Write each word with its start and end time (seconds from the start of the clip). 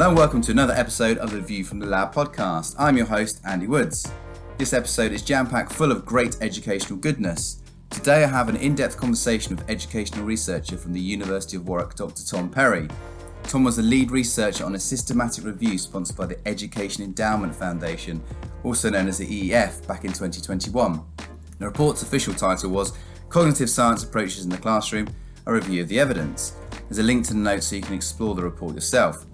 Hello 0.00 0.08
and 0.08 0.18
welcome 0.18 0.40
to 0.40 0.50
another 0.50 0.72
episode 0.72 1.18
of 1.18 1.30
the 1.30 1.42
View 1.42 1.62
from 1.62 1.78
the 1.78 1.84
Lab 1.84 2.14
podcast. 2.14 2.74
I'm 2.78 2.96
your 2.96 3.04
host, 3.04 3.38
Andy 3.44 3.66
Woods. 3.66 4.10
This 4.56 4.72
episode 4.72 5.12
is 5.12 5.20
jam 5.20 5.46
packed 5.46 5.74
full 5.74 5.92
of 5.92 6.06
great 6.06 6.38
educational 6.40 6.98
goodness. 6.98 7.60
Today 7.90 8.24
I 8.24 8.28
have 8.28 8.48
an 8.48 8.56
in 8.56 8.74
depth 8.74 8.96
conversation 8.96 9.54
with 9.54 9.68
educational 9.68 10.24
researcher 10.24 10.78
from 10.78 10.94
the 10.94 11.00
University 11.00 11.58
of 11.58 11.68
Warwick, 11.68 11.96
Dr. 11.96 12.24
Tom 12.24 12.48
Perry. 12.48 12.88
Tom 13.42 13.62
was 13.62 13.76
the 13.76 13.82
lead 13.82 14.10
researcher 14.10 14.64
on 14.64 14.74
a 14.74 14.80
systematic 14.80 15.44
review 15.44 15.76
sponsored 15.76 16.16
by 16.16 16.24
the 16.24 16.48
Education 16.48 17.04
Endowment 17.04 17.54
Foundation, 17.54 18.22
also 18.64 18.88
known 18.88 19.06
as 19.06 19.18
the 19.18 19.50
EEF, 19.50 19.86
back 19.86 20.06
in 20.06 20.14
2021. 20.14 21.04
The 21.58 21.66
report's 21.66 22.02
official 22.02 22.32
title 22.32 22.70
was 22.70 22.96
Cognitive 23.28 23.68
Science 23.68 24.02
Approaches 24.02 24.44
in 24.44 24.50
the 24.50 24.56
Classroom 24.56 25.08
A 25.44 25.52
Review 25.52 25.82
of 25.82 25.88
the 25.88 26.00
Evidence. 26.00 26.56
There's 26.88 27.00
a 27.00 27.02
link 27.02 27.26
to 27.26 27.34
the 27.34 27.38
notes 27.38 27.66
so 27.66 27.76
you 27.76 27.82
can 27.82 27.94
explore 27.94 28.34
the 28.34 28.42
report 28.42 28.74
yourself. 28.74 29.26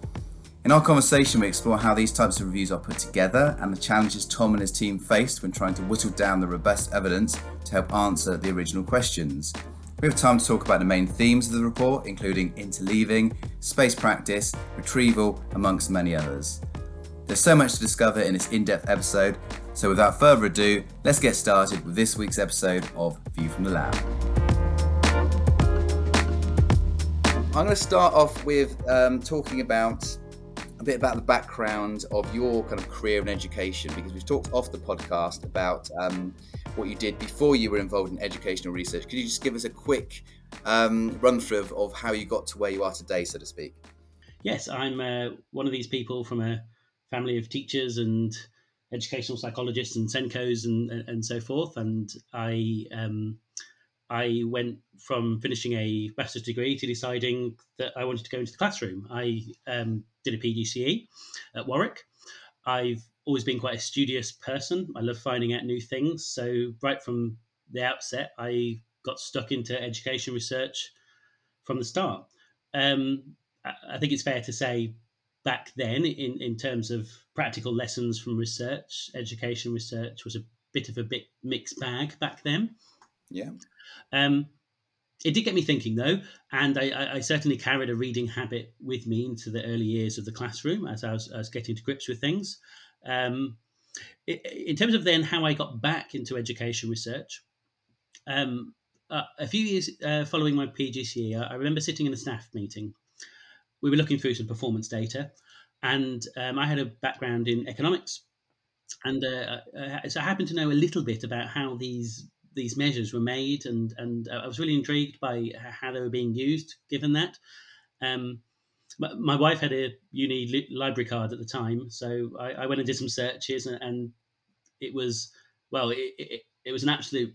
In 0.67 0.73
our 0.73 0.81
conversation, 0.81 1.43
we 1.43 1.47
explore 1.47 1.79
how 1.79 1.95
these 1.95 2.11
types 2.11 2.41
of 2.41 2.47
reviews 2.47 2.73
are 2.73 2.81
put 2.81 2.99
together 2.99 3.57
and 3.61 3.73
the 3.73 3.81
challenges 3.81 4.25
Tom 4.25 4.53
and 4.53 4.61
his 4.61 4.73
team 4.73 4.99
faced 4.99 5.41
when 5.43 5.53
trying 5.53 5.75
to 5.75 5.83
whittle 5.83 6.11
down 6.11 6.41
the 6.41 6.47
robust 6.49 6.93
evidence 6.93 7.39
to 7.67 7.71
help 7.71 7.95
answer 7.95 8.37
the 8.37 8.51
original 8.51 8.83
questions. 8.83 9.53
We 10.03 10.09
have 10.09 10.17
time 10.17 10.39
to 10.39 10.45
talk 10.45 10.65
about 10.65 10.81
the 10.81 10.85
main 10.85 11.07
themes 11.07 11.47
of 11.47 11.53
the 11.53 11.63
report, 11.63 12.07
including 12.07 12.53
interleaving, 12.55 13.37
space 13.61 13.95
practice, 13.95 14.53
retrieval, 14.77 15.41
amongst 15.53 15.89
many 15.89 16.17
others. 16.17 16.61
There's 17.29 17.39
so 17.39 17.55
much 17.55 17.75
to 17.75 17.79
discover 17.79 18.23
in 18.23 18.33
this 18.33 18.51
in 18.51 18.65
depth 18.65 18.89
episode, 18.89 19.39
so 19.73 19.89
without 19.89 20.19
further 20.19 20.47
ado, 20.47 20.83
let's 21.05 21.21
get 21.21 21.37
started 21.37 21.85
with 21.87 21.95
this 21.95 22.17
week's 22.17 22.41
episode 22.41 22.85
of 22.97 23.21
View 23.35 23.49
from 23.51 23.63
the 23.63 23.71
Lab. 23.71 23.95
I'm 27.25 27.53
going 27.53 27.69
to 27.69 27.77
start 27.77 28.15
off 28.15 28.45
with 28.45 28.77
um, 28.89 29.23
talking 29.23 29.61
about 29.61 30.19
bit 30.87 30.97
about 30.97 31.17
the 31.17 31.23
background 31.23 32.05
of 32.13 32.33
your 32.33 32.63
kind 32.65 32.79
of 32.79 32.89
career 32.89 33.21
in 33.21 33.29
education 33.29 33.93
because 33.97 34.13
we've 34.13 34.25
talked 34.25 34.53
off 34.53 34.71
the 34.71 34.79
podcast 34.79 35.43
about 35.43 35.91
um, 36.01 36.33
what 36.77 36.89
you 36.89 36.95
did 36.95 37.19
before 37.19 37.57
you 37.57 37.73
were 37.73 37.79
involved 37.79 38.13
in 38.13 38.23
educational 38.23 38.73
research. 38.73 39.03
Could 39.03 39.15
you 39.15 39.25
just 39.25 39.43
give 39.43 39.57
us 39.57 39.65
a 39.65 39.69
quick 39.69 40.23
um, 40.65 41.19
run 41.21 41.41
through 41.41 41.59
of, 41.59 41.73
of, 41.73 41.93
how 41.93 42.13
you 42.13 42.25
got 42.25 42.47
to 42.49 42.59
where 42.59 42.71
you 42.71 42.85
are 42.85 42.93
today, 42.93 43.25
so 43.25 43.37
to 43.37 43.45
speak? 43.45 43.75
Yes, 44.45 44.69
I'm 44.69 45.01
uh, 45.01 45.31
one 45.51 45.67
of 45.67 45.73
these 45.73 45.89
people 45.89 46.23
from 46.23 46.41
a 46.41 46.63
family 47.11 47.37
of 47.37 47.49
teachers 47.49 47.99
and 47.99 48.33
educational 48.93 49.39
psychologists 49.39 49.97
and 49.97 50.09
SENCOs 50.09 50.67
and, 50.67 50.91
and 51.09 51.25
so 51.25 51.41
forth. 51.41 51.77
And 51.77 52.09
I 52.33 52.85
um, 52.93 53.39
I 54.09 54.43
went 54.45 54.79
from 55.01 55.41
finishing 55.41 55.73
a 55.73 56.11
bachelor's 56.17 56.45
degree 56.45 56.79
to 56.79 56.87
deciding 56.87 57.57
that 57.79 57.93
I 57.97 58.05
wanted 58.05 58.25
to 58.25 58.31
go 58.31 58.39
into 58.39 58.53
the 58.53 58.59
classroom. 58.59 59.09
I 59.11 59.41
um, 59.67 60.05
did 60.31 60.35
a 60.35 60.47
PGCE 60.47 61.07
at 61.55 61.67
Warwick. 61.67 62.03
I've 62.67 63.03
always 63.25 63.45
been 63.45 63.61
quite 63.61 63.77
a 63.77 63.81
studious 63.81 64.33
person. 64.33 64.89
I 64.97 65.01
love 65.01 65.19
finding 65.19 65.55
out 65.55 65.65
new 65.65 65.81
things. 65.81 66.27
So, 66.27 66.73
right 66.83 67.03
from 67.03 67.37
the 67.73 67.85
outset, 67.85 68.33
I 68.39 68.81
got 69.05 69.21
stuck 69.21 69.53
into 69.53 69.81
education 69.81 70.35
research 70.35 70.91
from 71.65 71.79
the 71.79 71.85
start. 71.85 72.25
Um, 72.75 73.23
I 73.65 73.99
think 73.99 74.13
it's 74.13 74.23
fair 74.23 74.41
to 74.43 74.53
say 74.53 74.95
back 75.45 75.73
then, 75.77 76.05
in, 76.05 76.41
in 76.41 76.57
terms 76.57 76.91
of 76.91 77.09
practical 77.35 77.75
lessons 77.75 78.19
from 78.21 78.37
research, 78.37 79.11
education 79.15 79.73
research 79.73 80.25
was 80.25 80.37
a 80.37 80.45
bit 80.73 80.89
of 80.89 80.99
a 80.99 81.03
bit 81.03 81.25
mixed 81.43 81.79
bag 81.81 82.19
back 82.21 82.43
then. 82.43 82.75
Yeah. 83.31 83.51
Um, 84.13 84.47
it 85.25 85.33
did 85.33 85.45
get 85.45 85.55
me 85.55 85.63
thinking 85.63 85.95
though, 85.95 86.21
and 86.53 86.79
I, 86.79 87.15
I, 87.15 87.21
certainly 87.21 87.57
carried 87.57 87.91
a 87.91 87.97
reading 87.97 88.27
habit 88.27 88.75
with 88.81 89.07
me 89.07 89.25
into 89.25 89.51
the 89.51 89.65
early 89.65 89.85
years 89.85 90.19
of 90.19 90.25
the 90.25 90.33
classroom 90.33 90.87
as 90.87 91.05
I 91.05 91.13
was, 91.13 91.33
I 91.33 91.39
was 91.39 91.49
getting 91.49 91.75
to 91.75 91.83
grips 91.83 92.09
with 92.09 92.21
things. 92.21 92.59
Um, 93.05 93.57
in 94.27 94.77
terms 94.77 94.95
of 94.95 95.05
then 95.05 95.23
how 95.23 95.45
I 95.45 95.55
got 95.55 95.81
back 95.81 96.15
into 96.15 96.37
education 96.37 96.91
research, 96.91 97.43
um, 98.27 98.75
uh, 99.11 99.23
a 99.39 99.47
few 99.47 99.63
years 99.63 99.91
uh, 100.05 100.25
following 100.25 100.55
my 100.55 100.67
PGCE, 100.67 101.41
I, 101.41 101.53
I, 101.53 101.55
remember 101.55 101.81
sitting 101.81 102.07
in 102.07 102.13
a 102.13 102.17
staff 102.17 102.49
meeting. 102.53 102.93
We 103.81 103.91
were 103.91 103.97
looking 103.97 104.19
through 104.19 104.35
some 104.35 104.49
performance 104.49 104.89
data, 104.89 105.31
and 105.83 106.23
um, 106.37 106.59
I 106.59 106.67
had 106.67 106.79
a 106.79 106.87
background 106.87 107.49
in 107.49 107.69
economics, 107.69 108.23
and 109.05 109.25
uh, 109.25 109.59
uh 109.79 110.09
so 110.09 110.21
I 110.21 110.25
happened 110.25 110.49
to 110.49 110.55
know 110.55 110.71
a 110.71 110.73
little 110.73 111.05
bit 111.05 111.25
about 111.25 111.49
how 111.49 111.77
these 111.77 112.29
these 112.57 112.77
measures 112.77 113.13
were 113.13 113.21
made, 113.21 113.67
and 113.67 113.95
and 113.99 114.29
I 114.33 114.47
was 114.47 114.59
really 114.59 114.75
intrigued 114.75 115.21
by 115.21 115.51
how 115.59 115.93
they 115.93 116.01
were 116.01 116.09
being 116.09 116.35
used. 116.35 116.75
Given 116.91 117.13
that, 117.13 117.39
um, 118.03 118.41
my, 118.99 119.37
wife 119.37 119.61
had 119.61 119.73
a 119.73 119.95
uni 120.11 120.49
li- 120.49 120.69
library 120.77 121.09
card 121.09 121.33
at 121.33 121.39
the 121.39 121.45
time, 121.45 121.91
so 121.91 122.31
I, 122.41 122.53
I, 122.53 122.67
went 122.67 122.81
and 122.81 122.87
did 122.87 122.97
some 122.97 123.09
searches, 123.09 123.67
and, 123.67 123.81
and 123.83 124.11
it 124.81 124.95
was 124.95 125.31
well, 125.71 125.91
it, 125.91 125.99
it, 126.19 126.43
it, 126.65 126.73
was 126.73 126.83
an 126.83 126.89
absolute 126.89 127.35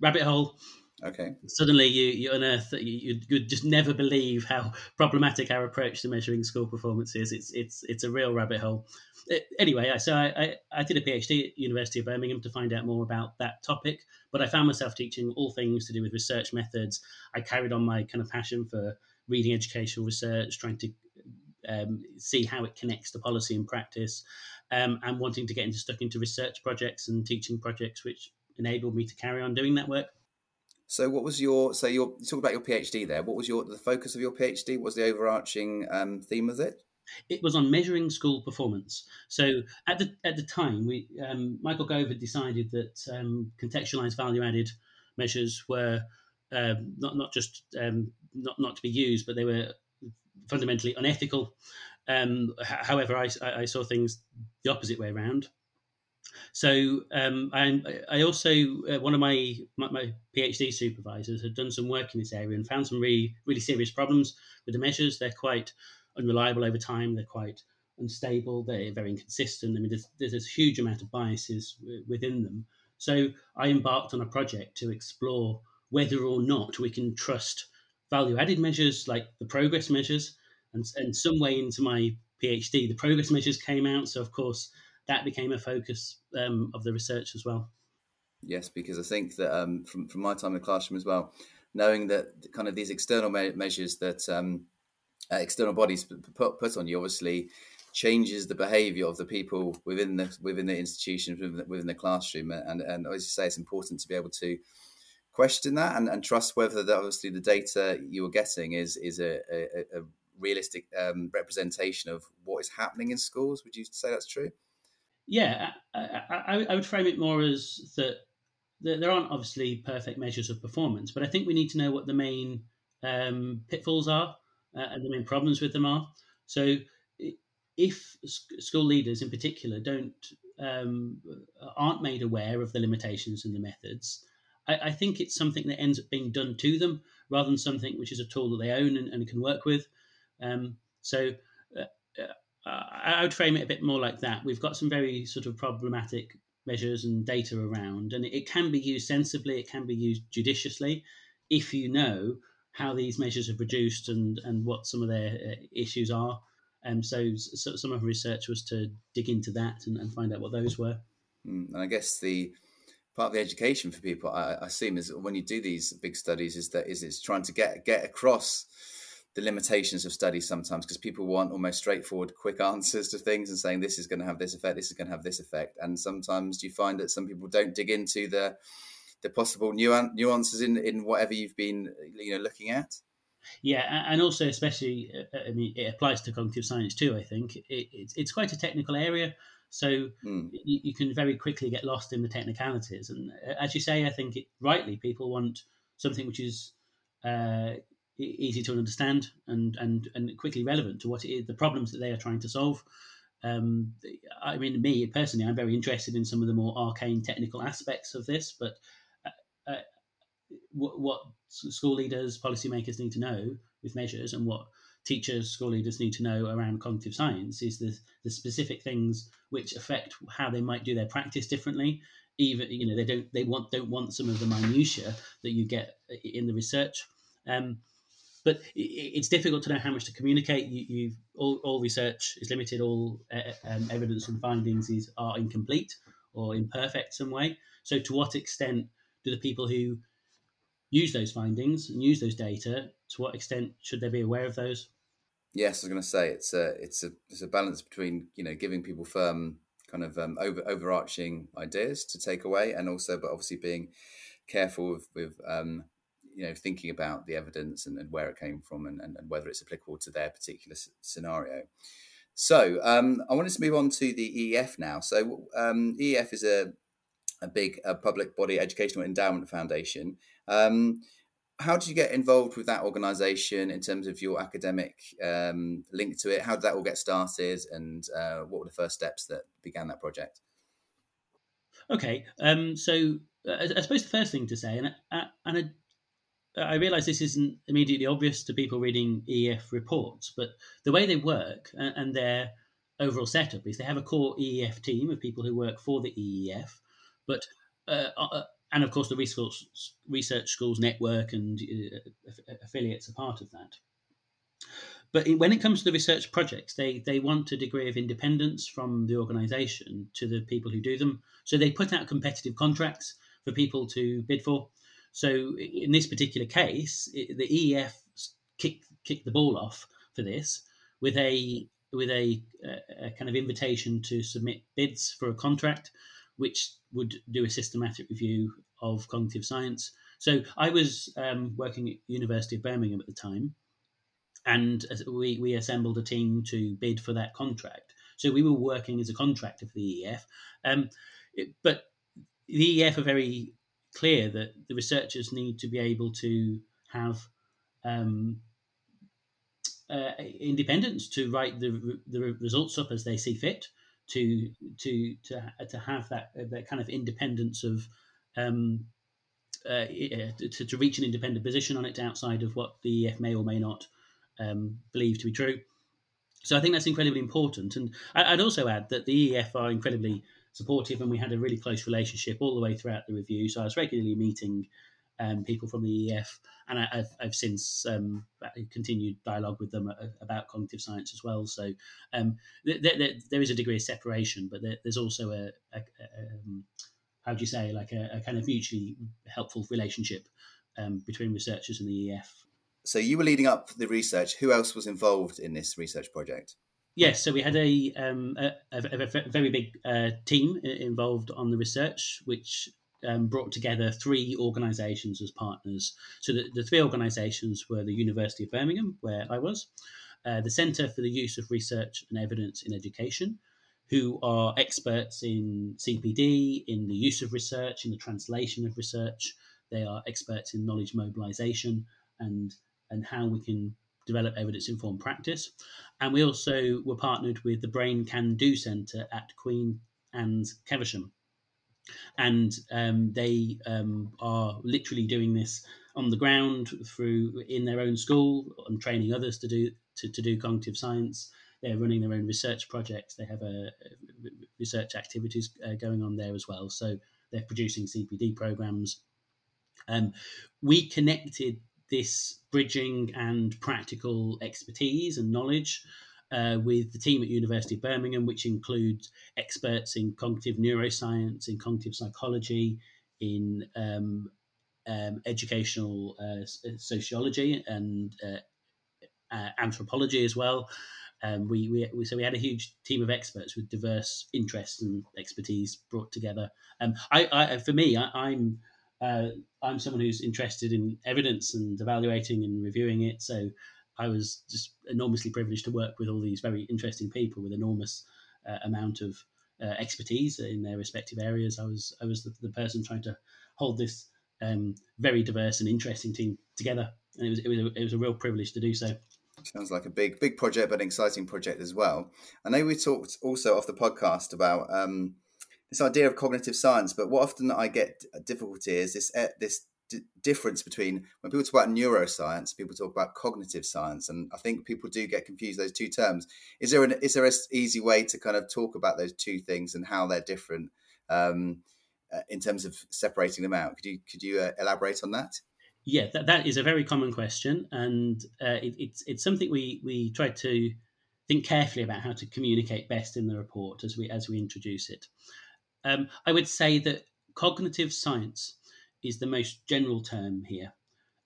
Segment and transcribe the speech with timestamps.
[0.00, 0.58] rabbit hole.
[1.04, 1.34] Okay.
[1.46, 6.08] Suddenly, you you unearth that you you'd just never believe how problematic our approach to
[6.08, 7.30] measuring school performance is.
[7.32, 8.86] It's it's it's a real rabbit hole.
[9.30, 12.72] Uh, anyway, so I, I, I, did a PhD at University of Birmingham to find
[12.74, 14.00] out more about that topic,
[14.32, 17.00] but I found myself teaching all things to do with research methods.
[17.34, 18.98] I carried on my kind of passion for
[19.28, 20.88] reading educational research, trying to
[21.68, 24.24] um, see how it connects to policy and practice,
[24.70, 28.94] um, and wanting to get into stuck into research projects and teaching projects, which enabled
[28.94, 30.06] me to carry on doing that work.
[30.86, 33.22] So, what was your so you talked about your PhD there?
[33.22, 34.76] What was your the focus of your PhD?
[34.76, 36.82] What was the overarching um, theme of it?
[37.28, 39.04] It was on measuring school performance.
[39.28, 44.16] So at the at the time, we um, Michael Gove had decided that um, contextualized
[44.16, 44.70] value added
[45.16, 46.02] measures were
[46.52, 49.68] um, not not just um, not not to be used, but they were
[50.48, 51.54] fundamentally unethical.
[52.06, 54.22] Um, however, I, I saw things
[54.62, 55.48] the opposite way around.
[56.52, 57.80] So um, I,
[58.10, 58.50] I also
[58.90, 62.56] uh, one of my, my, my PhD supervisors had done some work in this area
[62.56, 64.36] and found some really really serious problems
[64.66, 65.18] with the measures.
[65.18, 65.72] They're quite
[66.16, 67.14] unreliable over time.
[67.14, 67.60] They're quite
[67.98, 68.64] unstable.
[68.64, 69.76] They're very inconsistent.
[69.76, 72.66] I mean, there's, there's a huge amount of biases w- within them.
[72.98, 77.66] So I embarked on a project to explore whether or not we can trust
[78.10, 80.36] value added measures like the progress measures.
[80.72, 84.08] And, and some way into my PhD, the progress measures came out.
[84.08, 84.70] So, of course,
[85.08, 87.70] that became a focus um, of the research as well.
[88.42, 91.32] Yes, because I think that um, from, from my time in the classroom as well,
[91.74, 94.66] knowing that kind of these external me- measures that um,
[95.32, 96.04] uh, external bodies
[96.34, 97.48] put, put on you obviously
[97.92, 101.94] changes the behavior of the people within the within the institution within the, within the
[101.94, 102.50] classroom.
[102.50, 104.58] And and as you say it's important to be able to
[105.32, 109.40] question that and, and trust whether that obviously the data you're getting is is a,
[109.52, 110.02] a, a
[110.38, 113.64] realistic um, representation of what is happening in schools.
[113.64, 114.50] Would you say that's true
[115.26, 118.16] yeah I, I, I would frame it more as that
[118.80, 122.06] there aren't obviously perfect measures of performance but i think we need to know what
[122.06, 122.62] the main
[123.04, 124.36] um, pitfalls are
[124.76, 126.08] uh, and the main problems with them are.
[126.46, 126.76] So,
[127.76, 130.14] if school leaders in particular don't
[130.60, 131.18] um,
[131.76, 134.24] aren't made aware of the limitations and the methods,
[134.68, 137.98] I, I, think it's something that ends up being done to them rather than something
[137.98, 139.86] which is a tool that they own and, and can work with.
[140.40, 141.30] Um, so,
[141.78, 142.22] uh,
[142.66, 144.44] I would frame it a bit more like that.
[144.44, 148.78] We've got some very sort of problematic measures and data around, and it can be
[148.78, 151.04] used sensibly, it can be used judiciously
[151.50, 152.36] if you know
[152.72, 156.40] how these measures are produced and, and what some of their uh, issues are.
[156.84, 160.32] Um, so, so some of the research was to dig into that and, and find
[160.32, 160.98] out what those were.
[161.46, 162.52] Mm, and I guess the
[163.16, 166.16] part of the education for people I, I assume is when you do these big
[166.16, 168.66] studies is that is it's trying to get get across
[169.34, 173.58] the limitations of studies sometimes because people want almost straightforward, quick answers to things and
[173.58, 175.76] saying this is going to have this effect, this is going to have this effect.
[175.80, 178.56] And sometimes you find that some people don't dig into the
[179.22, 182.94] the possible nuances in in whatever you've been you know looking at.
[183.62, 187.16] Yeah, and also especially, uh, I mean, it applies to cognitive science too.
[187.16, 189.34] I think it, it's it's quite a technical area,
[189.70, 190.50] so mm.
[190.52, 193.10] you, you, can very quickly get lost in the technicalities.
[193.10, 195.60] And uh, as you say, I think it, rightly people want
[195.98, 196.72] something which is
[197.24, 197.74] uh,
[198.18, 202.16] easy to understand and, and, and quickly relevant to what the problems that they are
[202.16, 202.82] trying to solve.
[203.42, 203.92] Um,
[204.42, 208.14] I mean, me personally, I'm very interested in some of the more arcane technical aspects
[208.14, 208.78] of this, but
[209.26, 209.80] uh, uh,
[210.72, 214.66] what, what school leaders, policymakers need to know with measures and what
[215.04, 219.74] teachers, school leaders need to know around cognitive science is the, the specific things which
[219.74, 222.00] affect how they might do their practice differently.
[222.38, 225.14] Even you know they don't they want don't want some of the minutiae
[225.44, 227.04] that you get in the research.
[227.46, 227.78] Um,
[228.44, 230.66] but it's difficult to know how much to communicate.
[230.66, 232.80] You, have all, all, research is limited.
[232.80, 235.96] All uh, um, evidence and findings is are incomplete
[236.34, 237.56] or imperfect some way.
[237.84, 238.86] So, to what extent
[239.24, 239.96] do the people who
[240.90, 244.54] use those findings and use those data, to what extent should they be aware of
[244.54, 244.88] those?
[245.54, 248.44] Yes, I was going to say it's a it's a it's a balance between you
[248.44, 249.56] know giving people firm
[249.90, 253.88] kind of um, over overarching ideas to take away, and also but obviously being
[254.48, 255.84] careful with, with um,
[256.34, 259.30] you know thinking about the evidence and, and where it came from and, and, and,
[259.30, 261.62] whether it's applicable to their particular scenario.
[262.34, 265.00] So um, I wanted to move on to the EEF now.
[265.00, 266.72] So um, EEF is a
[267.42, 270.16] a big a public body educational endowment foundation.
[270.48, 271.02] Um,
[271.60, 276.20] how did you get involved with that organization in terms of your academic um, link
[276.20, 276.42] to it?
[276.42, 279.86] How did that all get started, and uh, what were the first steps that began
[279.88, 280.40] that project?
[281.90, 285.62] Okay, um, so uh, I suppose the first thing to say, and uh, and I,
[286.56, 290.50] I realize this isn't immediately obvious to people reading EEF reports, but
[290.84, 292.50] the way they work and, their
[293.00, 296.12] overall setup is they have a core EEF team of people who work for the
[296.16, 296.70] EEF,
[297.26, 297.44] but
[297.88, 298.42] uh, uh,
[298.72, 299.64] and of course the research,
[300.08, 303.76] research schools network and uh, affiliates are part of that.
[305.12, 308.66] But when it comes to the research projects, they, they want a degree of independence
[308.66, 311.22] from the organisation to the people who do them.
[311.44, 313.14] So they put out competitive contracts
[313.44, 314.68] for people to bid for.
[315.14, 317.92] So in this particular case, it, the EEF
[318.58, 320.62] kicked kicked the ball off for this
[321.00, 322.42] with a with a,
[323.00, 325.92] a, kind of invitation to submit bids for a contract,
[326.36, 328.52] which would do a systematic review
[328.82, 329.92] of cognitive science.
[330.18, 333.54] So I was um, working at University of Birmingham at the time,
[334.44, 337.94] and we we assembled a team to bid for that contract.
[338.16, 340.22] So we were working as a contractor for the EEF,
[340.64, 340.90] um,
[341.62, 341.84] but
[342.48, 343.54] the EEF are very
[343.94, 346.60] clear that the researchers need to be able to
[346.92, 347.20] have
[347.84, 348.40] um,
[349.90, 353.68] uh, independence to write the, the results up as they see fit,
[354.08, 357.86] to to to to have that that kind of independence of
[358.36, 358.86] um,
[359.68, 359.86] uh,
[360.38, 363.44] to, to reach an independent position on it outside of what the EEF may or
[363.44, 363.86] may not
[364.38, 365.60] um, believe to be true.
[366.42, 367.76] So I think that's incredibly important.
[367.76, 370.22] And I'd also add that the EEF are incredibly
[370.54, 373.48] supportive, and we had a really close relationship all the way throughout the review.
[373.48, 374.66] So I was regularly meeting
[375.20, 376.26] um, people from the EEF,
[376.68, 378.24] and I, have I've since um,
[378.70, 379.92] continued dialogue with them
[380.22, 381.46] about cognitive science as well.
[381.46, 381.72] So
[382.12, 385.78] um, th- th- there is a degree of separation, but there, there's also a, a,
[385.78, 386.64] a um,
[387.24, 388.96] how do you say like a, kind of mutually
[389.26, 390.28] helpful relationship
[390.78, 392.26] um, between researchers and the EEF.
[392.84, 394.36] So you were leading up the research.
[394.36, 396.56] Who else was involved in this research project?
[396.96, 401.50] Yes, so we had a, um, a, a, a, very big uh, team involved on
[401.50, 402.68] the research, which
[403.04, 405.96] um, brought together three organisations as partners.
[406.20, 409.66] So the, the three organisations were the University of Birmingham, where I was,
[410.24, 413.40] uh, the Centre for the Use of Research and Evidence in Education,
[413.90, 419.34] who are experts in CPD, in the use of research, in the translation of research.
[419.70, 421.86] They are experts in knowledge mobilisation
[422.20, 422.54] and
[422.90, 423.74] and how we can
[424.06, 425.50] develop evidence informed practice.
[426.00, 429.80] And we also were partnered with the Brain Can Do Centre at Queen
[430.12, 431.12] Anne's Caversham.
[432.16, 435.64] And um, they um, are literally doing this
[435.96, 440.22] on the ground through in their own school and training others to do to, to
[440.22, 441.30] do cognitive science.
[441.62, 443.14] they're running their own research projects.
[443.14, 443.70] They have a
[444.58, 446.68] research activities uh, going on there as well.
[446.68, 446.98] So
[447.30, 449.00] they're producing CPD programs.
[449.86, 450.12] Um,
[450.62, 451.60] we connected
[451.94, 455.84] this bridging and practical expertise and knowledge
[456.32, 461.56] uh, with the team at University of Birmingham, which includes experts in cognitive neuroscience, in
[461.56, 462.78] cognitive psychology,
[463.20, 464.28] in um,
[464.88, 466.44] um, educational uh,
[466.78, 470.68] sociology and uh, uh, anthropology as well.
[471.22, 474.82] Um, we, we, we, so we had a huge team of experts with diverse interests
[474.82, 476.50] and expertise brought together.
[476.80, 478.58] Um, I, I for me, I, I'm,
[479.04, 479.28] uh,
[479.62, 483.20] I'm someone who's interested in evidence and evaluating and reviewing it.
[483.20, 483.50] So
[483.98, 488.04] I was just enormously privileged to work with all these very interesting people with enormous
[488.48, 489.16] uh, amount of
[489.62, 491.58] uh, expertise in their respective areas.
[491.58, 493.16] I was I was the, the person trying to
[493.56, 494.08] hold this
[494.42, 497.92] um, very diverse and interesting team together, and it was it was a, it was
[497.92, 498.96] a real privilege to do so.
[499.56, 502.10] Sounds like a big big project, but an exciting project as well.
[502.44, 505.16] I know we talked also off the podcast about um,
[505.74, 509.66] this idea of cognitive science, but what often I get difficulty is this eh, this
[509.90, 514.38] d- difference between when people talk about neuroscience, people talk about cognitive science, and I
[514.38, 516.28] think people do get confused those two terms.
[516.60, 519.40] Is there an is there an easy way to kind of talk about those two
[519.40, 520.70] things and how they're different
[521.10, 521.58] um,
[522.12, 523.76] uh, in terms of separating them out?
[523.76, 525.40] Could you could you uh, elaborate on that?
[525.86, 529.80] Yeah, that, that is a very common question, and uh, it, it's it's something we
[529.84, 530.70] we try to
[531.26, 534.88] think carefully about how to communicate best in the report as we as we introduce
[534.88, 535.06] it.
[535.84, 538.54] Um, I would say that cognitive science
[539.02, 540.72] is the most general term here.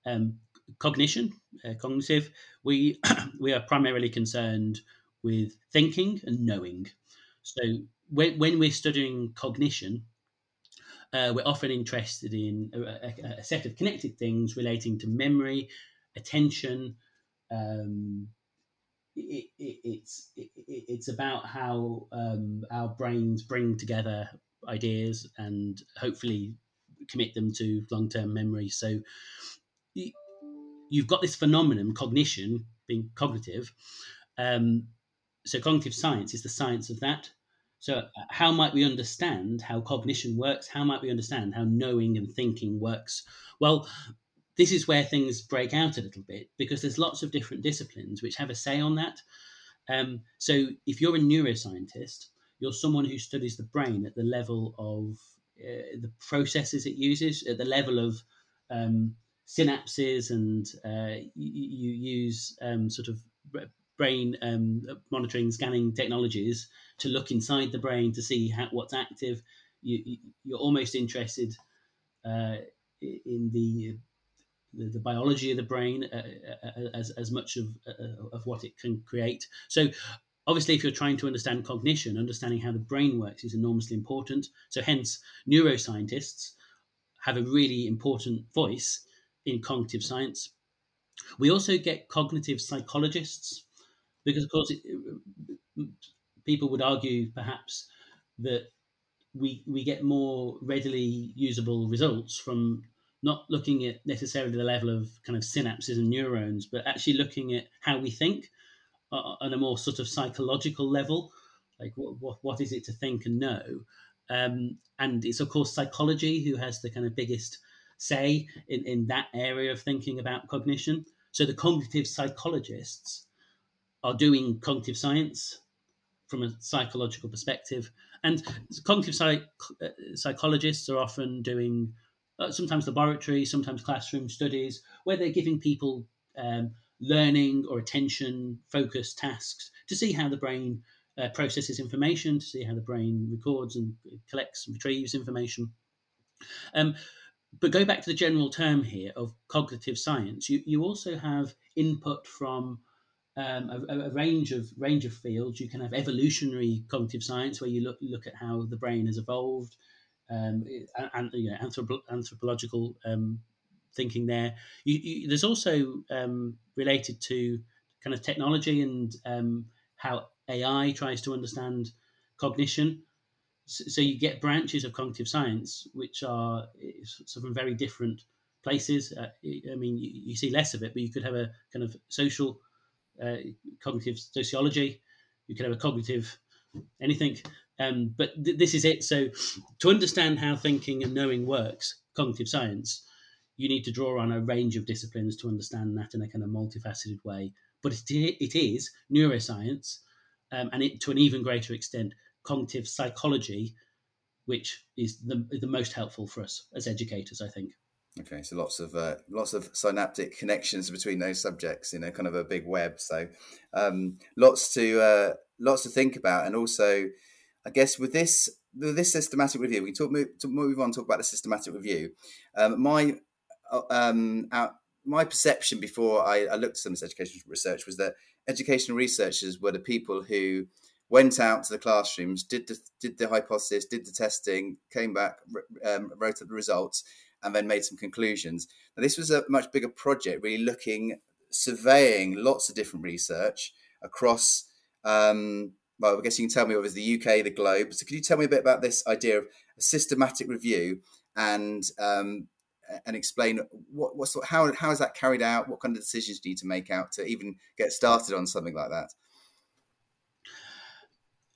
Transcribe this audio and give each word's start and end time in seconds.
Um, 0.06 0.38
cognition, 0.78 1.32
uh, 1.64 1.74
cognitive, 1.80 2.30
we 2.64 3.00
we 3.40 3.52
are 3.52 3.60
primarily 3.60 4.08
concerned 4.08 4.80
with 5.22 5.56
thinking 5.72 6.20
and 6.24 6.40
knowing. 6.40 6.86
So 7.42 7.62
when, 8.10 8.38
when 8.38 8.58
we're 8.58 8.70
studying 8.70 9.32
cognition, 9.34 10.04
uh, 11.12 11.32
we're 11.34 11.46
often 11.46 11.70
interested 11.70 12.34
in 12.34 12.70
a, 12.74 12.80
a, 12.80 13.38
a, 13.38 13.44
set 13.44 13.64
of 13.64 13.76
connected 13.76 14.18
things 14.18 14.56
relating 14.56 14.98
to 14.98 15.06
memory, 15.08 15.68
attention. 16.16 16.96
Um, 17.50 18.28
it, 19.16 19.46
it, 19.58 19.78
it's 19.84 20.30
it, 20.36 20.50
it's 20.66 21.08
about 21.08 21.46
how 21.46 22.06
um, 22.12 22.64
our 22.70 22.88
brains 22.88 23.42
bring 23.42 23.76
together 23.76 24.28
ideas 24.66 25.28
and 25.38 25.80
hopefully 25.96 26.54
commit 27.08 27.34
them 27.34 27.52
to 27.54 27.84
long 27.90 28.08
term 28.08 28.34
memory. 28.34 28.68
So 28.68 29.00
you've 29.94 31.06
got 31.06 31.22
this 31.22 31.34
phenomenon, 31.36 31.94
cognition, 31.94 32.64
being 32.86 33.10
cognitive. 33.14 33.72
Um, 34.36 34.88
so 35.44 35.60
cognitive 35.60 35.94
science 35.94 36.34
is 36.34 36.42
the 36.42 36.48
science 36.48 36.90
of 36.90 37.00
that. 37.00 37.30
So 37.80 37.94
uh, 37.94 38.08
how 38.28 38.50
might 38.50 38.74
we 38.74 38.84
understand 38.84 39.62
how 39.62 39.80
cognition 39.80 40.36
works? 40.36 40.66
How 40.66 40.84
might 40.84 41.02
we 41.02 41.10
understand 41.10 41.54
how 41.54 41.64
knowing 41.64 42.16
and 42.16 42.28
thinking 42.32 42.80
works? 42.80 43.22
Well, 43.60 43.88
this 44.56 44.72
is 44.72 44.88
where 44.88 45.04
things 45.04 45.40
break 45.40 45.72
out 45.72 45.98
a 45.98 46.02
little 46.02 46.24
bit 46.26 46.48
because 46.58 46.82
there's 46.82 46.98
lots 46.98 47.22
of 47.22 47.30
different 47.30 47.62
disciplines 47.62 48.22
which 48.22 48.36
have 48.36 48.50
a 48.50 48.54
say 48.54 48.80
on 48.80 48.96
that. 48.96 49.20
Um, 49.88 50.20
so 50.38 50.66
if 50.86 51.00
you're 51.00 51.16
a 51.16 51.20
neuroscientist, 51.20 52.26
you're 52.58 52.72
someone 52.72 53.04
who 53.04 53.18
studies 53.18 53.56
the 53.56 53.62
brain 53.62 54.06
at 54.06 54.14
the 54.14 54.22
level 54.22 54.74
of 54.78 55.18
uh, 55.60 55.98
the 56.00 56.10
processes 56.20 56.86
it 56.86 56.94
uses 56.94 57.46
at 57.46 57.58
the 57.58 57.64
level 57.64 57.98
of 57.98 58.22
um, 58.70 59.14
synapses, 59.46 60.30
and 60.30 60.66
uh, 60.84 61.20
you, 61.34 61.90
you, 61.90 61.90
use 61.90 62.56
um, 62.60 62.90
sort 62.90 63.08
of 63.08 63.20
brain 63.96 64.36
um, 64.42 64.82
monitoring, 65.10 65.50
scanning 65.50 65.92
technologies 65.92 66.68
to 66.98 67.08
look 67.08 67.30
inside 67.30 67.72
the 67.72 67.78
brain 67.78 68.12
to 68.12 68.22
see 68.22 68.48
how, 68.48 68.68
what's 68.70 68.94
active. 68.94 69.40
You, 69.82 70.16
are 70.52 70.58
almost 70.58 70.94
interested 70.94 71.54
uh, 72.24 72.56
in 73.00 73.50
the, 73.52 73.96
the, 74.74 74.90
the 74.90 75.00
biology 75.00 75.50
of 75.50 75.56
the 75.56 75.62
brain 75.62 76.04
uh, 76.04 76.22
uh, 76.62 76.88
as 76.94 77.10
as 77.10 77.30
much 77.30 77.56
of 77.56 77.66
of 78.32 78.44
what 78.44 78.64
it 78.64 78.76
can 78.78 79.02
create. 79.06 79.46
So 79.68 79.88
Obviously, 80.48 80.74
if 80.74 80.82
you're 80.82 80.90
trying 80.90 81.18
to 81.18 81.26
understand 81.26 81.66
cognition, 81.66 82.16
understanding 82.16 82.58
how 82.58 82.72
the 82.72 82.78
brain 82.78 83.20
works 83.20 83.44
is 83.44 83.52
enormously 83.52 83.94
important. 83.94 84.46
So, 84.70 84.80
hence, 84.80 85.20
neuroscientists 85.46 86.52
have 87.22 87.36
a 87.36 87.42
really 87.42 87.86
important 87.86 88.46
voice 88.54 89.06
in 89.44 89.60
cognitive 89.60 90.02
science. 90.02 90.54
We 91.38 91.50
also 91.50 91.76
get 91.76 92.08
cognitive 92.08 92.62
psychologists 92.62 93.64
because, 94.24 94.42
of 94.42 94.50
course, 94.50 94.70
it, 94.70 94.80
people 96.46 96.70
would 96.70 96.80
argue 96.80 97.30
perhaps 97.32 97.86
that 98.38 98.68
we 99.34 99.62
we 99.66 99.84
get 99.84 100.02
more 100.02 100.56
readily 100.62 101.32
usable 101.36 101.88
results 101.88 102.38
from 102.38 102.84
not 103.22 103.44
looking 103.50 103.84
at 103.84 104.06
necessarily 104.06 104.56
the 104.56 104.64
level 104.64 104.88
of 104.88 105.10
kind 105.26 105.36
of 105.36 105.42
synapses 105.42 105.98
and 105.98 106.08
neurons, 106.08 106.66
but 106.66 106.86
actually 106.86 107.14
looking 107.14 107.54
at 107.54 107.66
how 107.80 107.98
we 107.98 108.10
think 108.10 108.50
uh, 109.12 109.34
on 109.40 109.52
a 109.52 109.58
more 109.58 109.78
sort 109.78 109.98
of 109.98 110.08
psychological 110.08 110.90
level, 110.90 111.32
like 111.80 111.92
what, 111.96 112.20
what, 112.20 112.38
what 112.42 112.60
is 112.60 112.72
it 112.72 112.84
to 112.84 112.92
think 112.92 113.26
and 113.26 113.38
know? 113.38 113.62
Um, 114.30 114.78
and 114.98 115.24
it's 115.24 115.40
of 115.40 115.48
course 115.48 115.74
psychology 115.74 116.44
who 116.44 116.56
has 116.56 116.80
the 116.80 116.90
kind 116.90 117.06
of 117.06 117.16
biggest 117.16 117.58
say 117.98 118.46
in, 118.68 118.84
in 118.86 119.06
that 119.08 119.26
area 119.34 119.72
of 119.72 119.80
thinking 119.80 120.20
about 120.20 120.48
cognition. 120.48 121.04
So 121.32 121.44
the 121.44 121.54
cognitive 121.54 122.06
psychologists 122.06 123.26
are 124.02 124.14
doing 124.14 124.60
cognitive 124.60 124.96
science 124.96 125.60
from 126.28 126.42
a 126.42 126.50
psychological 126.60 127.30
perspective, 127.30 127.90
and 128.22 128.42
cognitive 128.84 129.14
psych, 129.14 129.44
uh, 129.82 129.88
psychologists 130.14 130.88
are 130.88 130.98
often 130.98 131.42
doing 131.42 131.92
uh, 132.38 132.50
sometimes 132.50 132.86
laboratory, 132.86 133.44
sometimes 133.44 133.82
classroom 133.82 134.28
studies 134.28 134.82
where 135.04 135.16
they're 135.16 135.30
giving 135.30 135.58
people 135.58 136.06
um, 136.36 136.72
learning 137.00 137.64
or 137.68 137.78
attention 137.78 138.58
focused 138.70 139.18
tasks 139.18 139.70
to 139.88 139.96
see 139.96 140.12
how 140.12 140.28
the 140.28 140.36
brain 140.36 140.82
uh, 141.18 141.28
processes 141.30 141.80
information, 141.80 142.38
to 142.38 142.44
see 142.44 142.62
how 142.62 142.74
the 142.74 142.80
brain 142.80 143.28
records 143.30 143.76
and 143.76 143.94
collects 144.30 144.66
and 144.66 144.76
retrieves 144.76 145.14
information. 145.14 145.70
Um, 146.74 146.94
but 147.60 147.70
go 147.70 147.84
back 147.84 148.02
to 148.02 148.10
the 148.10 148.16
general 148.16 148.50
term 148.50 148.82
here 148.82 149.12
of 149.16 149.34
cognitive 149.48 149.98
science. 149.98 150.48
You, 150.48 150.62
you 150.66 150.82
also 150.82 151.16
have 151.16 151.54
input 151.76 152.26
from 152.26 152.80
um, 153.36 153.86
a, 153.88 153.98
a, 154.00 154.10
range 154.10 154.52
of 154.52 154.68
range 154.76 155.04
of 155.04 155.14
fields. 155.14 155.60
You 155.60 155.68
can 155.68 155.80
have 155.80 155.94
evolutionary 155.94 156.84
cognitive 156.88 157.22
science, 157.22 157.60
where 157.60 157.70
you 157.70 157.82
look 157.82 157.96
look 158.00 158.26
at 158.26 158.34
how 158.34 158.66
the 158.68 158.76
brain 158.76 159.06
has 159.06 159.16
evolved, 159.16 159.76
um, 160.30 160.64
and 161.14 161.30
you 161.32 161.50
know, 161.50 161.56
anthropo- 161.62 162.02
anthropological 162.10 162.96
um, 163.06 163.40
thinking 163.94 164.26
there. 164.26 164.54
You, 164.84 164.98
you, 165.02 165.28
there's 165.28 165.44
also 165.44 166.02
um, 166.10 166.56
related 166.76 167.20
to 167.22 167.58
kind 168.02 168.14
of 168.14 168.22
technology 168.22 168.82
and 168.82 169.14
um, 169.24 169.66
how 169.96 170.28
AI 170.48 170.92
tries 170.96 171.20
to 171.22 171.34
understand 171.34 171.90
cognition. 172.38 173.02
So, 173.66 174.00
you 174.00 174.18
get 174.18 174.40
branches 174.40 174.84
of 174.84 174.94
cognitive 174.94 175.28
science 175.28 175.86
which 175.92 176.22
are 176.22 176.66
sort 177.04 177.46
of 177.46 177.54
very 177.54 177.74
different 177.74 178.22
places. 178.62 179.12
Uh, 179.12 179.28
I 179.44 179.74
mean, 179.74 179.98
you, 179.98 180.10
you, 180.12 180.36
see 180.36 180.50
less 180.50 180.72
of 180.72 180.82
it, 180.82 180.94
but 180.94 181.02
you 181.02 181.12
could 181.12 181.24
have 181.24 181.34
a 181.34 181.50
kind 181.70 181.84
of 181.84 181.94
social 182.08 182.60
uh, 183.22 183.36
cognitive 183.84 184.18
sociology. 184.18 185.02
You 185.48 185.54
could 185.54 185.66
have 185.66 185.74
a 185.74 185.80
cognitive 185.80 186.38
anything. 187.00 187.36
Um, 187.78 188.14
but 188.16 188.42
th- 188.44 188.58
this 188.58 188.74
is 188.74 188.84
it. 188.84 189.04
So, 189.04 189.28
to 189.80 189.90
understand 189.90 190.38
how 190.38 190.56
thinking 190.56 191.02
and 191.02 191.14
knowing 191.14 191.46
works, 191.46 192.02
cognitive 192.14 192.48
science, 192.48 193.07
you 193.58 193.68
need 193.68 193.82
to 193.82 193.92
draw 193.92 194.18
on 194.18 194.32
a 194.32 194.40
range 194.40 194.76
of 194.76 194.86
disciplines 194.86 195.36
to 195.36 195.48
understand 195.48 195.98
that 195.98 196.14
in 196.14 196.22
a 196.22 196.28
kind 196.28 196.42
of 196.42 196.48
multifaceted 196.48 197.18
way. 197.24 197.52
But 197.82 197.92
it, 197.92 198.04
it 198.10 198.58
is 198.58 198.90
neuroscience 199.12 199.98
um, 200.52 200.70
and 200.72 200.82
it, 200.82 201.00
to 201.02 201.10
an 201.10 201.18
even 201.18 201.42
greater 201.42 201.74
extent, 201.74 202.14
cognitive 202.44 202.88
psychology, 202.88 203.74
which 204.46 204.84
is 204.96 205.18
the, 205.20 205.46
the 205.60 205.66
most 205.66 205.92
helpful 205.92 206.26
for 206.26 206.42
us 206.42 206.66
as 206.74 206.86
educators, 206.86 207.42
I 207.42 207.48
think. 207.48 207.72
Okay, 208.20 208.42
so 208.42 208.56
lots 208.56 208.80
of 208.80 208.94
uh, 208.96 209.16
lots 209.30 209.52
of 209.52 209.70
synaptic 209.74 210.38
connections 210.38 210.90
between 210.90 211.18
those 211.18 211.40
subjects 211.40 211.92
in 211.92 212.02
a 212.02 212.10
kind 212.10 212.26
of 212.26 212.34
a 212.34 212.42
big 212.42 212.66
web. 212.66 212.94
So 212.96 213.28
um, 213.74 214.18
lots 214.36 214.72
to 214.74 215.00
uh, 215.00 215.32
lots 215.60 215.82
to 215.84 215.88
think 215.88 216.16
about, 216.16 216.46
and 216.46 216.56
also, 216.56 217.08
I 217.64 217.70
guess 217.70 217.98
with 217.98 218.12
this 218.12 218.48
with 218.76 218.96
this 218.96 219.12
systematic 219.12 219.60
review, 219.60 219.82
we 219.82 219.92
can 219.92 219.94
talk 219.94 220.10
move, 220.10 220.28
move 220.44 220.80
on 220.80 220.90
talk 220.90 221.04
about 221.04 221.18
the 221.18 221.24
systematic 221.24 221.74
review. 221.74 222.10
Um, 222.56 222.82
my 222.82 223.18
um, 223.90 224.48
our, 224.52 224.74
my 225.04 225.24
perception 225.24 225.80
before 225.80 226.26
I, 226.26 226.46
I 226.46 226.56
looked 226.56 226.72
at 226.72 226.76
some 226.78 226.92
of 226.92 227.00
this 227.00 227.10
educational 227.10 227.44
research 227.48 227.86
was 227.86 227.96
that 227.96 228.14
educational 228.48 228.96
researchers 228.96 229.60
were 229.60 229.72
the 229.72 229.78
people 229.78 230.22
who 230.22 230.66
went 231.10 231.40
out 231.40 231.64
to 231.64 231.72
the 231.72 231.78
classrooms, 231.78 232.42
did 232.42 232.68
the, 232.68 232.78
did 233.00 233.18
the 233.18 233.28
hypothesis, 233.28 233.86
did 233.86 234.04
the 234.04 234.12
testing, 234.12 234.76
came 234.92 235.14
back, 235.14 235.36
um, 235.84 236.12
wrote 236.18 236.42
up 236.42 236.48
the 236.48 236.54
results, 236.54 237.04
and 237.42 237.54
then 237.54 237.66
made 237.66 237.84
some 237.84 237.96
conclusions. 237.96 238.66
Now, 238.96 239.02
this 239.02 239.16
was 239.16 239.30
a 239.30 239.44
much 239.48 239.70
bigger 239.72 239.88
project, 239.88 240.42
really 240.42 240.62
looking, 240.62 241.18
surveying 241.50 242.36
lots 242.36 242.68
of 242.68 242.74
different 242.74 243.04
research 243.04 243.72
across. 244.02 244.64
Um, 245.04 245.72
well, 245.98 246.18
I 246.18 246.20
guess 246.20 246.38
you 246.38 246.46
can 246.46 246.52
tell 246.52 246.66
me 246.66 246.74
whether 246.74 246.86
it's 246.86 246.94
the 246.94 247.14
UK, 247.14 247.44
the 247.44 247.50
globe. 247.50 247.94
So, 247.94 248.04
could 248.04 248.14
you 248.14 248.20
tell 248.20 248.36
me 248.36 248.44
a 248.44 248.48
bit 248.48 248.60
about 248.60 248.82
this 248.82 249.06
idea 249.06 249.38
of 249.38 249.44
a 249.78 249.82
systematic 249.82 250.48
review 250.48 251.00
and 251.36 251.84
um, 251.98 252.48
and 253.06 253.16
explain 253.16 253.60
what 253.92 254.16
what's 254.16 254.36
how 254.46 254.72
how 254.74 254.90
is 254.90 254.98
that 254.98 255.14
carried 255.14 255.42
out? 255.42 255.68
What 255.68 255.80
kind 255.80 255.96
of 255.96 256.02
decisions 256.02 256.40
do 256.40 256.48
you 256.48 256.54
need 256.54 256.58
to 256.58 256.66
make 256.66 256.90
out 256.90 257.12
to 257.12 257.24
even 257.24 257.56
get 257.76 257.92
started 257.92 258.36
on 258.36 258.46
something 258.46 258.74
like 258.74 258.90
that? 258.90 259.08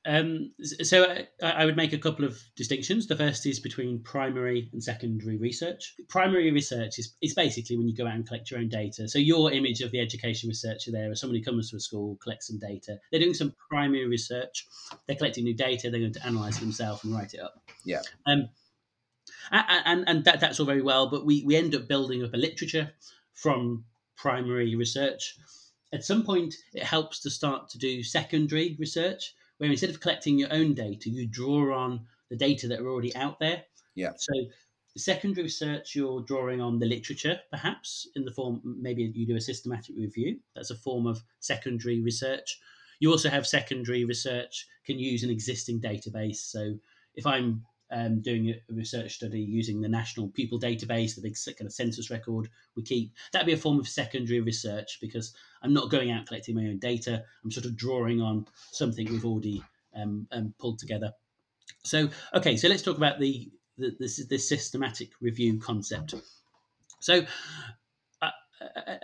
Um, 0.04 0.52
so 0.60 1.04
I, 1.42 1.50
I, 1.50 1.64
would 1.64 1.76
make 1.76 1.92
a 1.92 1.98
couple 1.98 2.24
of 2.24 2.36
distinctions. 2.56 3.06
The 3.06 3.14
first 3.14 3.46
is 3.46 3.60
between 3.60 4.02
primary 4.02 4.68
and 4.72 4.82
secondary 4.82 5.36
research. 5.36 5.94
Primary 6.08 6.50
research 6.50 6.98
is, 6.98 7.14
is 7.22 7.34
basically 7.34 7.76
when 7.76 7.88
you 7.88 7.94
go 7.94 8.06
out 8.06 8.16
and 8.16 8.26
collect 8.26 8.50
your 8.50 8.58
own 8.58 8.68
data. 8.68 9.06
So 9.08 9.20
your 9.20 9.52
image 9.52 9.80
of 9.80 9.92
the 9.92 10.00
education 10.00 10.48
researcher 10.48 10.90
there 10.90 11.12
is 11.12 11.20
someone 11.20 11.38
who 11.38 11.44
comes 11.44 11.70
to 11.70 11.76
a 11.76 11.80
school, 11.80 12.18
collects 12.20 12.48
some 12.48 12.58
data. 12.58 12.98
They're 13.10 13.20
doing 13.20 13.34
some 13.34 13.54
primary 13.70 14.06
research. 14.06 14.66
They're 15.06 15.16
collecting 15.16 15.44
new 15.44 15.54
data. 15.54 15.88
They're 15.88 16.00
going 16.00 16.14
to 16.14 16.26
analyze 16.26 16.56
it 16.56 16.60
themselves 16.62 17.04
and 17.04 17.14
write 17.14 17.34
it 17.34 17.40
up. 17.40 17.62
Yeah. 17.84 18.02
Um, 18.26 18.48
and 19.50 20.04
and 20.08 20.24
that, 20.24 20.40
that's 20.40 20.60
all 20.60 20.66
very 20.66 20.82
well, 20.82 21.08
but 21.08 21.26
we, 21.26 21.42
we 21.44 21.56
end 21.56 21.74
up 21.74 21.88
building 21.88 22.22
up 22.22 22.34
a 22.34 22.38
literature 22.38 22.92
from 23.34 23.84
primary 24.16 24.74
research. 24.74 25.36
At 25.92 26.04
some 26.04 26.24
point, 26.24 26.54
it 26.72 26.84
helps 26.84 27.20
to 27.20 27.30
start 27.30 27.68
to 27.70 27.78
do 27.78 28.02
secondary 28.02 28.76
research 28.78 29.34
where 29.58 29.70
instead 29.70 29.90
of 29.90 30.00
collecting 30.00 30.38
your 30.38 30.52
own 30.52 30.74
data, 30.74 31.10
you 31.10 31.26
draw 31.26 31.76
on 31.76 32.06
the 32.30 32.36
data 32.36 32.66
that 32.68 32.80
are 32.80 32.88
already 32.88 33.14
out 33.14 33.38
there. 33.38 33.62
Yeah. 33.94 34.12
So 34.16 34.32
secondary 34.96 35.44
research, 35.44 35.94
you're 35.94 36.22
drawing 36.22 36.60
on 36.60 36.78
the 36.78 36.86
literature, 36.86 37.40
perhaps 37.50 38.08
in 38.16 38.24
the 38.24 38.30
form 38.30 38.60
maybe 38.64 39.12
you 39.14 39.26
do 39.26 39.36
a 39.36 39.40
systematic 39.40 39.96
review. 39.96 40.38
That's 40.54 40.70
a 40.70 40.76
form 40.76 41.06
of 41.06 41.22
secondary 41.40 42.00
research. 42.00 42.58
You 43.00 43.10
also 43.10 43.28
have 43.28 43.46
secondary 43.46 44.04
research 44.04 44.66
can 44.86 44.98
use 44.98 45.22
an 45.22 45.30
existing 45.30 45.80
database. 45.80 46.36
So 46.36 46.74
if 47.14 47.26
I'm 47.26 47.64
um, 47.92 48.20
doing 48.20 48.50
a 48.50 48.72
research 48.72 49.14
study 49.14 49.40
using 49.40 49.80
the 49.80 49.88
national 49.88 50.28
pupil 50.28 50.58
database, 50.58 51.14
the 51.14 51.22
big 51.22 51.36
kind 51.46 51.66
of 51.66 51.72
census 51.72 52.10
record 52.10 52.48
we 52.74 52.82
keep. 52.82 53.12
That'd 53.32 53.46
be 53.46 53.52
a 53.52 53.58
form 53.58 53.78
of 53.78 53.86
secondary 53.86 54.40
research 54.40 54.98
because 55.00 55.34
I'm 55.62 55.74
not 55.74 55.90
going 55.90 56.10
out 56.10 56.26
collecting 56.26 56.56
my 56.56 56.62
own 56.62 56.78
data. 56.78 57.22
I'm 57.44 57.50
sort 57.50 57.66
of 57.66 57.76
drawing 57.76 58.20
on 58.20 58.46
something 58.72 59.08
we've 59.08 59.24
already 59.24 59.62
um, 59.94 60.26
um, 60.32 60.54
pulled 60.58 60.78
together. 60.78 61.12
So, 61.84 62.08
okay, 62.34 62.56
so 62.56 62.68
let's 62.68 62.82
talk 62.82 62.96
about 62.96 63.20
the, 63.20 63.50
the 63.76 63.94
this, 63.98 64.24
this 64.26 64.48
systematic 64.48 65.10
review 65.20 65.58
concept. 65.60 66.14
So, 67.00 67.26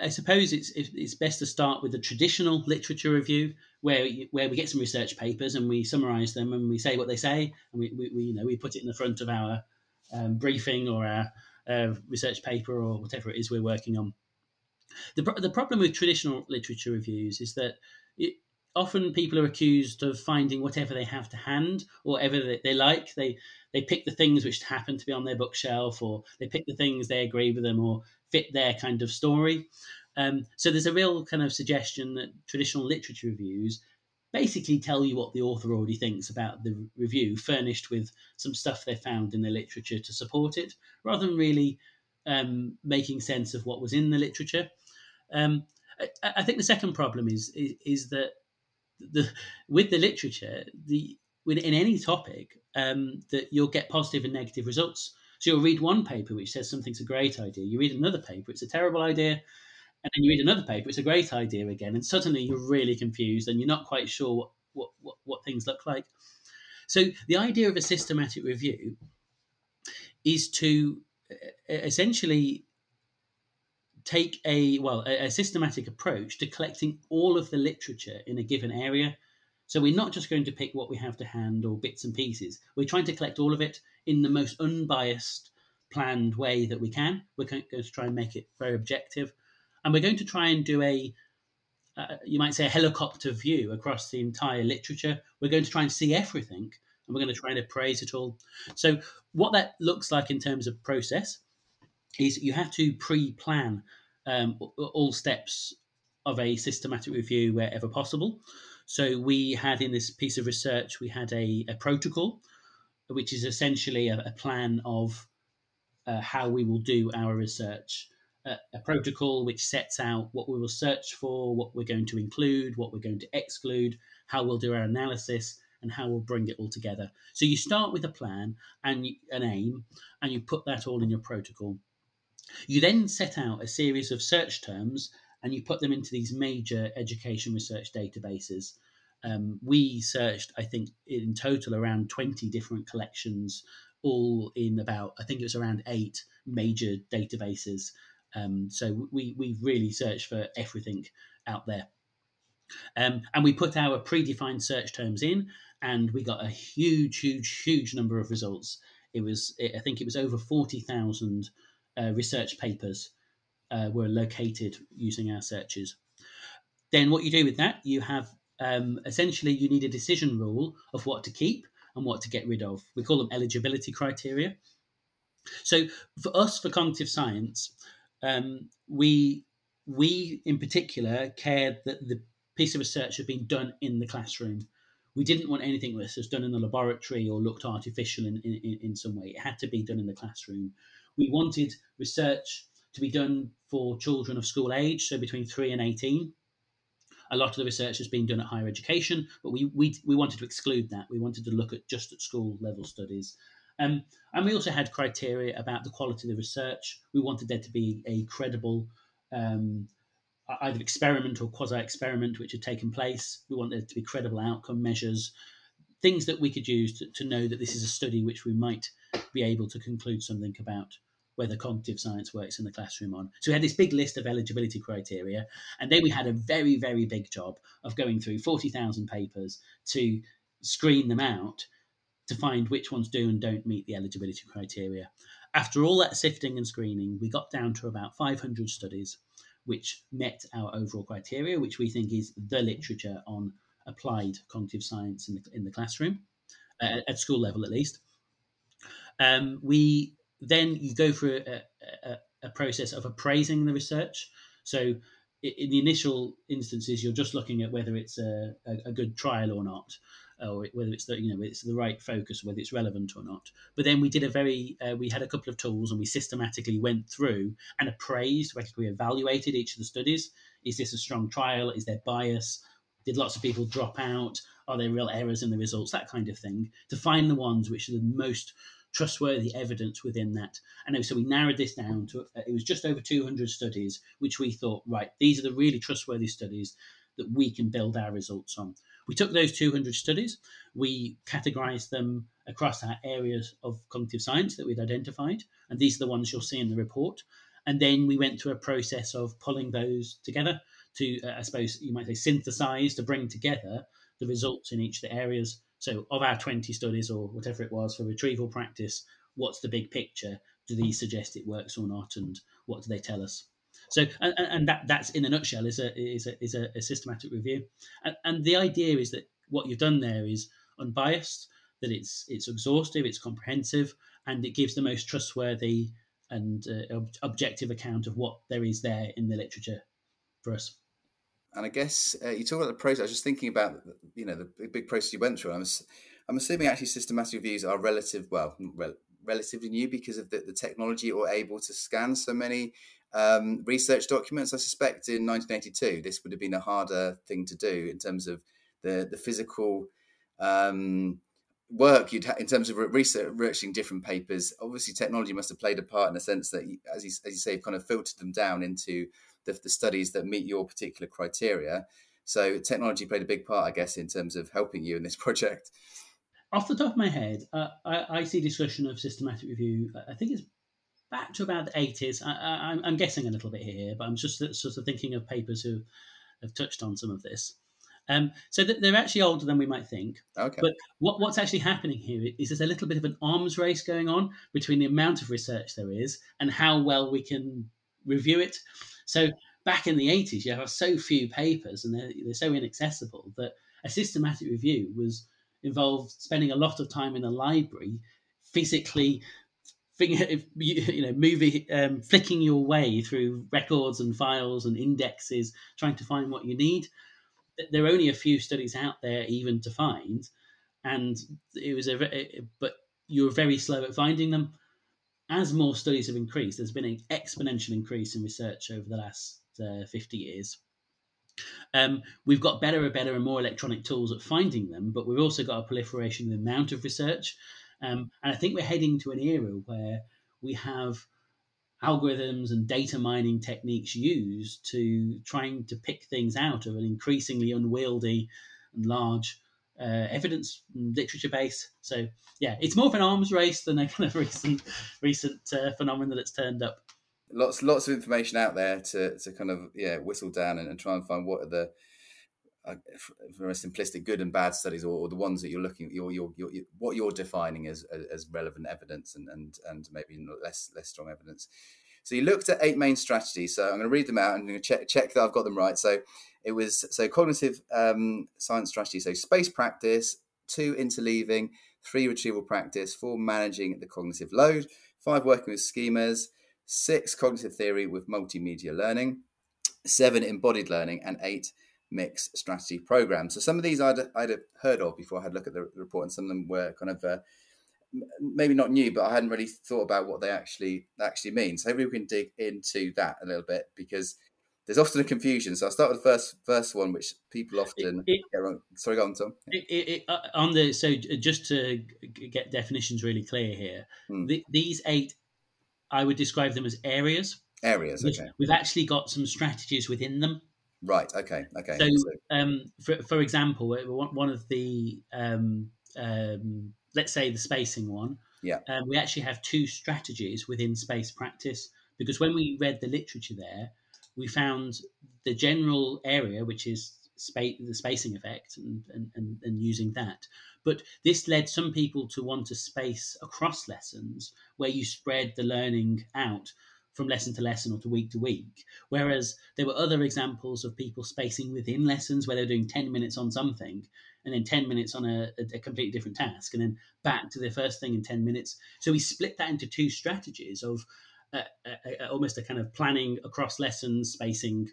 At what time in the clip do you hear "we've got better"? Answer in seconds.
422.24-422.84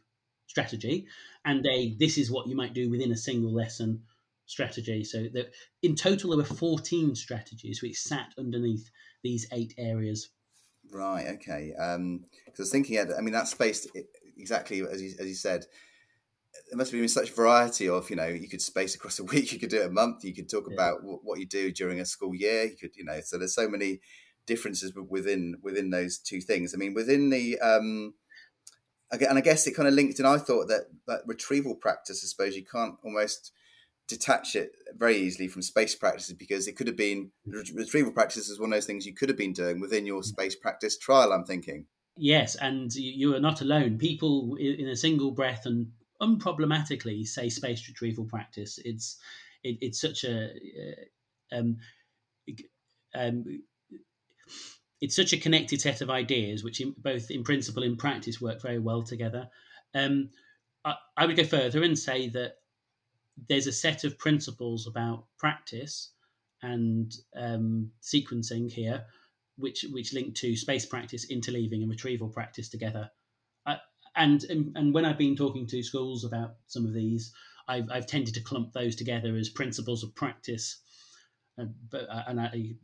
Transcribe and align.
strategy 0.47 1.07
and 1.45 1.65
a 1.65 1.95
this 1.99 2.17
is 2.17 2.29
what 2.29 2.47
you 2.47 2.55
might 2.55 2.73
do 2.73 2.89
within 2.89 3.13
a 3.13 3.17
single 3.17 3.53
lesson 3.53 4.03
strategy. 4.45 5.05
So 5.05 5.27
that 5.33 5.53
in 5.81 5.95
total 5.95 6.31
there 6.31 6.37
were 6.37 6.43
14 6.43 7.15
strategies 7.15 7.81
which 7.81 7.97
sat 7.97 8.33
underneath 8.37 8.89
these 9.23 9.47
eight 9.53 9.73
areas. 9.77 10.29
Right. 10.91 11.27
Okay. 11.35 11.73
Um, 11.79 12.25
because 12.45 12.59
I 12.59 12.63
was 12.63 12.71
thinking, 12.71 12.99
I 12.99 13.21
mean, 13.21 13.33
that's 13.33 13.51
space 13.51 13.87
exactly 14.37 14.81
as 14.81 15.01
you, 15.01 15.13
as 15.17 15.27
you 15.27 15.33
said 15.33 15.65
there 16.69 16.77
must 16.77 16.91
have 16.91 16.99
been 16.99 17.07
such 17.07 17.31
variety 17.31 17.87
of 17.87 18.09
you 18.09 18.15
know 18.15 18.27
you 18.27 18.47
could 18.47 18.61
space 18.61 18.95
across 18.95 19.19
a 19.19 19.23
week 19.33 19.51
you 19.51 19.59
could 19.59 19.69
do 19.69 19.81
it 19.81 19.87
a 19.87 19.91
month 19.91 20.23
you 20.23 20.33
could 20.33 20.49
talk 20.49 20.65
yeah. 20.69 20.73
about 20.73 20.99
what 21.03 21.39
you 21.39 21.45
do 21.45 21.71
during 21.71 21.99
a 21.99 22.05
school 22.05 22.35
year 22.35 22.63
you 22.63 22.75
could 22.75 22.95
you 22.95 23.03
know 23.03 23.19
so 23.21 23.37
there's 23.37 23.55
so 23.55 23.67
many 23.67 23.99
differences 24.45 24.93
within 25.09 25.55
within 25.63 25.89
those 25.89 26.17
two 26.19 26.41
things. 26.41 26.73
I 26.73 26.77
mean 26.77 26.93
within 26.93 27.29
the 27.29 27.59
um 27.59 28.13
and 29.11 29.37
i 29.37 29.41
guess 29.41 29.65
it 29.65 29.75
kind 29.75 29.87
of 29.87 29.93
linked 29.93 30.19
and 30.19 30.27
i 30.27 30.37
thought 30.37 30.67
that 30.67 30.87
that 31.07 31.21
retrieval 31.25 31.75
practice 31.75 32.21
i 32.23 32.27
suppose 32.27 32.55
you 32.55 32.65
can't 32.65 32.95
almost 33.03 33.51
detach 34.07 34.55
it 34.55 34.71
very 34.97 35.15
easily 35.15 35.47
from 35.47 35.61
space 35.61 35.95
practices 35.95 36.33
because 36.33 36.67
it 36.67 36.75
could 36.75 36.87
have 36.87 36.97
been 36.97 37.31
retrieval 37.73 38.11
practice 38.11 38.49
is 38.49 38.59
one 38.59 38.71
of 38.71 38.75
those 38.75 38.85
things 38.85 39.05
you 39.05 39.13
could 39.13 39.29
have 39.29 39.37
been 39.37 39.53
doing 39.53 39.79
within 39.79 40.05
your 40.05 40.21
space 40.21 40.55
practice 40.55 40.97
trial 40.97 41.31
i'm 41.31 41.45
thinking. 41.45 41.85
Yes 42.17 42.55
and 42.55 42.93
you 42.93 43.35
are 43.35 43.39
not 43.39 43.61
alone. 43.61 43.97
People 43.97 44.55
in 44.59 44.87
a 44.87 44.95
single 44.95 45.31
breath 45.31 45.65
and 45.65 45.87
unproblematically 46.21 47.27
say 47.27 47.49
space 47.49 47.87
retrieval 47.87 48.25
practice. 48.25 48.79
It's 48.83 49.17
it, 49.63 49.77
it's 49.81 50.01
such 50.01 50.23
a 50.23 50.51
uh, 50.51 51.55
um, 51.57 51.77
um, 53.13 53.61
it's 55.01 55.15
such 55.15 55.33
a 55.33 55.37
connected 55.37 55.81
set 55.81 56.01
of 56.01 56.09
ideas, 56.09 56.63
which 56.63 56.81
in, 56.81 56.95
both 56.97 57.29
in 57.29 57.43
principle 57.43 57.83
and 57.83 57.97
practice 57.97 58.41
work 58.41 58.61
very 58.61 58.79
well 58.79 59.03
together. 59.03 59.49
Um, 59.93 60.29
I, 60.83 60.95
I 61.17 61.25
would 61.25 61.37
go 61.37 61.43
further 61.43 61.83
and 61.83 61.97
say 61.97 62.29
that 62.29 62.55
there's 63.49 63.67
a 63.67 63.71
set 63.71 64.03
of 64.03 64.17
principles 64.17 64.87
about 64.87 65.25
practice 65.37 66.11
and 66.61 67.13
um, 67.35 67.91
sequencing 68.01 68.71
here, 68.71 69.05
which 69.57 69.85
which 69.91 70.13
link 70.13 70.35
to 70.35 70.55
space 70.55 70.85
practice, 70.85 71.31
interleaving, 71.31 71.81
and 71.81 71.89
retrieval 71.89 72.29
practice 72.29 72.69
together 72.69 73.09
and, 73.65 73.79
and 74.15 74.43
and 74.75 74.93
when 74.93 75.05
I've 75.05 75.17
been 75.17 75.35
talking 75.35 75.67
to 75.67 75.83
schools 75.83 76.23
about 76.23 76.55
some 76.67 76.85
of 76.85 76.93
these, 76.93 77.33
I've, 77.67 77.89
I've 77.91 78.07
tended 78.07 78.33
to 78.35 78.41
clump 78.41 78.73
those 78.73 78.95
together 78.95 79.35
as 79.35 79.49
principles 79.49 80.03
of 80.03 80.15
practice, 80.15 80.81
uh, 81.59 81.65
but 81.89 82.09
uh, 82.09 82.23
and 82.27 82.39
I, 82.39 82.75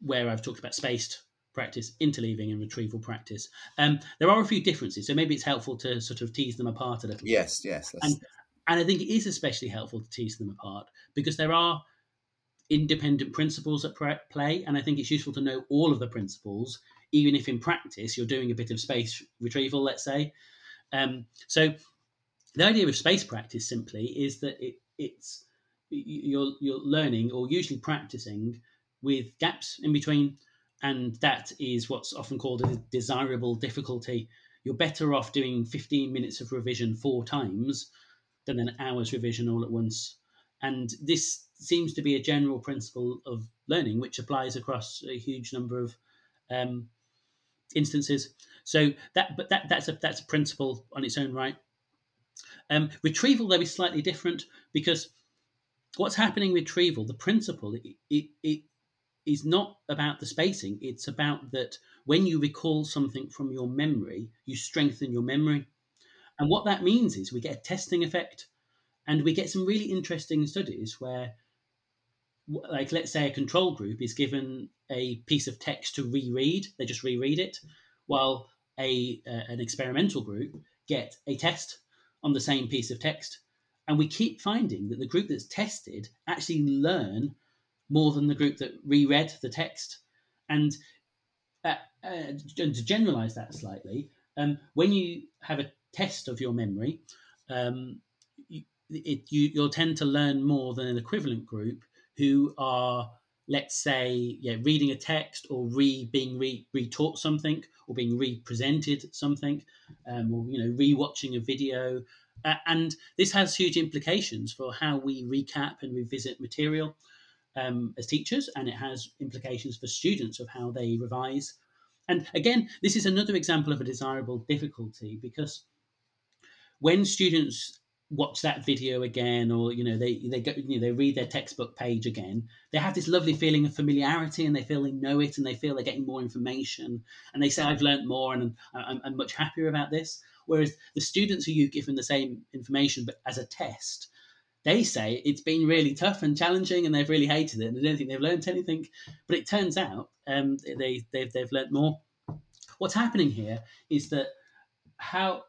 where 0.00 0.28
I've 0.28 0.42
talked 0.42 0.58
about 0.58 0.74
spaced 0.74 1.22
practice, 1.54 1.92
interleaving, 2.00 2.50
and 2.50 2.60
retrieval 2.60 2.98
practice. 2.98 3.48
Um, 3.78 4.00
there 4.18 4.30
are 4.30 4.40
a 4.40 4.44
few 4.44 4.62
differences, 4.62 5.06
so 5.06 5.14
maybe 5.14 5.34
it's 5.34 5.44
helpful 5.44 5.76
to 5.78 6.00
sort 6.00 6.22
of 6.22 6.32
tease 6.32 6.56
them 6.56 6.66
apart 6.66 7.04
a 7.04 7.08
little. 7.08 7.26
Yes, 7.26 7.60
bit. 7.60 7.70
yes, 7.70 7.94
and 8.02 8.14
and 8.68 8.80
I 8.80 8.84
think 8.84 9.00
it 9.00 9.12
is 9.12 9.26
especially 9.26 9.68
helpful 9.68 10.00
to 10.00 10.10
tease 10.10 10.38
them 10.38 10.50
apart 10.50 10.86
because 11.14 11.36
there 11.36 11.52
are 11.52 11.82
independent 12.70 13.32
principles 13.32 13.84
at 13.84 13.94
play, 14.30 14.64
and 14.66 14.76
I 14.76 14.82
think 14.82 14.98
it's 14.98 15.10
useful 15.10 15.32
to 15.34 15.40
know 15.40 15.64
all 15.68 15.92
of 15.92 15.98
the 15.98 16.06
principles, 16.06 16.80
even 17.12 17.34
if 17.34 17.48
in 17.48 17.58
practice 17.58 18.16
you're 18.16 18.26
doing 18.26 18.50
a 18.50 18.54
bit 18.54 18.70
of 18.70 18.80
space 18.80 19.22
retrieval, 19.40 19.82
let's 19.82 20.04
say, 20.04 20.32
um, 20.92 21.26
so 21.46 21.74
the 22.54 22.64
idea 22.64 22.86
of 22.86 22.96
space 22.96 23.24
practice 23.24 23.68
simply 23.68 24.04
is 24.04 24.40
that 24.40 24.56
it, 24.64 24.76
it's 24.98 25.44
you're 25.90 26.52
you're 26.60 26.80
learning 26.80 27.30
or 27.32 27.48
usually 27.50 27.78
practicing 27.78 28.60
with 29.02 29.26
gaps 29.38 29.80
in 29.82 29.92
between, 29.92 30.38
and 30.82 31.16
that 31.16 31.52
is 31.58 31.90
what's 31.90 32.12
often 32.12 32.38
called 32.38 32.62
a 32.62 32.76
desirable 32.90 33.54
difficulty. 33.54 34.28
You're 34.64 34.74
better 34.74 35.12
off 35.12 35.32
doing 35.32 35.64
15 35.64 36.12
minutes 36.12 36.40
of 36.40 36.52
revision 36.52 36.94
four 36.94 37.24
times 37.24 37.90
than 38.46 38.60
an 38.60 38.76
hour's 38.78 39.12
revision 39.12 39.48
all 39.48 39.64
at 39.64 39.70
once. 39.70 40.16
And 40.62 40.90
this 41.02 41.46
seems 41.54 41.94
to 41.94 42.02
be 42.02 42.14
a 42.14 42.22
general 42.22 42.60
principle 42.60 43.20
of 43.26 43.48
learning, 43.66 43.98
which 43.98 44.20
applies 44.20 44.54
across 44.54 45.02
a 45.08 45.18
huge 45.18 45.52
number 45.52 45.80
of 45.80 45.96
um, 46.50 46.88
instances. 47.74 48.34
So 48.64 48.92
that, 49.14 49.36
but 49.36 49.48
that 49.50 49.68
that's 49.68 49.88
a 49.88 49.92
that's 50.00 50.20
a 50.20 50.26
principle 50.26 50.86
on 50.92 51.04
its 51.04 51.18
own 51.18 51.32
right. 51.32 51.56
Um, 52.70 52.90
retrieval 53.02 53.48
though 53.48 53.60
is 53.60 53.74
slightly 53.74 54.02
different 54.02 54.44
because 54.72 55.10
what's 55.96 56.14
happening 56.14 56.52
with 56.52 56.62
retrieval, 56.62 57.04
the 57.04 57.14
principle, 57.14 57.74
it, 57.74 57.82
it, 58.08 58.30
it 58.42 58.62
is 59.26 59.44
not 59.44 59.78
about 59.88 60.20
the 60.20 60.26
spacing. 60.26 60.78
It's 60.80 61.08
about 61.08 61.50
that 61.52 61.76
when 62.04 62.26
you 62.26 62.40
recall 62.40 62.84
something 62.84 63.28
from 63.28 63.52
your 63.52 63.68
memory, 63.68 64.30
you 64.46 64.56
strengthen 64.56 65.12
your 65.12 65.22
memory. 65.22 65.66
And 66.38 66.48
what 66.48 66.64
that 66.64 66.82
means 66.82 67.16
is 67.16 67.32
we 67.32 67.40
get 67.40 67.56
a 67.56 67.60
testing 67.60 68.02
effect 68.02 68.48
and 69.06 69.22
we 69.22 69.34
get 69.34 69.50
some 69.50 69.66
really 69.66 69.86
interesting 69.86 70.46
studies 70.46 71.00
where 71.00 71.34
like 72.70 72.92
let's 72.92 73.12
say 73.12 73.26
a 73.26 73.34
control 73.34 73.74
group 73.74 74.02
is 74.02 74.14
given 74.14 74.68
a 74.90 75.16
piece 75.26 75.48
of 75.48 75.58
text 75.58 75.94
to 75.94 76.10
reread 76.10 76.66
they 76.78 76.84
just 76.84 77.02
reread 77.02 77.38
it 77.38 77.58
while 78.06 78.48
a 78.78 79.20
uh, 79.26 79.52
an 79.52 79.60
experimental 79.60 80.22
group 80.22 80.60
get 80.88 81.16
a 81.26 81.36
test 81.36 81.78
on 82.22 82.32
the 82.32 82.40
same 82.40 82.68
piece 82.68 82.90
of 82.90 83.00
text, 83.00 83.38
and 83.88 83.98
we 83.98 84.06
keep 84.06 84.40
finding 84.40 84.88
that 84.88 84.98
the 84.98 85.06
group 85.06 85.28
that's 85.28 85.46
tested 85.46 86.08
actually 86.28 86.62
learn 86.64 87.34
more 87.90 88.12
than 88.12 88.28
the 88.28 88.34
group 88.34 88.58
that 88.58 88.72
reread 88.86 89.32
the 89.42 89.48
text. 89.48 89.98
And 90.48 90.72
uh, 91.64 91.74
uh, 92.04 92.32
to 92.56 92.84
generalize 92.84 93.34
that 93.34 93.54
slightly, 93.54 94.10
um, 94.36 94.58
when 94.74 94.92
you 94.92 95.22
have 95.40 95.58
a 95.58 95.72
test 95.92 96.28
of 96.28 96.40
your 96.40 96.52
memory, 96.52 97.00
um, 97.50 98.00
you, 98.48 98.62
you, 98.88 99.50
you'll 99.54 99.68
tend 99.68 99.98
to 99.98 100.04
learn 100.04 100.44
more 100.44 100.74
than 100.74 100.86
an 100.86 100.98
equivalent 100.98 101.46
group 101.46 101.82
who 102.22 102.54
are 102.56 103.10
let's 103.48 103.82
say, 103.82 104.38
yeah, 104.40 104.54
reading 104.62 104.92
a 104.92 104.96
text 104.96 105.48
or 105.50 105.66
re 105.66 106.08
being 106.12 106.38
re 106.38 106.64
retaught 106.74 107.18
something 107.18 107.64
or 107.88 107.94
being 107.94 108.16
represented 108.16 109.12
something, 109.12 109.60
um, 110.06 110.32
or 110.32 110.46
you 110.48 110.58
know, 110.58 110.70
rewatching 110.76 111.36
a 111.36 111.40
video, 111.40 112.00
uh, 112.44 112.54
and 112.66 112.94
this 113.18 113.32
has 113.32 113.56
huge 113.56 113.76
implications 113.76 114.52
for 114.52 114.72
how 114.72 114.98
we 114.98 115.24
recap 115.24 115.76
and 115.82 115.96
revisit 115.96 116.40
material 116.40 116.96
um, 117.56 117.92
as 117.98 118.06
teachers, 118.06 118.48
and 118.54 118.68
it 118.68 118.76
has 118.86 119.10
implications 119.20 119.76
for 119.76 119.88
students 119.88 120.38
of 120.38 120.48
how 120.48 120.70
they 120.70 120.96
revise. 120.96 121.54
and 122.08 122.28
again, 122.34 122.68
this 122.82 122.94
is 122.96 123.06
another 123.06 123.34
example 123.34 123.72
of 123.72 123.80
a 123.80 123.90
desirable 123.92 124.38
difficulty 124.48 125.18
because 125.20 125.64
when 126.78 127.04
students 127.04 127.81
watch 128.12 128.42
that 128.42 128.64
video 128.66 129.02
again 129.02 129.50
or 129.50 129.72
you 129.72 129.82
know 129.82 129.96
they 129.96 130.20
they 130.30 130.40
go 130.40 130.52
you 130.56 130.78
know 130.78 130.86
they 130.86 130.92
read 130.92 131.14
their 131.14 131.26
textbook 131.26 131.76
page 131.76 132.06
again. 132.06 132.48
They 132.70 132.78
have 132.78 132.94
this 132.94 133.08
lovely 133.08 133.34
feeling 133.34 133.64
of 133.64 133.74
familiarity 133.74 134.44
and 134.44 134.54
they 134.54 134.62
feel 134.62 134.82
they 134.82 134.92
know 134.92 135.20
it 135.20 135.38
and 135.38 135.46
they 135.46 135.54
feel 135.54 135.74
they're 135.74 135.84
getting 135.84 136.06
more 136.06 136.20
information. 136.20 137.02
And 137.32 137.42
they 137.42 137.48
say 137.48 137.62
i've 137.62 137.82
learned 137.82 138.06
more 138.06 138.34
and 138.34 138.54
I'm, 138.74 139.00
I'm 139.04 139.16
much 139.16 139.34
happier 139.34 139.68
about 139.68 139.90
this. 139.90 140.22
Whereas 140.46 140.72
the 140.94 141.00
students 141.00 141.46
who 141.46 141.52
you've 141.52 141.72
given 141.72 141.94
the 141.94 142.02
same 142.02 142.42
information 142.52 143.04
but 143.06 143.20
as 143.26 143.38
a 143.38 143.46
test 143.46 144.08
they 144.64 144.84
say 144.84 145.20
it's 145.24 145.40
been 145.40 145.66
really 145.66 145.94
tough 145.94 146.22
and 146.22 146.36
challenging 146.36 146.86
and 146.86 146.94
they've 146.94 147.08
really 147.08 147.26
hated 147.26 147.60
it 147.60 147.66
and 147.66 147.76
they 147.76 147.82
don't 147.82 147.96
think 147.96 148.10
they've 148.10 148.20
learned 148.20 148.46
anything. 148.46 148.86
But 149.26 149.38
it 149.38 149.48
turns 149.48 149.76
out 149.76 150.10
um, 150.26 150.58
they, 150.78 151.02
they've, 151.12 151.32
they've 151.32 151.50
learned 151.50 151.72
more. 151.72 151.98
What's 152.78 152.94
happening 152.94 153.30
here 153.30 153.60
is 153.90 154.10
that 154.10 154.28
how 154.98 155.44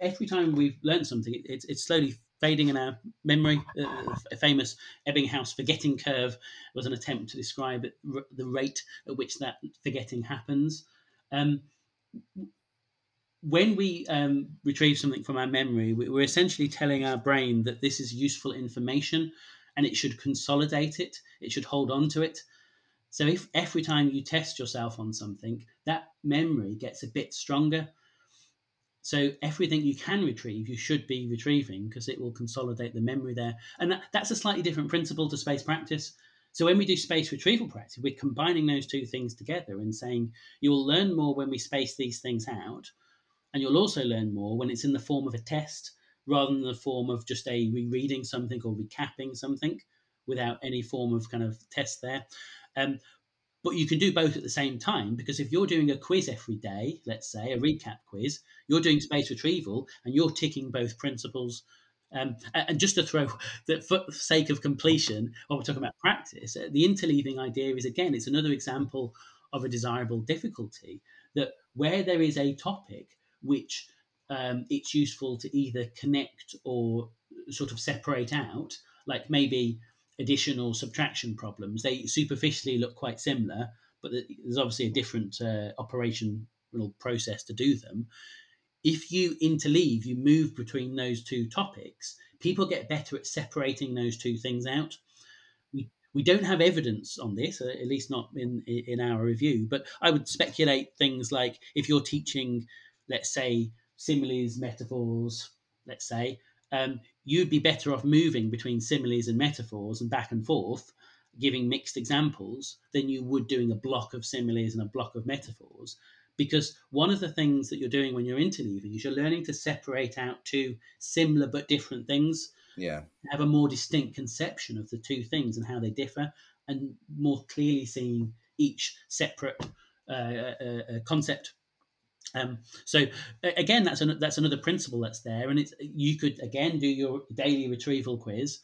every 0.00 0.26
time 0.26 0.54
we've 0.54 0.78
learned 0.82 1.06
something, 1.06 1.34
it, 1.34 1.42
it's, 1.44 1.64
it's 1.66 1.86
slowly 1.86 2.14
fading 2.40 2.68
in 2.68 2.76
our 2.76 2.98
memory. 3.24 3.60
Uh, 3.78 4.14
a 4.32 4.36
famous 4.36 4.76
Ebbinghaus 5.08 5.54
forgetting 5.54 5.98
curve 5.98 6.36
was 6.74 6.86
an 6.86 6.92
attempt 6.92 7.30
to 7.30 7.36
describe 7.36 7.86
r- 8.14 8.22
the 8.34 8.46
rate 8.46 8.82
at 9.08 9.16
which 9.16 9.38
that 9.38 9.56
forgetting 9.82 10.22
happens. 10.22 10.84
Um, 11.32 11.62
when 13.42 13.76
we 13.76 14.04
um, 14.08 14.48
retrieve 14.64 14.98
something 14.98 15.22
from 15.22 15.36
our 15.36 15.46
memory, 15.46 15.92
we're 15.92 16.22
essentially 16.22 16.68
telling 16.68 17.04
our 17.04 17.16
brain 17.16 17.62
that 17.64 17.80
this 17.80 18.00
is 18.00 18.12
useful 18.12 18.52
information 18.52 19.32
and 19.76 19.86
it 19.86 19.96
should 19.96 20.20
consolidate 20.20 20.98
it, 20.98 21.16
it 21.40 21.52
should 21.52 21.64
hold 21.64 21.90
on 21.90 22.08
to 22.10 22.22
it. 22.22 22.40
So 23.10 23.26
if 23.26 23.48
every 23.54 23.82
time 23.82 24.10
you 24.10 24.22
test 24.22 24.58
yourself 24.58 24.98
on 24.98 25.12
something, 25.12 25.64
that 25.86 26.08
memory 26.24 26.74
gets 26.74 27.04
a 27.04 27.08
bit 27.08 27.32
stronger 27.32 27.88
so 29.08 29.30
everything 29.40 29.80
you 29.80 29.96
can 29.96 30.22
retrieve, 30.22 30.68
you 30.68 30.76
should 30.76 31.06
be 31.06 31.26
retrieving 31.30 31.88
because 31.88 32.10
it 32.10 32.20
will 32.20 32.30
consolidate 32.30 32.92
the 32.92 33.00
memory 33.00 33.32
there. 33.32 33.54
And 33.78 33.90
that, 33.90 34.02
that's 34.12 34.30
a 34.30 34.36
slightly 34.36 34.60
different 34.60 34.90
principle 34.90 35.30
to 35.30 35.36
space 35.38 35.62
practice. 35.62 36.12
So 36.52 36.66
when 36.66 36.76
we 36.76 36.84
do 36.84 36.94
space 36.94 37.32
retrieval 37.32 37.68
practice, 37.68 37.96
we're 38.02 38.12
combining 38.20 38.66
those 38.66 38.86
two 38.86 39.06
things 39.06 39.34
together 39.34 39.78
and 39.78 39.94
saying 39.94 40.32
you 40.60 40.70
will 40.70 40.84
learn 40.84 41.16
more 41.16 41.34
when 41.34 41.48
we 41.48 41.56
space 41.56 41.96
these 41.96 42.20
things 42.20 42.46
out, 42.48 42.84
and 43.54 43.62
you'll 43.62 43.78
also 43.78 44.04
learn 44.04 44.34
more 44.34 44.58
when 44.58 44.68
it's 44.68 44.84
in 44.84 44.92
the 44.92 44.98
form 44.98 45.26
of 45.26 45.32
a 45.32 45.38
test 45.38 45.92
rather 46.26 46.52
than 46.52 46.60
the 46.60 46.74
form 46.74 47.08
of 47.08 47.26
just 47.26 47.48
a 47.48 47.70
rereading 47.72 48.24
something 48.24 48.60
or 48.62 48.74
recapping 48.76 49.34
something 49.34 49.80
without 50.26 50.58
any 50.62 50.82
form 50.82 51.14
of 51.14 51.30
kind 51.30 51.42
of 51.42 51.56
test 51.70 52.02
there. 52.02 52.26
Um, 52.76 52.98
but 53.64 53.74
you 53.74 53.86
can 53.86 53.98
do 53.98 54.12
both 54.12 54.36
at 54.36 54.42
the 54.42 54.48
same 54.48 54.78
time 54.78 55.16
because 55.16 55.40
if 55.40 55.50
you're 55.50 55.66
doing 55.66 55.90
a 55.90 55.96
quiz 55.96 56.28
every 56.28 56.56
day, 56.56 57.00
let's 57.06 57.30
say 57.30 57.52
a 57.52 57.58
recap 57.58 57.98
quiz, 58.08 58.40
you're 58.68 58.80
doing 58.80 59.00
space 59.00 59.30
retrieval 59.30 59.88
and 60.04 60.14
you're 60.14 60.30
ticking 60.30 60.70
both 60.70 60.98
principles. 60.98 61.64
Um, 62.12 62.36
and 62.54 62.78
just 62.78 62.94
to 62.94 63.02
throw 63.02 63.26
that 63.66 63.84
for 63.84 64.04
the 64.06 64.12
sake 64.12 64.50
of 64.50 64.62
completion, 64.62 65.32
while 65.46 65.58
we're 65.58 65.64
talking 65.64 65.82
about 65.82 65.98
practice, 65.98 66.56
uh, 66.56 66.68
the 66.70 66.84
interleaving 66.84 67.38
idea 67.38 67.74
is 67.74 67.84
again, 67.84 68.14
it's 68.14 68.28
another 68.28 68.52
example 68.52 69.14
of 69.52 69.64
a 69.64 69.68
desirable 69.68 70.20
difficulty 70.20 71.00
that 71.34 71.52
where 71.74 72.02
there 72.02 72.22
is 72.22 72.38
a 72.38 72.54
topic 72.54 73.08
which 73.42 73.88
um, 74.30 74.66
it's 74.68 74.94
useful 74.94 75.38
to 75.38 75.56
either 75.56 75.86
connect 75.98 76.54
or 76.64 77.10
sort 77.50 77.72
of 77.72 77.80
separate 77.80 78.32
out, 78.32 78.76
like 79.06 79.30
maybe 79.30 79.80
addition 80.18 80.58
or 80.58 80.74
subtraction 80.74 81.36
problems. 81.36 81.82
They 81.82 82.04
superficially 82.04 82.78
look 82.78 82.94
quite 82.94 83.20
similar, 83.20 83.68
but 84.02 84.12
there's 84.12 84.58
obviously 84.58 84.86
a 84.86 84.92
different 84.92 85.40
uh, 85.40 85.70
operational 85.78 86.40
process 86.98 87.44
to 87.44 87.52
do 87.52 87.76
them. 87.76 88.06
If 88.84 89.10
you 89.10 89.36
interleave, 89.42 90.04
you 90.04 90.16
move 90.16 90.54
between 90.54 90.96
those 90.96 91.24
two 91.24 91.48
topics, 91.48 92.16
people 92.40 92.66
get 92.66 92.88
better 92.88 93.16
at 93.16 93.26
separating 93.26 93.94
those 93.94 94.16
two 94.16 94.36
things 94.36 94.66
out. 94.66 94.96
We, 95.72 95.90
we 96.14 96.22
don't 96.22 96.44
have 96.44 96.60
evidence 96.60 97.18
on 97.18 97.34
this, 97.34 97.60
uh, 97.60 97.66
at 97.66 97.88
least 97.88 98.10
not 98.10 98.30
in, 98.36 98.62
in 98.66 99.00
our 99.00 99.22
review, 99.22 99.66
but 99.68 99.86
I 100.00 100.10
would 100.10 100.28
speculate 100.28 100.96
things 100.96 101.32
like 101.32 101.58
if 101.74 101.88
you're 101.88 102.00
teaching, 102.00 102.66
let's 103.08 103.32
say, 103.32 103.70
similes, 103.96 104.58
metaphors, 104.58 105.50
let's 105.86 106.06
say, 106.06 106.38
um, 106.70 107.00
you'd 107.28 107.50
be 107.50 107.58
better 107.58 107.92
off 107.92 108.04
moving 108.04 108.48
between 108.48 108.80
similes 108.80 109.28
and 109.28 109.36
metaphors 109.36 110.00
and 110.00 110.08
back 110.08 110.32
and 110.32 110.44
forth, 110.46 110.92
giving 111.38 111.68
mixed 111.68 111.96
examples, 111.96 112.78
than 112.92 113.08
you 113.08 113.22
would 113.22 113.46
doing 113.46 113.70
a 113.70 113.76
block 113.76 114.14
of 114.14 114.24
similes 114.24 114.72
and 114.72 114.82
a 114.82 114.86
block 114.86 115.14
of 115.14 115.26
metaphors. 115.26 115.96
Because 116.38 116.76
one 116.90 117.10
of 117.10 117.20
the 117.20 117.28
things 117.28 117.68
that 117.68 117.78
you're 117.78 117.88
doing 117.88 118.14
when 118.14 118.24
you're 118.24 118.38
interleaving 118.38 118.94
is 118.94 119.04
you're 119.04 119.12
learning 119.12 119.44
to 119.44 119.52
separate 119.52 120.16
out 120.16 120.44
two 120.44 120.76
similar 121.00 121.46
but 121.46 121.68
different 121.68 122.06
things. 122.06 122.52
Yeah. 122.76 123.02
Have 123.30 123.40
a 123.40 123.46
more 123.46 123.68
distinct 123.68 124.14
conception 124.14 124.78
of 124.78 124.88
the 124.88 124.98
two 124.98 125.22
things 125.22 125.56
and 125.56 125.66
how 125.66 125.80
they 125.80 125.90
differ, 125.90 126.32
and 126.66 126.94
more 127.14 127.44
clearly 127.48 127.84
seeing 127.84 128.32
each 128.56 128.96
separate 129.08 129.56
uh, 130.08 130.12
uh, 130.12 130.64
uh, 130.64 130.98
concept 131.04 131.52
um, 132.34 132.58
so 132.84 133.06
again, 133.42 133.84
that's 133.84 134.00
an, 134.00 134.18
that's 134.20 134.38
another 134.38 134.56
principle 134.56 135.00
that's 135.00 135.20
there, 135.20 135.48
and 135.48 135.58
it's 135.58 135.72
you 135.80 136.18
could 136.18 136.40
again 136.42 136.78
do 136.78 136.86
your 136.86 137.22
daily 137.34 137.68
retrieval 137.68 138.18
quiz, 138.18 138.60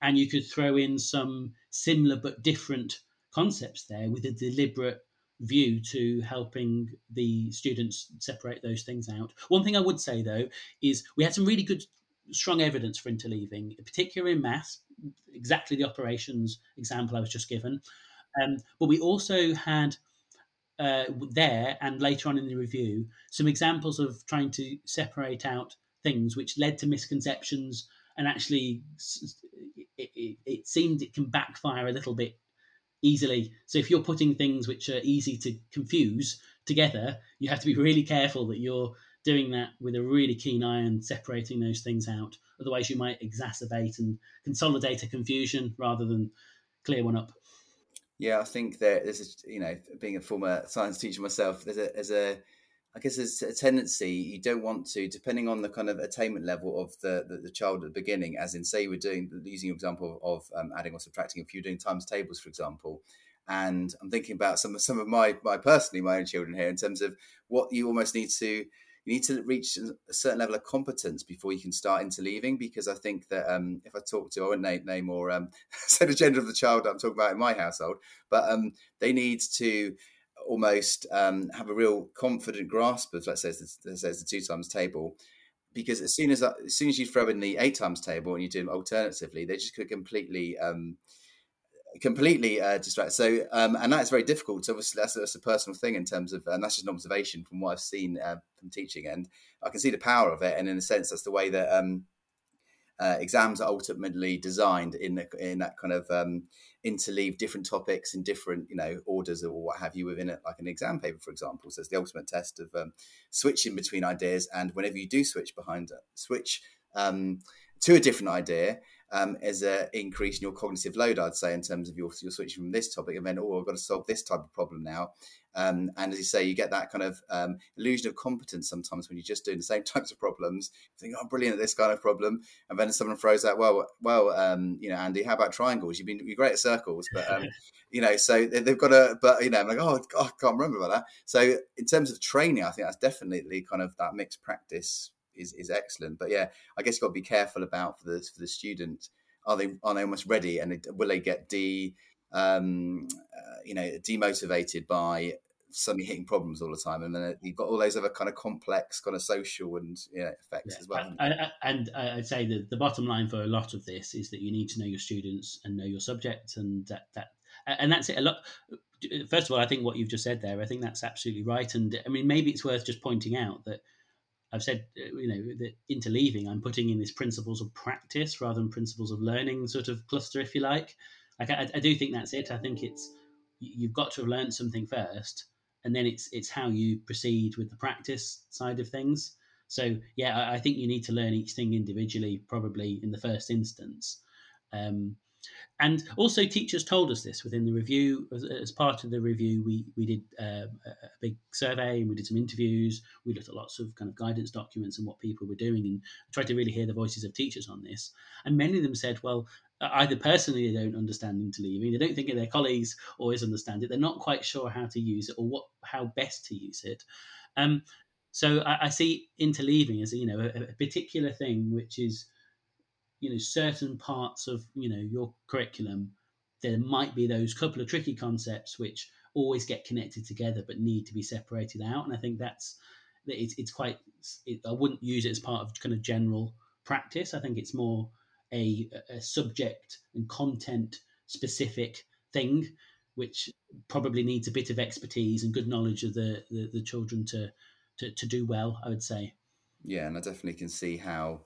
and 0.00 0.18
you 0.18 0.28
could 0.28 0.46
throw 0.46 0.76
in 0.76 0.98
some 0.98 1.52
similar 1.70 2.16
but 2.16 2.42
different 2.42 3.00
concepts 3.32 3.84
there 3.84 4.10
with 4.10 4.24
a 4.24 4.32
deliberate 4.32 5.00
view 5.40 5.80
to 5.80 6.20
helping 6.20 6.88
the 7.12 7.50
students 7.50 8.08
separate 8.18 8.62
those 8.62 8.82
things 8.82 9.08
out. 9.08 9.32
One 9.48 9.64
thing 9.64 9.76
I 9.76 9.80
would 9.80 10.00
say 10.00 10.22
though 10.22 10.48
is 10.82 11.04
we 11.16 11.24
had 11.24 11.34
some 11.34 11.44
really 11.44 11.64
good, 11.64 11.82
strong 12.30 12.62
evidence 12.62 12.98
for 12.98 13.10
interleaving, 13.10 13.76
particularly 13.84 14.36
in 14.36 14.42
maths, 14.42 14.80
exactly 15.34 15.76
the 15.76 15.84
operations 15.84 16.60
example 16.78 17.16
I 17.16 17.20
was 17.20 17.30
just 17.30 17.48
given, 17.48 17.80
um, 18.42 18.58
but 18.78 18.88
we 18.88 19.00
also 19.00 19.54
had 19.54 19.96
uh, 20.78 21.04
there 21.30 21.76
and 21.80 22.00
later 22.00 22.28
on 22.28 22.38
in 22.38 22.46
the 22.46 22.54
review 22.54 23.06
some 23.30 23.46
examples 23.46 23.98
of 23.98 24.24
trying 24.26 24.50
to 24.50 24.76
separate 24.84 25.44
out 25.44 25.76
things 26.02 26.36
which 26.36 26.58
led 26.58 26.78
to 26.78 26.86
misconceptions 26.86 27.88
and 28.16 28.26
actually 28.26 28.82
it, 29.96 30.10
it, 30.14 30.38
it 30.44 30.66
seemed 30.66 31.02
it 31.02 31.14
can 31.14 31.26
backfire 31.26 31.88
a 31.88 31.92
little 31.92 32.14
bit 32.14 32.38
easily. 33.04 33.52
So 33.66 33.78
if 33.78 33.90
you're 33.90 34.02
putting 34.02 34.34
things 34.34 34.68
which 34.68 34.88
are 34.88 35.00
easy 35.02 35.36
to 35.38 35.56
confuse 35.72 36.40
together 36.66 37.18
you 37.38 37.50
have 37.50 37.60
to 37.60 37.66
be 37.66 37.76
really 37.88 38.02
careful 38.02 38.46
that 38.48 38.58
you're 38.58 38.94
doing 39.24 39.50
that 39.52 39.70
with 39.80 39.94
a 39.94 40.02
really 40.02 40.34
keen 40.34 40.64
eye 40.64 40.80
and 40.80 41.04
separating 41.04 41.60
those 41.60 41.82
things 41.82 42.08
out. 42.08 42.36
Otherwise 42.60 42.90
you 42.90 42.96
might 42.96 43.20
exacerbate 43.20 43.98
and 43.98 44.18
consolidate 44.44 45.02
a 45.02 45.08
confusion 45.08 45.74
rather 45.78 46.04
than 46.04 46.30
clear 46.84 47.04
one 47.04 47.16
up 47.16 47.32
yeah, 48.22 48.38
I 48.38 48.44
think 48.44 48.78
that 48.78 49.02
there's 49.02 49.20
a, 49.20 49.50
you 49.52 49.58
know, 49.58 49.76
being 50.00 50.16
a 50.16 50.20
former 50.20 50.62
science 50.68 50.96
teacher 50.98 51.20
myself, 51.20 51.64
there's 51.64 51.76
a, 51.76 51.90
there's 51.92 52.12
a, 52.12 52.38
I 52.94 53.00
guess 53.00 53.16
there's 53.16 53.42
a 53.42 53.52
tendency 53.52 54.12
you 54.12 54.40
don't 54.40 54.62
want 54.62 54.86
to, 54.92 55.08
depending 55.08 55.48
on 55.48 55.60
the 55.60 55.68
kind 55.68 55.90
of 55.90 55.98
attainment 55.98 56.46
level 56.46 56.80
of 56.80 56.96
the, 57.00 57.24
the, 57.28 57.38
the 57.38 57.50
child 57.50 57.78
at 57.78 57.92
the 57.92 58.00
beginning, 58.00 58.36
as 58.38 58.54
in 58.54 58.64
say 58.64 58.86
we're 58.86 58.96
doing, 59.00 59.28
using 59.42 59.70
an 59.70 59.74
example 59.74 60.20
of 60.22 60.44
um, 60.56 60.70
adding 60.78 60.94
or 60.94 61.00
subtracting, 61.00 61.42
if 61.42 61.52
you're 61.52 61.64
doing 61.64 61.78
times 61.78 62.06
tables, 62.06 62.38
for 62.38 62.48
example, 62.48 63.02
and 63.48 63.92
I'm 64.00 64.08
thinking 64.08 64.36
about 64.36 64.60
some 64.60 64.76
of 64.76 64.82
some 64.82 65.00
of 65.00 65.08
my 65.08 65.36
my 65.42 65.56
personally 65.56 66.00
my 66.00 66.18
own 66.18 66.26
children 66.26 66.56
here 66.56 66.68
in 66.68 66.76
terms 66.76 67.02
of 67.02 67.16
what 67.48 67.72
you 67.72 67.88
almost 67.88 68.14
need 68.14 68.30
to 68.38 68.64
you 69.04 69.14
need 69.14 69.24
to 69.24 69.42
reach 69.42 69.76
a 69.76 70.12
certain 70.12 70.38
level 70.38 70.54
of 70.54 70.62
competence 70.62 71.22
before 71.22 71.52
you 71.52 71.60
can 71.60 71.72
start 71.72 72.04
interleaving. 72.04 72.58
Because 72.58 72.86
I 72.86 72.94
think 72.94 73.28
that 73.28 73.52
um, 73.52 73.82
if 73.84 73.94
I 73.94 73.98
talk 74.00 74.30
to, 74.32 74.44
I 74.44 74.48
won't 74.48 74.60
name, 74.60 74.84
name 74.84 75.10
or 75.10 75.30
um, 75.30 75.48
say 75.72 76.06
the 76.06 76.14
gender 76.14 76.38
of 76.38 76.46
the 76.46 76.52
child 76.52 76.86
I'm 76.86 76.98
talking 76.98 77.16
about 77.16 77.32
in 77.32 77.38
my 77.38 77.52
household, 77.54 77.96
but 78.30 78.48
um, 78.50 78.72
they 79.00 79.12
need 79.12 79.40
to 79.56 79.94
almost 80.46 81.06
um, 81.12 81.48
have 81.50 81.68
a 81.68 81.74
real 81.74 82.08
confident 82.14 82.68
grasp 82.68 83.14
of, 83.14 83.26
let's 83.26 83.42
say, 83.42 83.52
let's 83.84 84.00
say 84.02 84.10
the 84.10 84.26
two 84.28 84.40
times 84.40 84.68
table. 84.68 85.16
Because 85.74 86.02
as 86.02 86.14
soon 86.14 86.30
as 86.30 86.42
as 86.42 86.76
soon 86.76 86.90
as 86.90 86.98
you 86.98 87.06
throw 87.06 87.28
in 87.28 87.40
the 87.40 87.56
eight 87.56 87.74
times 87.74 88.00
table 88.00 88.34
and 88.34 88.42
you 88.42 88.48
do 88.50 88.58
them 88.58 88.68
alternatively, 88.68 89.46
they 89.46 89.54
just 89.56 89.74
could 89.74 89.88
completely 89.88 90.58
um, 90.58 90.98
completely 92.00 92.60
uh, 92.60 92.78
distracted. 92.78 93.12
So, 93.12 93.46
um, 93.52 93.76
and 93.76 93.92
that's 93.92 94.10
very 94.10 94.22
difficult. 94.22 94.64
So, 94.64 94.72
obviously, 94.72 95.00
that's, 95.00 95.14
that's 95.14 95.34
a 95.34 95.40
personal 95.40 95.78
thing 95.78 95.94
in 95.94 96.04
terms 96.04 96.32
of, 96.32 96.46
and 96.46 96.62
that's 96.62 96.76
just 96.76 96.86
an 96.86 96.94
observation 96.94 97.44
from 97.44 97.60
what 97.60 97.72
I've 97.72 97.80
seen 97.80 98.18
uh, 98.18 98.36
from 98.58 98.70
teaching. 98.70 99.06
And 99.06 99.28
I 99.62 99.70
can 99.70 99.80
see 99.80 99.90
the 99.90 99.98
power 99.98 100.30
of 100.30 100.42
it. 100.42 100.56
And 100.58 100.68
in 100.68 100.78
a 100.78 100.82
sense, 100.82 101.10
that's 101.10 101.22
the 101.22 101.30
way 101.30 101.50
that 101.50 101.68
um, 101.76 102.04
uh, 103.00 103.16
exams 103.20 103.60
are 103.60 103.68
ultimately 103.68 104.36
designed 104.36 104.94
in 104.94 105.16
the, 105.16 105.28
in 105.38 105.58
that 105.58 105.76
kind 105.78 105.92
of 105.92 106.10
um, 106.10 106.44
interleave 106.86 107.38
different 107.38 107.66
topics 107.66 108.14
in 108.14 108.22
different, 108.22 108.68
you 108.70 108.76
know, 108.76 109.00
orders 109.06 109.42
or 109.44 109.62
what 109.62 109.78
have 109.78 109.96
you 109.96 110.06
within 110.06 110.28
it, 110.28 110.40
like 110.44 110.56
an 110.58 110.68
exam 110.68 111.00
paper, 111.00 111.18
for 111.20 111.30
example. 111.30 111.70
So, 111.70 111.80
it's 111.80 111.88
the 111.88 111.96
ultimate 111.96 112.28
test 112.28 112.60
of 112.60 112.68
um, 112.74 112.92
switching 113.30 113.74
between 113.76 114.04
ideas. 114.04 114.48
And 114.54 114.70
whenever 114.74 114.98
you 114.98 115.08
do 115.08 115.24
switch 115.24 115.54
behind, 115.54 115.90
it, 115.90 115.98
switch 116.14 116.62
um, 116.94 117.40
to 117.80 117.94
a 117.94 118.00
different 118.00 118.28
idea, 118.28 118.78
um, 119.12 119.36
as 119.42 119.62
a 119.62 119.88
increase 119.92 120.38
in 120.38 120.42
your 120.42 120.52
cognitive 120.52 120.96
load, 120.96 121.18
I'd 121.18 121.34
say, 121.34 121.52
in 121.52 121.62
terms 121.62 121.88
of 121.88 121.96
your, 121.96 122.10
your 122.22 122.30
switching 122.30 122.62
from 122.62 122.72
this 122.72 122.92
topic 122.94 123.16
and 123.16 123.26
then, 123.26 123.38
oh, 123.38 123.60
I've 123.60 123.66
got 123.66 123.72
to 123.72 123.78
solve 123.78 124.06
this 124.06 124.22
type 124.22 124.40
of 124.40 124.52
problem 124.52 124.82
now. 124.82 125.10
Um, 125.54 125.90
and 125.98 126.12
as 126.12 126.18
you 126.18 126.24
say, 126.24 126.44
you 126.44 126.54
get 126.54 126.70
that 126.70 126.90
kind 126.90 127.02
of 127.02 127.20
um, 127.28 127.58
illusion 127.76 128.08
of 128.08 128.16
competence 128.16 128.70
sometimes 128.70 129.08
when 129.08 129.18
you're 129.18 129.22
just 129.22 129.44
doing 129.44 129.58
the 129.58 129.62
same 129.62 129.82
types 129.84 130.10
of 130.10 130.18
problems. 130.18 130.70
You 130.74 130.98
think, 130.98 131.14
oh, 131.16 131.22
I'm 131.22 131.28
brilliant 131.28 131.54
at 131.54 131.60
this 131.60 131.74
kind 131.74 131.92
of 131.92 132.00
problem, 132.00 132.40
and 132.70 132.78
then 132.78 132.90
someone 132.92 133.18
throws 133.18 133.44
out, 133.44 133.58
well, 133.58 133.86
well, 134.00 134.30
um, 134.30 134.78
you 134.80 134.88
know, 134.88 134.96
Andy, 134.96 135.22
how 135.22 135.34
about 135.34 135.52
triangles? 135.52 135.98
You've 135.98 136.06
been 136.06 136.26
you're 136.26 136.36
great 136.36 136.52
at 136.52 136.58
circles, 136.58 137.06
but 137.12 137.30
um, 137.30 137.44
you 137.90 138.00
know, 138.00 138.16
so 138.16 138.46
they've 138.46 138.78
got 138.78 138.94
a, 138.94 139.16
but 139.20 139.44
you 139.44 139.50
know, 139.50 139.60
I'm 139.60 139.68
like, 139.68 139.78
oh, 139.78 140.00
God, 140.10 140.26
I 140.26 140.30
can't 140.40 140.56
remember 140.56 140.78
about 140.78 140.90
that. 140.90 141.04
So 141.26 141.58
in 141.76 141.84
terms 141.84 142.10
of 142.10 142.20
training, 142.20 142.64
I 142.64 142.70
think 142.70 142.86
that's 142.86 142.96
definitely 142.96 143.60
kind 143.62 143.82
of 143.82 143.94
that 143.98 144.14
mixed 144.14 144.42
practice 144.42 145.10
is 145.36 145.52
is 145.54 145.70
excellent. 145.70 146.18
But 146.18 146.30
yeah, 146.30 146.48
I 146.78 146.82
guess 146.82 146.94
you've 146.94 147.02
got 147.02 147.08
to 147.08 147.12
be 147.12 147.22
careful 147.22 147.62
about 147.62 148.00
for 148.00 148.10
the 148.10 148.20
for 148.20 148.40
the 148.40 148.48
student. 148.48 149.08
Are 149.46 149.56
they 149.56 149.74
are 149.82 149.94
they 149.94 150.02
almost 150.02 150.26
ready, 150.26 150.58
and 150.58 150.84
will 150.96 151.08
they 151.08 151.20
get 151.20 151.48
de 151.48 151.94
um, 152.32 153.08
uh, 153.12 153.60
you 153.64 153.74
know 153.74 153.90
demotivated 153.98 154.86
by 154.86 155.34
suddenly 155.74 156.06
hitting 156.06 156.24
problems 156.24 156.62
all 156.62 156.70
the 156.70 156.76
time, 156.82 157.02
and 157.02 157.14
then 157.14 157.36
you've 157.42 157.56
got 157.56 157.68
all 157.68 157.78
those 157.78 157.96
other 157.96 158.08
kind 158.08 158.28
of 158.28 158.34
complex, 158.34 159.00
kind 159.00 159.16
of 159.16 159.22
social 159.22 159.76
and 159.76 159.98
you 160.12 160.22
know, 160.22 160.32
effects 160.40 160.74
yeah. 160.74 160.80
as 160.80 160.88
well. 160.88 161.14
I, 161.18 161.28
I, 161.28 161.50
and 161.62 161.90
I'd 161.94 162.26
say 162.26 162.46
that 162.46 162.70
the 162.70 162.76
bottom 162.76 163.06
line 163.06 163.28
for 163.28 163.42
a 163.42 163.46
lot 163.46 163.74
of 163.74 163.84
this 163.84 164.14
is 164.14 164.30
that 164.30 164.40
you 164.40 164.52
need 164.52 164.68
to 164.70 164.80
know 164.80 164.86
your 164.86 164.98
students 164.98 165.60
and 165.64 165.76
know 165.76 165.84
your 165.84 166.00
subject, 166.00 166.56
and 166.56 166.86
that 166.88 167.08
that 167.14 167.28
and 167.66 167.90
that's 167.90 168.08
it. 168.08 168.18
A 168.18 168.20
lot. 168.20 168.36
First 169.28 169.50
of 169.50 169.52
all, 169.52 169.58
I 169.58 169.66
think 169.66 169.84
what 169.84 169.96
you've 169.96 170.10
just 170.10 170.24
said 170.24 170.40
there, 170.42 170.60
I 170.60 170.64
think 170.64 170.80
that's 170.80 171.02
absolutely 171.02 171.42
right. 171.42 171.74
And 171.74 171.98
I 172.06 172.08
mean, 172.08 172.26
maybe 172.26 172.50
it's 172.50 172.64
worth 172.64 172.86
just 172.86 173.02
pointing 173.02 173.36
out 173.36 173.64
that 173.64 173.80
I've 174.52 174.62
said, 174.62 174.84
uh, 174.98 175.16
you 175.16 175.28
know, 175.28 175.54
that 175.58 175.74
interleaving, 175.90 176.48
I'm 176.48 176.60
putting 176.60 176.90
in 176.90 176.98
these 176.98 177.12
principles 177.12 177.60
of 177.60 177.72
practice 177.72 178.40
rather 178.40 178.60
than 178.60 178.68
principles 178.68 179.10
of 179.10 179.20
learning 179.20 179.66
sort 179.68 179.88
of 179.88 180.06
cluster, 180.06 180.40
if 180.40 180.54
you 180.54 180.60
like. 180.60 180.94
Like 181.40 181.50
I, 181.50 181.68
I 181.74 181.80
do 181.80 181.94
think 181.94 182.12
that's 182.12 182.34
it. 182.34 182.50
I 182.50 182.58
think 182.58 182.82
it's 182.82 183.10
you've 183.60 183.94
got 183.94 184.12
to 184.12 184.22
have 184.22 184.28
learned 184.28 184.52
something 184.52 184.86
first, 184.86 185.46
and 185.84 185.96
then 185.96 186.06
it's 186.06 186.28
it's 186.32 186.50
how 186.50 186.68
you 186.68 186.98
proceed 187.06 187.56
with 187.56 187.70
the 187.70 187.76
practice 187.76 188.44
side 188.50 188.80
of 188.80 188.88
things. 188.88 189.36
So 189.68 189.96
yeah, 190.16 190.38
I, 190.38 190.54
I 190.54 190.58
think 190.58 190.76
you 190.76 190.86
need 190.86 191.04
to 191.04 191.12
learn 191.12 191.32
each 191.32 191.52
thing 191.52 191.72
individually, 191.72 192.42
probably 192.48 193.00
in 193.02 193.10
the 193.10 193.18
first 193.18 193.50
instance. 193.50 194.20
Um, 194.72 195.16
and 195.80 196.04
also, 196.16 196.44
teachers 196.44 196.84
told 196.84 197.10
us 197.10 197.24
this 197.24 197.42
within 197.42 197.64
the 197.64 197.72
review. 197.72 198.28
As, 198.32 198.44
as 198.44 198.70
part 198.70 199.02
of 199.02 199.10
the 199.10 199.20
review, 199.20 199.64
we 199.64 199.84
we 199.96 200.06
did 200.06 200.22
uh, 200.38 200.66
a 200.86 201.08
big 201.20 201.36
survey 201.52 202.00
and 202.00 202.08
we 202.08 202.14
did 202.14 202.26
some 202.26 202.36
interviews. 202.36 203.02
We 203.26 203.34
looked 203.34 203.48
at 203.48 203.54
lots 203.54 203.80
of 203.80 203.92
kind 203.96 204.08
of 204.08 204.14
guidance 204.14 204.52
documents 204.52 204.98
and 204.98 205.06
what 205.06 205.18
people 205.18 205.48
were 205.48 205.56
doing, 205.56 205.84
and 205.84 206.00
tried 206.32 206.46
to 206.48 206.54
really 206.54 206.70
hear 206.70 206.86
the 206.86 206.92
voices 206.92 207.24
of 207.24 207.34
teachers 207.34 207.68
on 207.68 207.82
this. 207.82 208.12
And 208.44 208.56
many 208.56 208.76
of 208.76 208.84
them 208.84 208.94
said, 208.94 209.20
"Well, 209.24 209.48
either 209.80 210.14
personally 210.14 210.70
they 210.70 210.80
don't 210.80 210.96
understand 210.96 211.40
interleaving, 211.42 211.90
they 211.90 212.06
don't 212.06 212.14
think 212.14 212.32
their 212.32 212.46
colleagues 212.46 212.96
always 213.18 213.42
understand 213.42 213.82
it. 213.82 213.88
They're 213.88 213.98
not 213.98 214.20
quite 214.20 214.44
sure 214.44 214.70
how 214.70 214.86
to 214.86 215.00
use 215.00 215.30
it 215.30 215.36
or 215.36 215.48
what 215.48 215.64
how 215.82 216.12
best 216.14 216.46
to 216.46 216.54
use 216.54 216.84
it." 216.84 217.02
Um, 217.56 217.82
so 218.30 218.60
I, 218.60 218.86
I, 218.86 218.88
see 218.88 219.28
interleaving 219.40 220.02
as 220.02 220.12
you 220.12 220.26
know 220.26 220.40
a, 220.40 220.62
a 220.62 220.72
particular 220.78 221.32
thing 221.32 221.70
which 221.70 221.98
is 221.98 222.26
you 223.22 223.30
know 223.30 223.38
certain 223.38 223.96
parts 223.96 224.46
of 224.46 224.62
you 224.74 224.90
know 224.90 225.00
your 225.00 225.32
curriculum 225.46 226.12
there 226.62 226.78
might 226.78 227.14
be 227.14 227.26
those 227.26 227.54
couple 227.54 227.80
of 227.80 227.88
tricky 227.88 228.14
concepts 228.14 228.78
which 228.78 229.10
always 229.34 229.64
get 229.64 229.86
connected 229.86 230.26
together 230.26 230.62
but 230.66 230.78
need 230.78 231.06
to 231.06 231.14
be 231.14 231.22
separated 231.22 231.80
out 231.82 232.04
and 232.04 232.14
i 232.14 232.20
think 232.20 232.38
that's 232.38 232.76
it's, 233.26 233.54
it's 233.56 233.72
quite 233.72 233.98
it, 234.46 234.60
i 234.68 234.72
wouldn't 234.72 235.02
use 235.02 235.24
it 235.24 235.30
as 235.30 235.40
part 235.40 235.62
of 235.62 235.72
kind 235.80 235.94
of 235.94 236.02
general 236.02 236.52
practice. 236.84 237.34
I 237.34 237.40
think 237.40 237.58
it's 237.58 237.74
more 237.74 238.10
a, 238.52 238.88
a 239.10 239.20
subject 239.20 239.98
and 240.14 240.28
content 240.28 240.96
specific 241.26 242.04
thing 242.32 242.66
which 243.14 243.50
probably 243.88 244.22
needs 244.22 244.48
a 244.48 244.52
bit 244.52 244.70
of 244.70 244.78
expertise 244.78 245.44
and 245.44 245.52
good 245.52 245.68
knowledge 245.68 246.02
of 246.02 246.14
the 246.14 246.44
the, 246.50 246.70
the 246.72 246.82
children 246.82 247.24
to, 247.26 247.50
to 247.98 248.10
to 248.10 248.26
do 248.26 248.46
well 248.46 248.78
i 248.84 248.88
would 248.88 249.02
say. 249.02 249.32
Yeah 249.84 250.06
and 250.06 250.16
i 250.16 250.20
definitely 250.20 250.54
can 250.54 250.68
see 250.68 250.96
how 250.96 251.40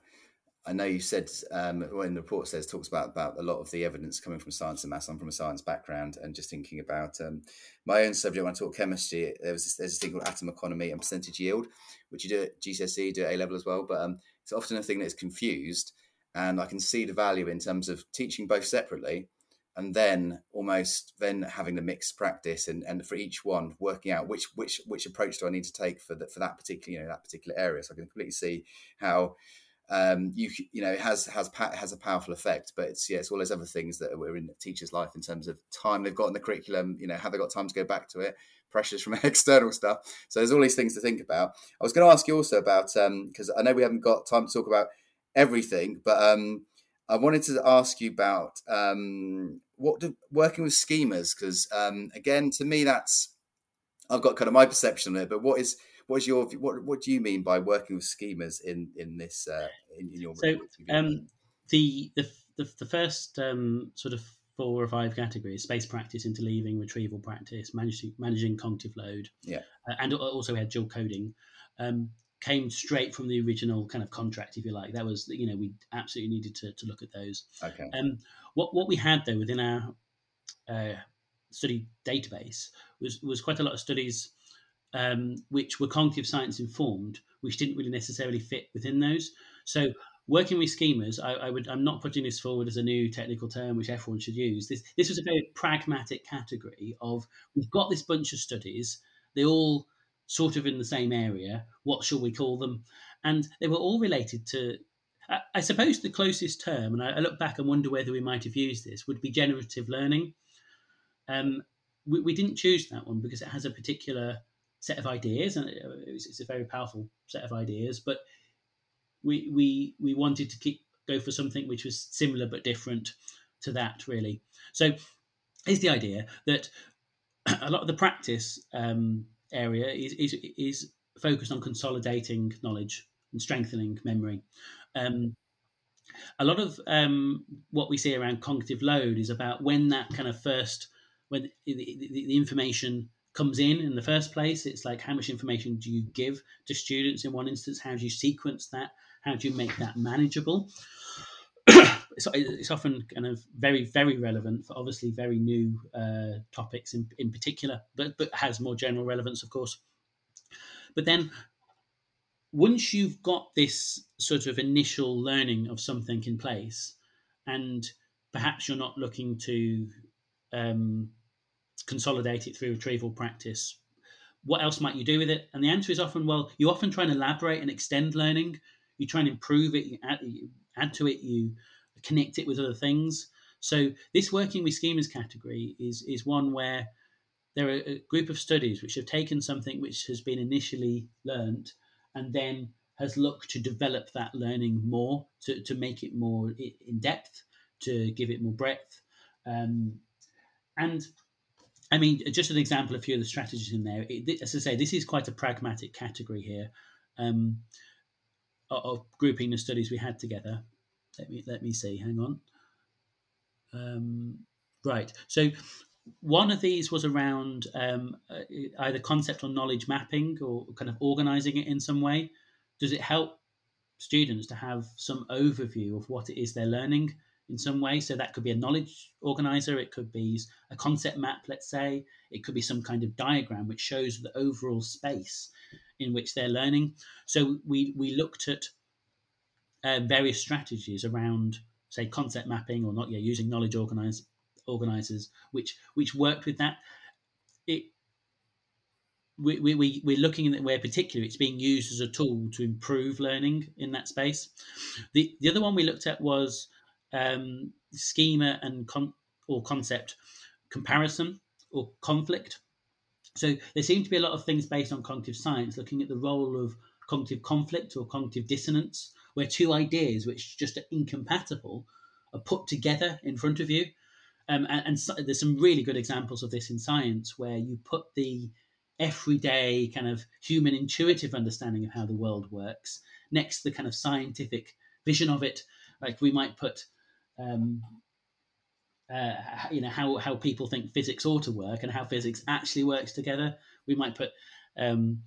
I 0.67 0.73
know 0.73 0.83
you 0.83 0.99
said 0.99 1.29
um, 1.51 1.81
when 1.93 2.13
the 2.13 2.19
report 2.19 2.49
says 2.49 2.67
talks 2.67 2.89
about 2.89 3.07
about 3.09 3.39
a 3.39 3.41
lot 3.41 3.59
of 3.59 3.71
the 3.71 3.85
evidence 3.85 4.19
coming 4.19 4.37
from 4.37 4.51
science 4.51 4.83
and 4.83 4.91
maths. 4.91 5.07
I'm 5.07 5.17
from 5.17 5.29
a 5.29 5.31
science 5.31 5.61
background, 5.61 6.17
and 6.21 6.35
just 6.35 6.49
thinking 6.49 6.81
about 6.81 7.21
um, 7.21 7.41
my 7.85 8.03
own 8.03 8.13
subject 8.13 8.43
when 8.43 8.51
I 8.51 8.55
taught 8.55 8.75
chemistry, 8.75 9.33
there 9.41 9.53
was 9.53 9.63
this, 9.63 9.75
there's 9.75 9.91
this 9.91 9.99
thing 9.99 10.11
called 10.11 10.27
atom 10.27 10.49
economy 10.49 10.91
and 10.91 10.99
percentage 10.99 11.39
yield, 11.39 11.67
which 12.09 12.25
you 12.25 12.29
do 12.29 12.43
at 12.43 12.61
GCSE, 12.61 13.13
do 13.13 13.23
at 13.23 13.33
A 13.33 13.37
level 13.37 13.55
as 13.55 13.65
well. 13.65 13.85
But 13.87 14.01
um, 14.01 14.19
it's 14.43 14.51
often 14.51 14.75
a 14.75 14.83
thing 14.83 14.99
that's 14.99 15.13
confused, 15.13 15.93
and 16.35 16.59
I 16.59 16.65
can 16.65 16.81
see 16.81 17.05
the 17.05 17.13
value 17.13 17.47
in 17.47 17.59
terms 17.59 17.87
of 17.87 18.03
teaching 18.11 18.45
both 18.45 18.65
separately, 18.65 19.29
and 19.77 19.93
then 19.93 20.41
almost 20.51 21.13
then 21.17 21.43
having 21.43 21.75
the 21.75 21.81
mixed 21.81 22.17
practice 22.17 22.67
and, 22.67 22.83
and 22.83 23.07
for 23.07 23.15
each 23.15 23.45
one 23.45 23.75
working 23.79 24.11
out 24.11 24.27
which 24.27 24.47
which 24.55 24.81
which 24.85 25.05
approach 25.05 25.37
do 25.37 25.47
I 25.47 25.51
need 25.51 25.63
to 25.65 25.71
take 25.71 26.01
for 26.01 26.15
that 26.15 26.31
for 26.31 26.39
that 26.39 26.57
particular 26.57 26.99
you 26.99 27.05
know 27.05 27.09
that 27.09 27.23
particular 27.23 27.57
area. 27.57 27.83
So 27.83 27.93
I 27.93 27.95
can 27.95 28.05
completely 28.05 28.31
see 28.31 28.65
how 28.97 29.35
um, 29.89 30.31
you 30.35 30.49
you 30.71 30.81
know 30.81 30.91
it 30.91 30.99
has 30.99 31.25
has 31.27 31.49
has 31.55 31.93
a 31.93 31.97
powerful 31.97 32.33
effect. 32.33 32.73
But 32.75 32.89
it's 32.89 33.09
yeah, 33.09 33.19
it's 33.19 33.31
all 33.31 33.37
those 33.37 33.51
other 33.51 33.65
things 33.65 33.97
that 33.99 34.11
are 34.11 34.37
in 34.37 34.49
teacher's 34.59 34.93
life 34.93 35.11
in 35.15 35.21
terms 35.21 35.47
of 35.47 35.57
time 35.71 36.03
they've 36.03 36.15
got 36.15 36.27
in 36.27 36.33
the 36.33 36.39
curriculum. 36.39 36.97
You 36.99 37.07
know, 37.07 37.15
have 37.15 37.31
they 37.31 37.37
got 37.37 37.51
time 37.51 37.67
to 37.67 37.73
go 37.73 37.83
back 37.83 38.09
to 38.09 38.19
it? 38.19 38.35
Pressures 38.71 39.01
from 39.01 39.13
external 39.23 39.71
stuff. 39.71 39.99
So 40.29 40.39
there's 40.39 40.51
all 40.51 40.61
these 40.61 40.75
things 40.75 40.93
to 40.95 41.01
think 41.01 41.21
about. 41.21 41.51
I 41.79 41.83
was 41.83 41.93
going 41.93 42.07
to 42.07 42.11
ask 42.11 42.27
you 42.27 42.35
also 42.35 42.57
about 42.57 42.91
because 42.93 43.49
um, 43.49 43.55
I 43.57 43.61
know 43.61 43.73
we 43.73 43.83
haven't 43.83 44.01
got 44.01 44.27
time 44.27 44.47
to 44.47 44.53
talk 44.53 44.67
about 44.67 44.87
everything, 45.35 46.01
but 46.03 46.21
um, 46.21 46.65
I 47.07 47.15
wanted 47.15 47.43
to 47.43 47.61
ask 47.65 48.01
you 48.01 48.09
about 48.09 48.61
um, 48.67 49.61
what 49.77 50.01
do, 50.01 50.17
working 50.31 50.63
with 50.63 50.73
schemas 50.73 51.33
because 51.37 51.67
um, 51.73 52.09
again, 52.13 52.49
to 52.51 52.65
me, 52.65 52.83
that's 52.83 53.29
I've 54.09 54.21
got 54.21 54.35
kind 54.35 54.47
of 54.47 54.53
my 54.53 54.65
perception 54.65 55.15
on 55.15 55.21
it. 55.23 55.29
But 55.29 55.41
what 55.41 55.59
is 55.59 55.77
what's 56.07 56.25
your 56.25 56.45
what 56.59 56.83
what 56.83 57.01
do 57.01 57.11
you 57.11 57.21
mean 57.21 57.43
by 57.43 57.59
working 57.59 57.95
with 57.95 58.05
schemas 58.05 58.61
in 58.61 58.89
in 58.95 59.17
this 59.17 59.47
uh, 59.47 59.67
in, 59.97 60.09
in 60.13 60.21
your 60.21 60.33
so 60.35 60.57
um, 60.89 61.27
the, 61.69 62.11
the 62.15 62.29
the 62.57 62.69
the 62.79 62.85
first 62.85 63.37
um, 63.39 63.91
sort 63.95 64.13
of 64.13 64.23
four 64.55 64.83
or 64.83 64.87
five 64.87 65.15
categories: 65.15 65.63
space 65.63 65.85
practice, 65.85 66.25
interleaving, 66.25 66.79
retrieval 66.79 67.19
practice, 67.19 67.73
managing 67.73 68.13
managing 68.17 68.57
cognitive 68.57 68.93
load, 68.97 69.29
yeah, 69.43 69.59
uh, 69.89 69.95
and 69.99 70.13
also 70.13 70.53
we 70.53 70.59
had 70.59 70.69
dual 70.69 70.87
coding. 70.87 71.33
Um, 71.79 72.09
came 72.39 72.69
straight 72.69 73.15
from 73.15 73.27
the 73.27 73.41
original 73.41 73.87
kind 73.87 74.03
of 74.03 74.11
contract, 74.11 74.57
if 74.57 74.65
you 74.65 74.71
like. 74.71 74.93
That 74.93 75.03
was, 75.03 75.27
you 75.27 75.47
know, 75.47 75.55
we 75.55 75.73
absolutely 75.91 76.35
needed 76.35 76.53
to, 76.57 76.71
to 76.71 76.85
look 76.85 77.01
at 77.01 77.11
those. 77.11 77.45
Okay. 77.63 77.89
Um, 77.97 78.19
what 78.53 78.75
what 78.75 78.87
we 78.87 78.95
had 78.95 79.23
though 79.25 79.37
within 79.39 79.59
our 79.59 79.95
uh, 80.69 80.93
study 81.51 81.87
database 82.05 82.69
was 83.01 83.21
was 83.21 83.41
quite 83.41 83.59
a 83.59 83.63
lot 83.63 83.73
of 83.73 83.79
studies 83.79 84.33
um, 84.93 85.35
which 85.49 85.79
were 85.79 85.87
cognitive 85.87 86.27
science 86.27 86.59
informed, 86.59 87.19
which 87.41 87.57
didn't 87.57 87.75
really 87.75 87.89
necessarily 87.89 88.39
fit 88.39 88.69
within 88.73 88.99
those. 88.99 89.31
So 89.65 89.87
working 90.27 90.57
with 90.57 90.77
schemas, 90.77 91.19
I, 91.23 91.33
I, 91.33 91.49
would 91.49 91.67
I'm 91.67 91.83
not 91.83 92.01
putting 92.01 92.23
this 92.23 92.39
forward 92.39 92.67
as 92.67 92.77
a 92.77 92.83
new 92.83 93.11
technical 93.11 93.47
term 93.47 93.77
which 93.77 93.89
everyone 93.89 94.19
should 94.19 94.35
use. 94.35 94.67
This 94.67 94.83
this 94.97 95.09
was 95.09 95.19
a 95.19 95.23
very 95.23 95.49
pragmatic 95.55 96.25
category 96.25 96.95
of 97.01 97.27
we've 97.55 97.71
got 97.71 97.89
this 97.89 98.01
bunch 98.01 98.33
of 98.33 98.39
studies, 98.39 98.99
they 99.35 99.45
all 99.45 99.87
sort 100.27 100.57
of 100.57 100.65
in 100.65 100.77
the 100.77 100.85
same 100.85 101.11
area. 101.11 101.65
What 101.83 102.03
shall 102.03 102.19
we 102.19 102.31
call 102.31 102.57
them? 102.57 102.83
And 103.23 103.47
they 103.59 103.67
were 103.67 103.77
all 103.77 103.99
related 103.99 104.45
to. 104.47 104.77
I, 105.53 105.59
suppose 105.59 105.99
the 105.99 106.09
closest 106.09 106.63
term, 106.63 106.93
and 106.93 107.03
I, 107.03 107.09
I, 107.09 107.19
look 107.19 107.37
back 107.37 107.59
and 107.59 107.67
wonder 107.67 107.89
whether 107.89 108.13
we 108.13 108.21
might 108.21 108.45
have 108.45 108.55
used 108.55 108.85
this, 108.85 109.07
would 109.07 109.19
be 109.19 109.29
generative 109.29 109.89
learning. 109.89 110.33
Um, 111.27 111.63
we, 112.05 112.21
we 112.21 112.33
didn't 112.33 112.55
choose 112.55 112.87
that 112.87 113.05
one 113.05 113.19
because 113.19 113.41
it 113.41 113.49
has 113.49 113.65
a 113.65 113.69
particular 113.69 114.37
set 114.87 114.97
of 114.97 115.05
ideas, 115.05 115.57
and 115.57 115.69
it's, 116.07 116.39
a 116.39 116.45
very 116.45 116.63
powerful 116.63 117.09
set 117.27 117.43
of 117.43 117.51
ideas. 117.51 117.99
But 117.99 118.19
we 119.21 119.51
we 119.53 119.95
we 119.99 120.13
wanted 120.13 120.49
to 120.49 120.59
keep 120.59 120.79
go 121.09 121.19
for 121.19 121.31
something 121.31 121.67
which 121.67 121.83
was 121.83 122.07
similar 122.11 122.47
but 122.47 122.63
different 122.63 123.09
to 123.63 123.73
that, 123.73 124.07
really. 124.07 124.41
So, 124.71 124.91
is 125.67 125.81
the 125.81 125.89
idea 125.89 126.27
that 126.45 126.69
a 127.61 127.69
lot 127.69 127.81
of 127.81 127.87
the 127.87 128.01
practice 128.05 128.63
um, 128.73 129.25
area 129.51 129.87
is, 129.87 130.13
is 130.13 130.35
is 130.57 130.91
focused 131.21 131.51
on 131.51 131.59
consolidating 131.59 132.53
knowledge 132.63 133.09
and 133.33 133.41
strengthening 133.41 133.99
memory. 134.05 134.39
Um, 134.95 135.35
a 136.39 136.45
lot 136.45 136.61
of 136.61 136.79
um, 136.87 137.43
what 137.71 137.89
we 137.89 137.97
see 137.97 138.15
around 138.15 138.39
cognitive 138.39 138.81
load 138.81 139.17
is 139.17 139.29
about 139.29 139.61
when 139.61 139.89
that 139.89 140.09
kind 140.13 140.29
of 140.29 140.41
first 140.41 140.87
when 141.27 141.51
the, 141.65 141.73
the, 141.75 142.09
the 142.09 142.37
information 142.37 143.09
comes 143.37 143.59
in 143.59 143.79
in 143.79 143.95
the 143.95 144.01
first 144.01 144.33
place. 144.33 144.65
It's 144.65 144.83
like 144.83 144.99
how 144.99 145.13
much 145.13 145.29
information 145.29 145.75
do 145.75 145.91
you 145.91 146.01
give 146.13 146.41
to 146.65 146.73
students 146.73 147.23
in 147.23 147.31
one 147.31 147.47
instance? 147.47 147.79
How 147.79 147.95
do 147.95 148.03
you 148.03 148.09
sequence 148.09 148.67
that? 148.69 148.89
How 149.21 149.35
do 149.35 149.47
you 149.47 149.53
make 149.53 149.77
that 149.77 149.95
manageable? 149.95 150.69
it's, 151.67 152.27
it's, 152.33 152.71
often 152.71 153.05
kind 153.13 153.27
of 153.27 153.39
very, 153.55 153.85
very 153.85 154.17
relevant 154.17 154.65
for 154.65 154.75
obviously 154.75 155.11
very 155.11 155.37
new 155.37 155.79
uh, 155.93 156.39
topics 156.51 156.95
in, 156.95 157.07
in 157.19 157.31
particular, 157.31 157.79
but, 157.95 158.17
but 158.17 158.33
has 158.33 158.59
more 158.59 158.75
general 158.75 159.05
relevance, 159.05 159.43
of 159.43 159.51
course. 159.51 159.77
But 160.95 161.05
then 161.05 161.29
once 162.51 162.91
you've 162.91 163.21
got 163.21 163.53
this 163.53 164.05
sort 164.17 164.47
of 164.47 164.57
initial 164.57 165.21
learning 165.21 165.67
of 165.67 165.79
something 165.79 166.23
in 166.23 166.39
place, 166.39 166.95
and 167.45 167.87
perhaps 168.33 168.67
you're 168.67 168.77
not 168.77 168.97
looking 168.97 169.37
to 169.37 169.87
um, 170.53 171.09
consolidate 171.87 172.47
it 172.47 172.55
through 172.55 172.71
retrieval 172.71 173.09
practice. 173.09 173.79
What 174.43 174.61
else 174.61 174.79
might 174.79 174.95
you 174.95 175.03
do 175.03 175.19
with 175.19 175.29
it? 175.29 175.49
And 175.53 175.63
the 175.63 175.69
answer 175.69 175.91
is 175.91 175.99
often, 175.99 176.25
well, 176.25 176.51
you 176.57 176.69
often 176.69 176.91
try 176.91 177.03
and 177.03 177.13
elaborate 177.13 177.61
and 177.61 177.69
extend 177.69 178.15
learning. 178.15 178.59
You 178.97 179.07
try 179.07 179.21
and 179.21 179.29
improve 179.29 179.75
it, 179.75 179.85
you 179.85 179.97
add, 180.03 180.19
you 180.21 180.49
add 180.77 180.93
to 180.95 181.07
it, 181.07 181.19
you 181.21 181.55
connect 182.03 182.37
it 182.37 182.47
with 182.47 182.59
other 182.59 182.73
things. 182.73 183.29
So 183.59 183.91
this 184.13 184.31
working 184.31 184.63
with 184.63 184.79
schemas 184.79 185.11
category 185.11 185.75
is 185.79 186.03
is 186.07 186.25
one 186.25 186.53
where 186.53 186.87
there 187.55 187.69
are 187.69 187.81
a 187.85 187.99
group 188.09 188.29
of 188.29 188.37
studies 188.37 188.81
which 188.81 188.95
have 188.95 189.05
taken 189.05 189.41
something 189.41 189.81
which 189.81 190.05
has 190.05 190.21
been 190.21 190.37
initially 190.37 191.07
learned 191.25 191.71
and 192.13 192.31
then 192.31 192.69
has 192.99 193.17
looked 193.17 193.49
to 193.49 193.59
develop 193.59 194.11
that 194.13 194.33
learning 194.35 194.81
more 194.85 195.27
to, 195.41 195.61
to 195.63 195.75
make 195.75 196.03
it 196.03 196.13
more 196.15 196.53
in 196.59 196.99
depth 196.99 197.43
to 197.79 198.11
give 198.11 198.29
it 198.29 198.41
more 198.43 198.53
breadth 198.53 199.01
um, 199.47 199.99
and 200.77 201.07
I 201.91 201.97
mean, 201.97 202.21
just 202.31 202.51
an 202.51 202.57
example, 202.57 202.95
a 202.95 203.01
few 203.01 203.15
of 203.15 203.21
the 203.21 203.25
strategies 203.25 203.71
in 203.73 203.83
there. 203.83 204.05
It, 204.09 204.41
as 204.41 204.55
I 204.55 204.59
say, 204.59 204.75
this 204.75 204.93
is 204.93 205.05
quite 205.05 205.27
a 205.27 205.31
pragmatic 205.31 205.93
category 205.93 206.41
here 206.41 206.69
um, 207.17 207.59
of, 208.69 209.05
grouping 209.19 209.51
the 209.51 209.57
studies 209.57 209.89
we 209.89 209.97
had 209.97 210.19
together. 210.19 210.63
Let 211.17 211.29
me 211.29 211.43
let 211.47 211.63
me 211.63 211.71
see. 211.71 211.97
Hang 211.97 212.19
on. 212.19 212.39
Um, 213.73 214.39
right. 214.85 215.11
So 215.27 215.49
one 216.21 216.51
of 216.51 216.61
these 216.61 216.91
was 216.91 217.05
around 217.05 217.67
um, 217.73 218.17
uh, 218.29 218.41
either 218.79 218.99
concept 218.99 219.43
or 219.43 219.49
knowledge 219.49 219.87
mapping 219.87 220.37
or 220.41 220.65
kind 220.75 220.89
of 220.89 220.97
organizing 220.99 221.57
it 221.57 221.67
in 221.67 221.79
some 221.79 222.01
way. 222.01 222.31
Does 222.79 222.91
it 222.91 223.01
help 223.01 223.39
students 223.97 224.47
to 224.47 224.55
have 224.55 224.85
some 224.97 225.25
overview 225.31 225.97
of 225.97 226.07
what 226.09 226.29
it 226.29 226.39
is 226.39 226.53
they're 226.53 226.65
learning? 226.65 227.15
In 227.49 227.57
some 227.57 227.81
way. 227.81 227.99
So 227.99 228.15
that 228.15 228.33
could 228.33 228.43
be 228.43 228.51
a 228.51 228.55
knowledge 228.55 229.11
organizer, 229.21 229.79
it 229.79 229.91
could 229.91 230.11
be 230.11 230.39
a 230.71 230.75
concept 230.75 231.17
map, 231.17 231.45
let's 231.47 231.69
say, 231.69 232.05
it 232.31 232.43
could 232.43 232.55
be 232.55 232.61
some 232.61 232.81
kind 232.81 233.03
of 233.03 233.15
diagram 233.15 233.67
which 233.67 233.79
shows 233.79 234.21
the 234.21 234.35
overall 234.37 234.81
space 234.81 235.49
in 235.99 236.13
which 236.13 236.33
they're 236.33 236.49
learning. 236.49 236.93
So 237.25 237.57
we 237.65 237.93
we 237.97 238.15
looked 238.15 238.47
at 238.47 238.65
uh, 239.83 240.01
various 240.01 240.41
strategies 240.41 241.05
around, 241.05 241.57
say, 241.89 242.05
concept 242.07 242.47
mapping 242.47 242.85
or 242.85 242.93
not, 242.93 243.09
yeah, 243.09 243.19
using 243.19 243.49
knowledge 243.49 243.75
organize, 243.75 244.25
organizers, 244.67 245.29
which 245.51 245.77
which 245.93 246.13
worked 246.13 246.45
with 246.45 246.57
that. 246.57 246.77
It 247.65 247.85
we, 249.39 249.75
we, 249.75 250.01
we're 250.03 250.17
looking 250.17 250.53
at 250.53 250.63
where 250.63 250.79
particularly 250.79 251.27
it's 251.27 251.37
being 251.37 251.59
used 251.59 251.91
as 251.93 251.99
a 251.99 252.11
tool 252.11 252.49
to 252.53 252.63
improve 252.63 253.19
learning 253.19 253.67
in 253.77 253.91
that 253.91 254.07
space. 254.07 254.49
The, 255.13 255.35
the 255.39 255.49
other 255.49 255.61
one 255.61 255.75
we 255.75 255.83
looked 255.83 256.07
at 256.07 256.19
was 256.19 256.69
um, 257.13 257.73
schema 257.91 258.59
and 258.61 258.87
con- 258.87 259.13
or 259.47 259.61
concept 259.63 260.15
comparison 260.69 261.39
or 261.71 261.91
conflict. 262.01 262.59
So 263.35 263.55
there 263.73 263.83
seem 263.83 264.03
to 264.03 264.09
be 264.09 264.17
a 264.17 264.21
lot 264.21 264.33
of 264.33 264.45
things 264.45 264.65
based 264.65 264.91
on 264.91 265.03
cognitive 265.03 265.35
science 265.35 265.77
looking 265.77 266.01
at 266.01 266.07
the 266.07 266.17
role 266.17 266.61
of 266.61 266.75
cognitive 267.07 267.41
conflict 267.41 267.95
or 267.95 268.05
cognitive 268.05 268.47
dissonance, 268.47 269.13
where 269.33 269.45
two 269.45 269.73
ideas 269.73 270.25
which 270.25 270.57
just 270.57 270.77
are 270.77 270.85
incompatible 270.91 271.85
are 272.33 272.39
put 272.39 272.67
together 272.67 273.19
in 273.23 273.37
front 273.37 273.59
of 273.59 273.69
you. 273.69 273.85
Um, 274.49 274.65
and, 274.69 274.85
and 274.87 274.99
so, 274.99 275.13
there's 275.13 275.39
some 275.39 275.57
really 275.57 275.83
good 275.83 275.97
examples 275.97 276.41
of 276.41 276.51
this 276.51 276.69
in 276.69 276.79
science 276.79 277.37
where 277.37 277.57
you 277.57 277.79
put 277.83 278.05
the 278.15 278.49
everyday 278.99 279.87
kind 279.87 280.07
of 280.07 280.25
human 280.41 280.73
intuitive 280.73 281.33
understanding 281.33 281.85
of 281.85 281.91
how 281.91 282.05
the 282.05 282.13
world 282.13 282.51
works 282.51 283.01
next 283.31 283.61
to 283.61 283.69
the 283.69 283.75
kind 283.75 283.87
of 283.87 283.93
scientific 283.93 284.73
vision 285.05 285.29
of 285.29 285.43
it. 285.43 285.63
Like 286.01 286.21
we 286.21 286.31
might 286.31 286.57
put 286.57 286.85
um, 287.39 287.81
uh, 289.13 289.33
you 289.71 289.81
know 289.81 289.89
how 289.89 290.17
how 290.17 290.35
people 290.35 290.67
think 290.67 290.93
physics 290.93 291.25
ought 291.25 291.43
to 291.43 291.51
work 291.51 291.83
and 291.83 291.91
how 291.91 292.05
physics 292.05 292.43
actually 292.47 292.83
works 292.83 293.13
together. 293.13 293.55
We 293.87 293.95
might 293.95 294.15
put 294.15 294.31
um, 294.77 295.23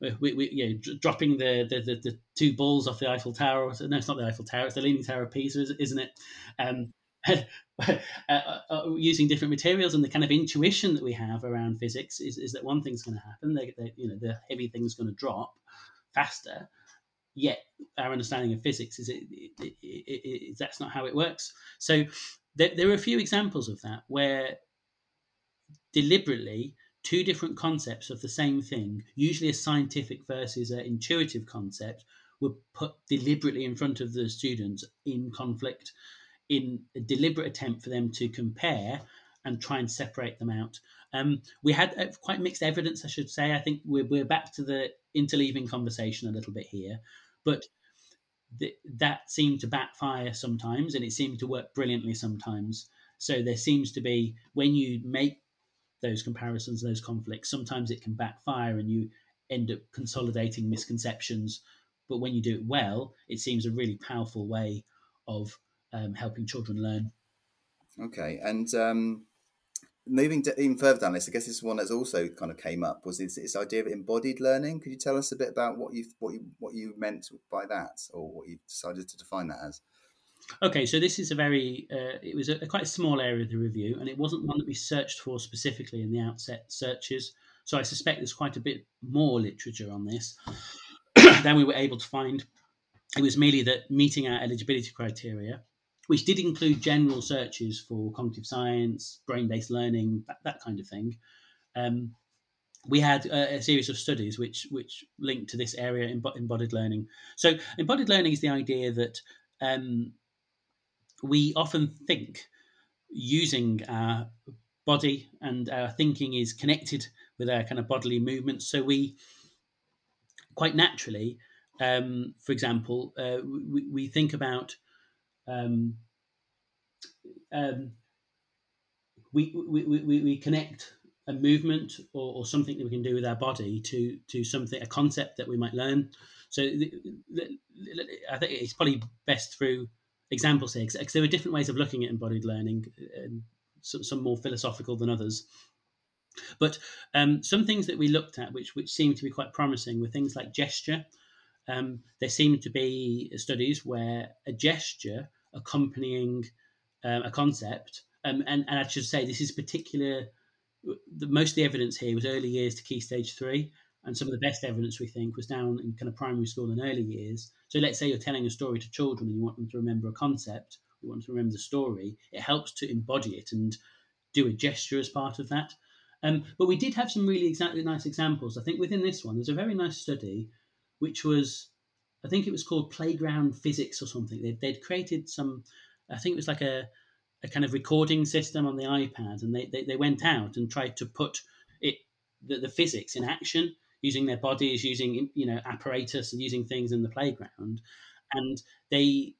we, 0.00 0.32
we 0.32 0.50
you 0.50 0.70
know, 0.70 0.96
dropping 1.00 1.36
the, 1.36 1.66
the, 1.68 1.80
the, 1.80 2.00
the, 2.02 2.18
two 2.36 2.54
balls 2.54 2.88
off 2.88 2.98
the 2.98 3.10
Eiffel 3.10 3.34
Tower. 3.34 3.72
No, 3.80 3.96
it's 3.96 4.08
not 4.08 4.16
the 4.16 4.24
Eiffel 4.24 4.44
Tower. 4.44 4.66
It's 4.66 4.74
the 4.74 4.80
Leaning 4.80 5.04
Tower 5.04 5.24
of 5.24 5.30
Pisa, 5.30 5.66
isn't 5.78 5.98
it? 5.98 6.10
Um, 6.58 6.92
uh, 7.28 7.96
uh, 8.28 8.58
uh, 8.70 8.94
using 8.96 9.28
different 9.28 9.50
materials 9.50 9.94
and 9.94 10.02
the 10.02 10.08
kind 10.08 10.24
of 10.24 10.30
intuition 10.30 10.94
that 10.94 11.02
we 11.02 11.12
have 11.12 11.44
around 11.44 11.78
physics 11.78 12.20
is, 12.20 12.38
is 12.38 12.52
that 12.52 12.64
one 12.64 12.82
thing's 12.82 13.02
going 13.02 13.18
to 13.18 13.22
happen. 13.22 13.54
They, 13.54 13.74
they, 13.76 13.92
you 13.96 14.08
know, 14.08 14.16
the 14.18 14.38
heavy 14.48 14.68
thing's 14.68 14.94
going 14.94 15.08
to 15.08 15.14
drop 15.14 15.52
faster, 16.14 16.68
yet 17.34 17.60
our 17.98 18.12
understanding 18.12 18.52
of 18.52 18.62
physics 18.62 18.98
is 18.98 19.08
it, 19.08 19.24
it, 19.60 19.74
it, 19.82 20.56
that's 20.58 20.80
not 20.80 20.92
how 20.92 21.06
it 21.06 21.14
works. 21.14 21.52
So 21.78 22.04
there, 22.56 22.70
there 22.76 22.88
are 22.90 22.94
a 22.94 22.98
few 22.98 23.18
examples 23.18 23.68
of 23.68 23.80
that 23.82 24.02
where 24.08 24.56
deliberately 25.92 26.74
two 27.02 27.24
different 27.24 27.56
concepts 27.56 28.10
of 28.10 28.20
the 28.20 28.28
same 28.28 28.60
thing, 28.62 29.02
usually 29.14 29.50
a 29.50 29.54
scientific 29.54 30.20
versus 30.26 30.70
an 30.70 30.80
intuitive 30.80 31.46
concept, 31.46 32.04
were 32.40 32.54
put 32.74 32.92
deliberately 33.08 33.64
in 33.64 33.76
front 33.76 34.00
of 34.00 34.12
the 34.12 34.28
students 34.28 34.84
in 35.06 35.30
conflict 35.34 35.92
in 36.48 36.80
a 36.96 37.00
deliberate 37.00 37.46
attempt 37.46 37.82
for 37.82 37.90
them 37.90 38.10
to 38.10 38.28
compare 38.28 39.00
and 39.44 39.60
try 39.60 39.78
and 39.78 39.90
separate 39.90 40.38
them 40.38 40.50
out. 40.50 40.78
Um, 41.12 41.42
we 41.62 41.72
had 41.72 41.98
uh, 41.98 42.06
quite 42.20 42.40
mixed 42.40 42.62
evidence, 42.62 43.04
I 43.04 43.08
should 43.08 43.30
say. 43.30 43.52
I 43.52 43.58
think 43.58 43.80
we're, 43.84 44.04
we're 44.04 44.24
back 44.24 44.52
to 44.54 44.62
the 44.62 44.90
interleaving 45.16 45.68
conversation 45.68 46.28
a 46.28 46.32
little 46.32 46.52
bit 46.52 46.66
here, 46.66 47.00
but 47.44 47.66
th- 48.58 48.78
that 48.84 49.30
seemed 49.30 49.60
to 49.60 49.66
backfire 49.66 50.32
sometimes 50.32 50.94
and 50.94 51.04
it 51.04 51.12
seemed 51.12 51.38
to 51.40 51.46
work 51.46 51.74
brilliantly 51.74 52.14
sometimes. 52.14 52.88
So 53.18 53.42
there 53.42 53.56
seems 53.56 53.92
to 53.92 54.00
be, 54.00 54.36
when 54.54 54.74
you 54.74 55.00
make 55.04 55.42
those 56.02 56.22
comparisons, 56.22 56.82
those 56.82 57.00
conflicts, 57.00 57.50
sometimes 57.50 57.90
it 57.90 58.02
can 58.02 58.14
backfire 58.14 58.78
and 58.78 58.90
you 58.90 59.10
end 59.50 59.70
up 59.70 59.80
consolidating 59.92 60.70
misconceptions. 60.70 61.62
But 62.08 62.18
when 62.18 62.34
you 62.34 62.42
do 62.42 62.56
it 62.56 62.66
well, 62.66 63.14
it 63.28 63.40
seems 63.40 63.66
a 63.66 63.72
really 63.72 63.96
powerful 63.96 64.48
way 64.48 64.84
of 65.28 65.58
um, 65.92 66.14
helping 66.14 66.46
children 66.46 66.82
learn. 66.82 67.12
Okay, 68.00 68.40
and 68.42 68.72
um, 68.74 69.26
moving 70.10 70.42
to, 70.42 70.60
even 70.60 70.76
further 70.76 71.00
down 71.00 71.12
this, 71.12 71.28
I 71.28 71.32
guess 71.32 71.46
this 71.46 71.56
is 71.56 71.62
one 71.62 71.76
that's 71.76 71.90
also 71.90 72.28
kind 72.28 72.50
of 72.50 72.58
came 72.58 72.82
up 72.82 73.06
was 73.06 73.18
this, 73.18 73.36
this, 73.36 73.56
idea 73.56 73.80
of 73.80 73.86
embodied 73.86 74.40
learning. 74.40 74.80
Could 74.80 74.92
you 74.92 74.98
tell 74.98 75.16
us 75.16 75.32
a 75.32 75.36
bit 75.36 75.48
about 75.48 75.78
what 75.78 75.94
you 75.94 76.04
what 76.18 76.34
you 76.34 76.46
what 76.58 76.74
you 76.74 76.94
meant 76.98 77.30
by 77.50 77.66
that, 77.66 78.00
or 78.12 78.30
what 78.30 78.48
you 78.48 78.58
decided 78.66 79.08
to 79.08 79.16
define 79.16 79.48
that 79.48 79.58
as? 79.66 79.80
Okay, 80.62 80.84
so 80.86 80.98
this 80.98 81.18
is 81.18 81.30
a 81.30 81.34
very 81.34 81.86
uh, 81.92 82.18
it 82.22 82.34
was 82.34 82.48
a, 82.48 82.56
a, 82.56 82.66
quite 82.66 82.86
small 82.88 83.20
area 83.20 83.44
of 83.44 83.50
the 83.50 83.56
review, 83.56 83.96
and 84.00 84.08
it 84.08 84.18
wasn't 84.18 84.46
one 84.46 84.58
that 84.58 84.66
we 84.66 84.74
searched 84.74 85.20
for 85.20 85.38
specifically 85.38 86.02
in 86.02 86.12
the 86.12 86.20
outset 86.20 86.64
searches. 86.68 87.32
So 87.64 87.78
I 87.78 87.82
suspect 87.82 88.18
there's 88.18 88.32
quite 88.32 88.56
a 88.56 88.60
bit 88.60 88.84
more 89.08 89.40
literature 89.40 89.90
on 89.92 90.04
this 90.04 90.36
than 91.42 91.56
we 91.56 91.64
were 91.64 91.74
able 91.74 91.98
to 91.98 92.06
find. 92.06 92.44
It 93.16 93.22
was 93.22 93.36
merely 93.36 93.62
that 93.62 93.90
meeting 93.90 94.28
our 94.28 94.40
eligibility 94.40 94.90
criteria 94.90 95.62
which 96.10 96.24
did 96.24 96.40
include 96.40 96.80
general 96.80 97.22
searches 97.22 97.78
for 97.78 98.10
cognitive 98.10 98.44
science, 98.44 99.20
brain 99.28 99.46
based 99.46 99.70
learning, 99.70 100.24
that, 100.26 100.38
that, 100.42 100.60
kind 100.60 100.80
of 100.80 100.88
thing. 100.88 101.16
Um, 101.76 102.16
we 102.88 102.98
had 102.98 103.26
a, 103.26 103.54
a, 103.54 103.62
series 103.62 103.88
of 103.88 103.96
studies 103.96 104.36
which 104.36 104.66
which 104.72 105.04
linked 105.20 105.50
to 105.50 105.56
this 105.56 105.76
area 105.76 106.08
in 106.08 106.20
embodied 106.34 106.72
learning. 106.72 107.06
So 107.36 107.52
embodied 107.78 108.08
learning 108.08 108.32
is 108.32 108.40
the 108.40 108.48
idea 108.48 108.90
that 108.90 109.20
um, 109.60 110.14
we 111.22 111.52
often 111.54 111.94
think 112.08 112.40
using 113.08 113.80
our 113.88 114.26
body 114.84 115.30
and 115.40 115.70
our 115.70 115.90
thinking 115.90 116.34
is 116.34 116.52
connected 116.54 117.06
with 117.38 117.48
our 117.48 117.62
kind 117.62 117.78
of 117.78 117.86
bodily 117.86 118.18
movements. 118.18 118.68
So 118.68 118.82
we 118.82 119.14
quite 120.56 120.74
naturally, 120.74 121.38
um, 121.80 122.34
for 122.40 122.50
example, 122.50 123.14
uh, 123.16 123.38
we, 123.44 123.86
we 123.88 124.08
think 124.08 124.32
about 124.32 124.74
um, 125.46 125.94
um, 127.52 127.92
we, 129.32 129.54
we, 129.68 129.84
we, 129.84 130.20
we 130.20 130.36
connect 130.38 130.94
a 131.26 131.32
movement 131.32 131.92
or, 132.12 132.34
or, 132.36 132.46
something 132.46 132.76
that 132.78 132.84
we 132.84 132.90
can 132.90 133.02
do 133.02 133.14
with 133.14 133.24
our 133.24 133.36
body 133.36 133.80
to 133.80 134.18
to 134.28 134.42
something 134.42 134.82
a 134.82 134.86
concept 134.86 135.36
that 135.36 135.46
we 135.46 135.56
might 135.56 135.74
learn. 135.74 136.10
So 136.48 136.62
the, 136.62 136.92
the, 137.32 137.58
I 138.30 138.38
think 138.38 138.52
it's 138.52 138.72
probably 138.72 139.02
best 139.26 139.56
through 139.56 139.88
examples 140.30 140.74
here 140.74 140.86
because 140.86 141.12
there 141.12 141.22
are 141.22 141.28
different 141.28 141.54
ways 141.54 141.68
of 141.68 141.76
looking 141.76 142.04
at 142.04 142.10
embodied 142.10 142.44
learning, 142.44 142.86
and 143.16 143.42
some 143.82 144.22
more 144.22 144.36
philosophical 144.36 144.96
than 144.96 145.10
others. 145.10 145.46
But 146.58 146.78
um, 147.14 147.42
some 147.42 147.66
things 147.66 147.86
that 147.86 147.98
we 147.98 148.08
looked 148.08 148.38
at, 148.38 148.52
which 148.52 148.74
which 148.74 148.90
seemed 148.90 149.16
to 149.16 149.24
be 149.24 149.30
quite 149.30 149.52
promising, 149.52 150.00
were 150.00 150.08
things 150.08 150.36
like 150.36 150.52
gesture. 150.52 151.04
Um, 151.70 152.00
there 152.20 152.28
seem 152.28 152.58
to 152.60 152.70
be 152.70 153.32
studies 153.36 153.86
where 153.86 154.30
a 154.46 154.52
gesture 154.52 155.30
accompanying 155.54 156.44
um, 157.04 157.22
a 157.22 157.30
concept. 157.30 158.02
Um, 158.24 158.42
and, 158.46 158.64
and 158.68 158.78
I 158.78 158.86
should 158.86 159.04
say, 159.04 159.24
this 159.24 159.40
is 159.40 159.52
particular. 159.52 160.26
The, 160.84 161.26
most 161.28 161.50
of 161.50 161.56
the 161.56 161.64
evidence 161.64 161.96
here 161.96 162.14
was 162.14 162.26
early 162.26 162.48
years 162.48 162.74
to 162.74 162.82
key 162.82 163.00
stage 163.00 163.36
three, 163.36 163.72
and 164.04 164.16
some 164.16 164.28
of 164.28 164.32
the 164.32 164.46
best 164.46 164.64
evidence 164.64 164.98
we 164.98 165.06
think 165.06 165.36
was 165.36 165.46
down 165.46 165.78
in 165.82 165.94
kind 165.98 166.08
of 166.08 166.16
primary 166.16 166.46
school 166.46 166.70
and 166.70 166.80
early 166.80 167.02
years. 167.02 167.52
So 167.68 167.78
let's 167.78 167.98
say 167.98 168.08
you're 168.08 168.18
telling 168.18 168.46
a 168.46 168.50
story 168.50 168.78
to 168.78 168.90
children 168.90 169.28
and 169.28 169.36
you 169.36 169.42
want 169.42 169.56
them 169.56 169.68
to 169.70 169.76
remember 169.76 170.08
a 170.08 170.12
concept. 170.12 170.78
you 171.02 171.08
want 171.08 171.24
to 171.24 171.32
remember 171.32 171.52
the 171.52 171.58
story, 171.58 172.16
it 172.32 172.40
helps 172.40 172.72
to 172.74 172.90
embody 172.90 173.36
it 173.36 173.52
and 173.52 173.76
do 174.32 174.46
a 174.46 174.52
gesture 174.52 174.98
as 174.98 175.08
part 175.08 175.38
of 175.38 175.48
that. 175.48 175.74
Um, 176.22 176.44
but 176.58 176.68
we 176.68 176.76
did 176.76 176.94
have 176.94 177.10
some 177.10 177.26
really 177.26 177.46
exactly 177.46 177.82
nice 177.82 178.06
examples. 178.06 178.58
I 178.58 178.62
think 178.62 178.78
within 178.80 179.02
this 179.02 179.24
one, 179.24 179.36
there's 179.36 179.48
a 179.48 179.54
very 179.54 179.74
nice 179.74 179.96
study, 179.96 180.50
which 181.00 181.24
was, 181.24 181.68
I 182.24 182.28
think 182.28 182.46
it 182.46 182.52
was 182.52 182.62
called 182.62 182.90
Playground 182.90 183.56
Physics 183.56 184.00
or 184.00 184.06
something. 184.06 184.40
They'd, 184.40 184.60
they'd 184.60 184.82
created 184.82 185.28
some, 185.28 185.64
I 186.10 186.18
think 186.18 186.34
it 186.34 186.36
was 186.36 186.48
like 186.48 186.62
a, 186.62 186.84
a 187.42 187.48
kind 187.48 187.64
of 187.64 187.72
recording 187.72 188.24
system 188.24 188.66
on 188.66 188.76
the 188.76 188.84
iPad, 188.84 189.42
and 189.42 189.54
they, 189.54 189.66
they, 189.66 189.84
they 189.84 189.96
went 189.96 190.24
out 190.24 190.56
and 190.56 190.70
tried 190.70 190.96
to 190.98 191.06
put 191.06 191.40
it 191.80 191.96
the, 192.46 192.58
the 192.58 192.68
physics 192.68 193.16
in 193.16 193.24
action 193.24 193.74
using 194.02 194.26
their 194.26 194.36
bodies, 194.36 194.84
using 194.84 195.30
you 195.34 195.46
know 195.46 195.60
apparatus, 195.64 196.32
and 196.32 196.42
using 196.42 196.64
things 196.64 196.92
in 196.92 197.02
the 197.02 197.08
playground, 197.08 197.80
and 198.32 198.62
they, 198.90 199.34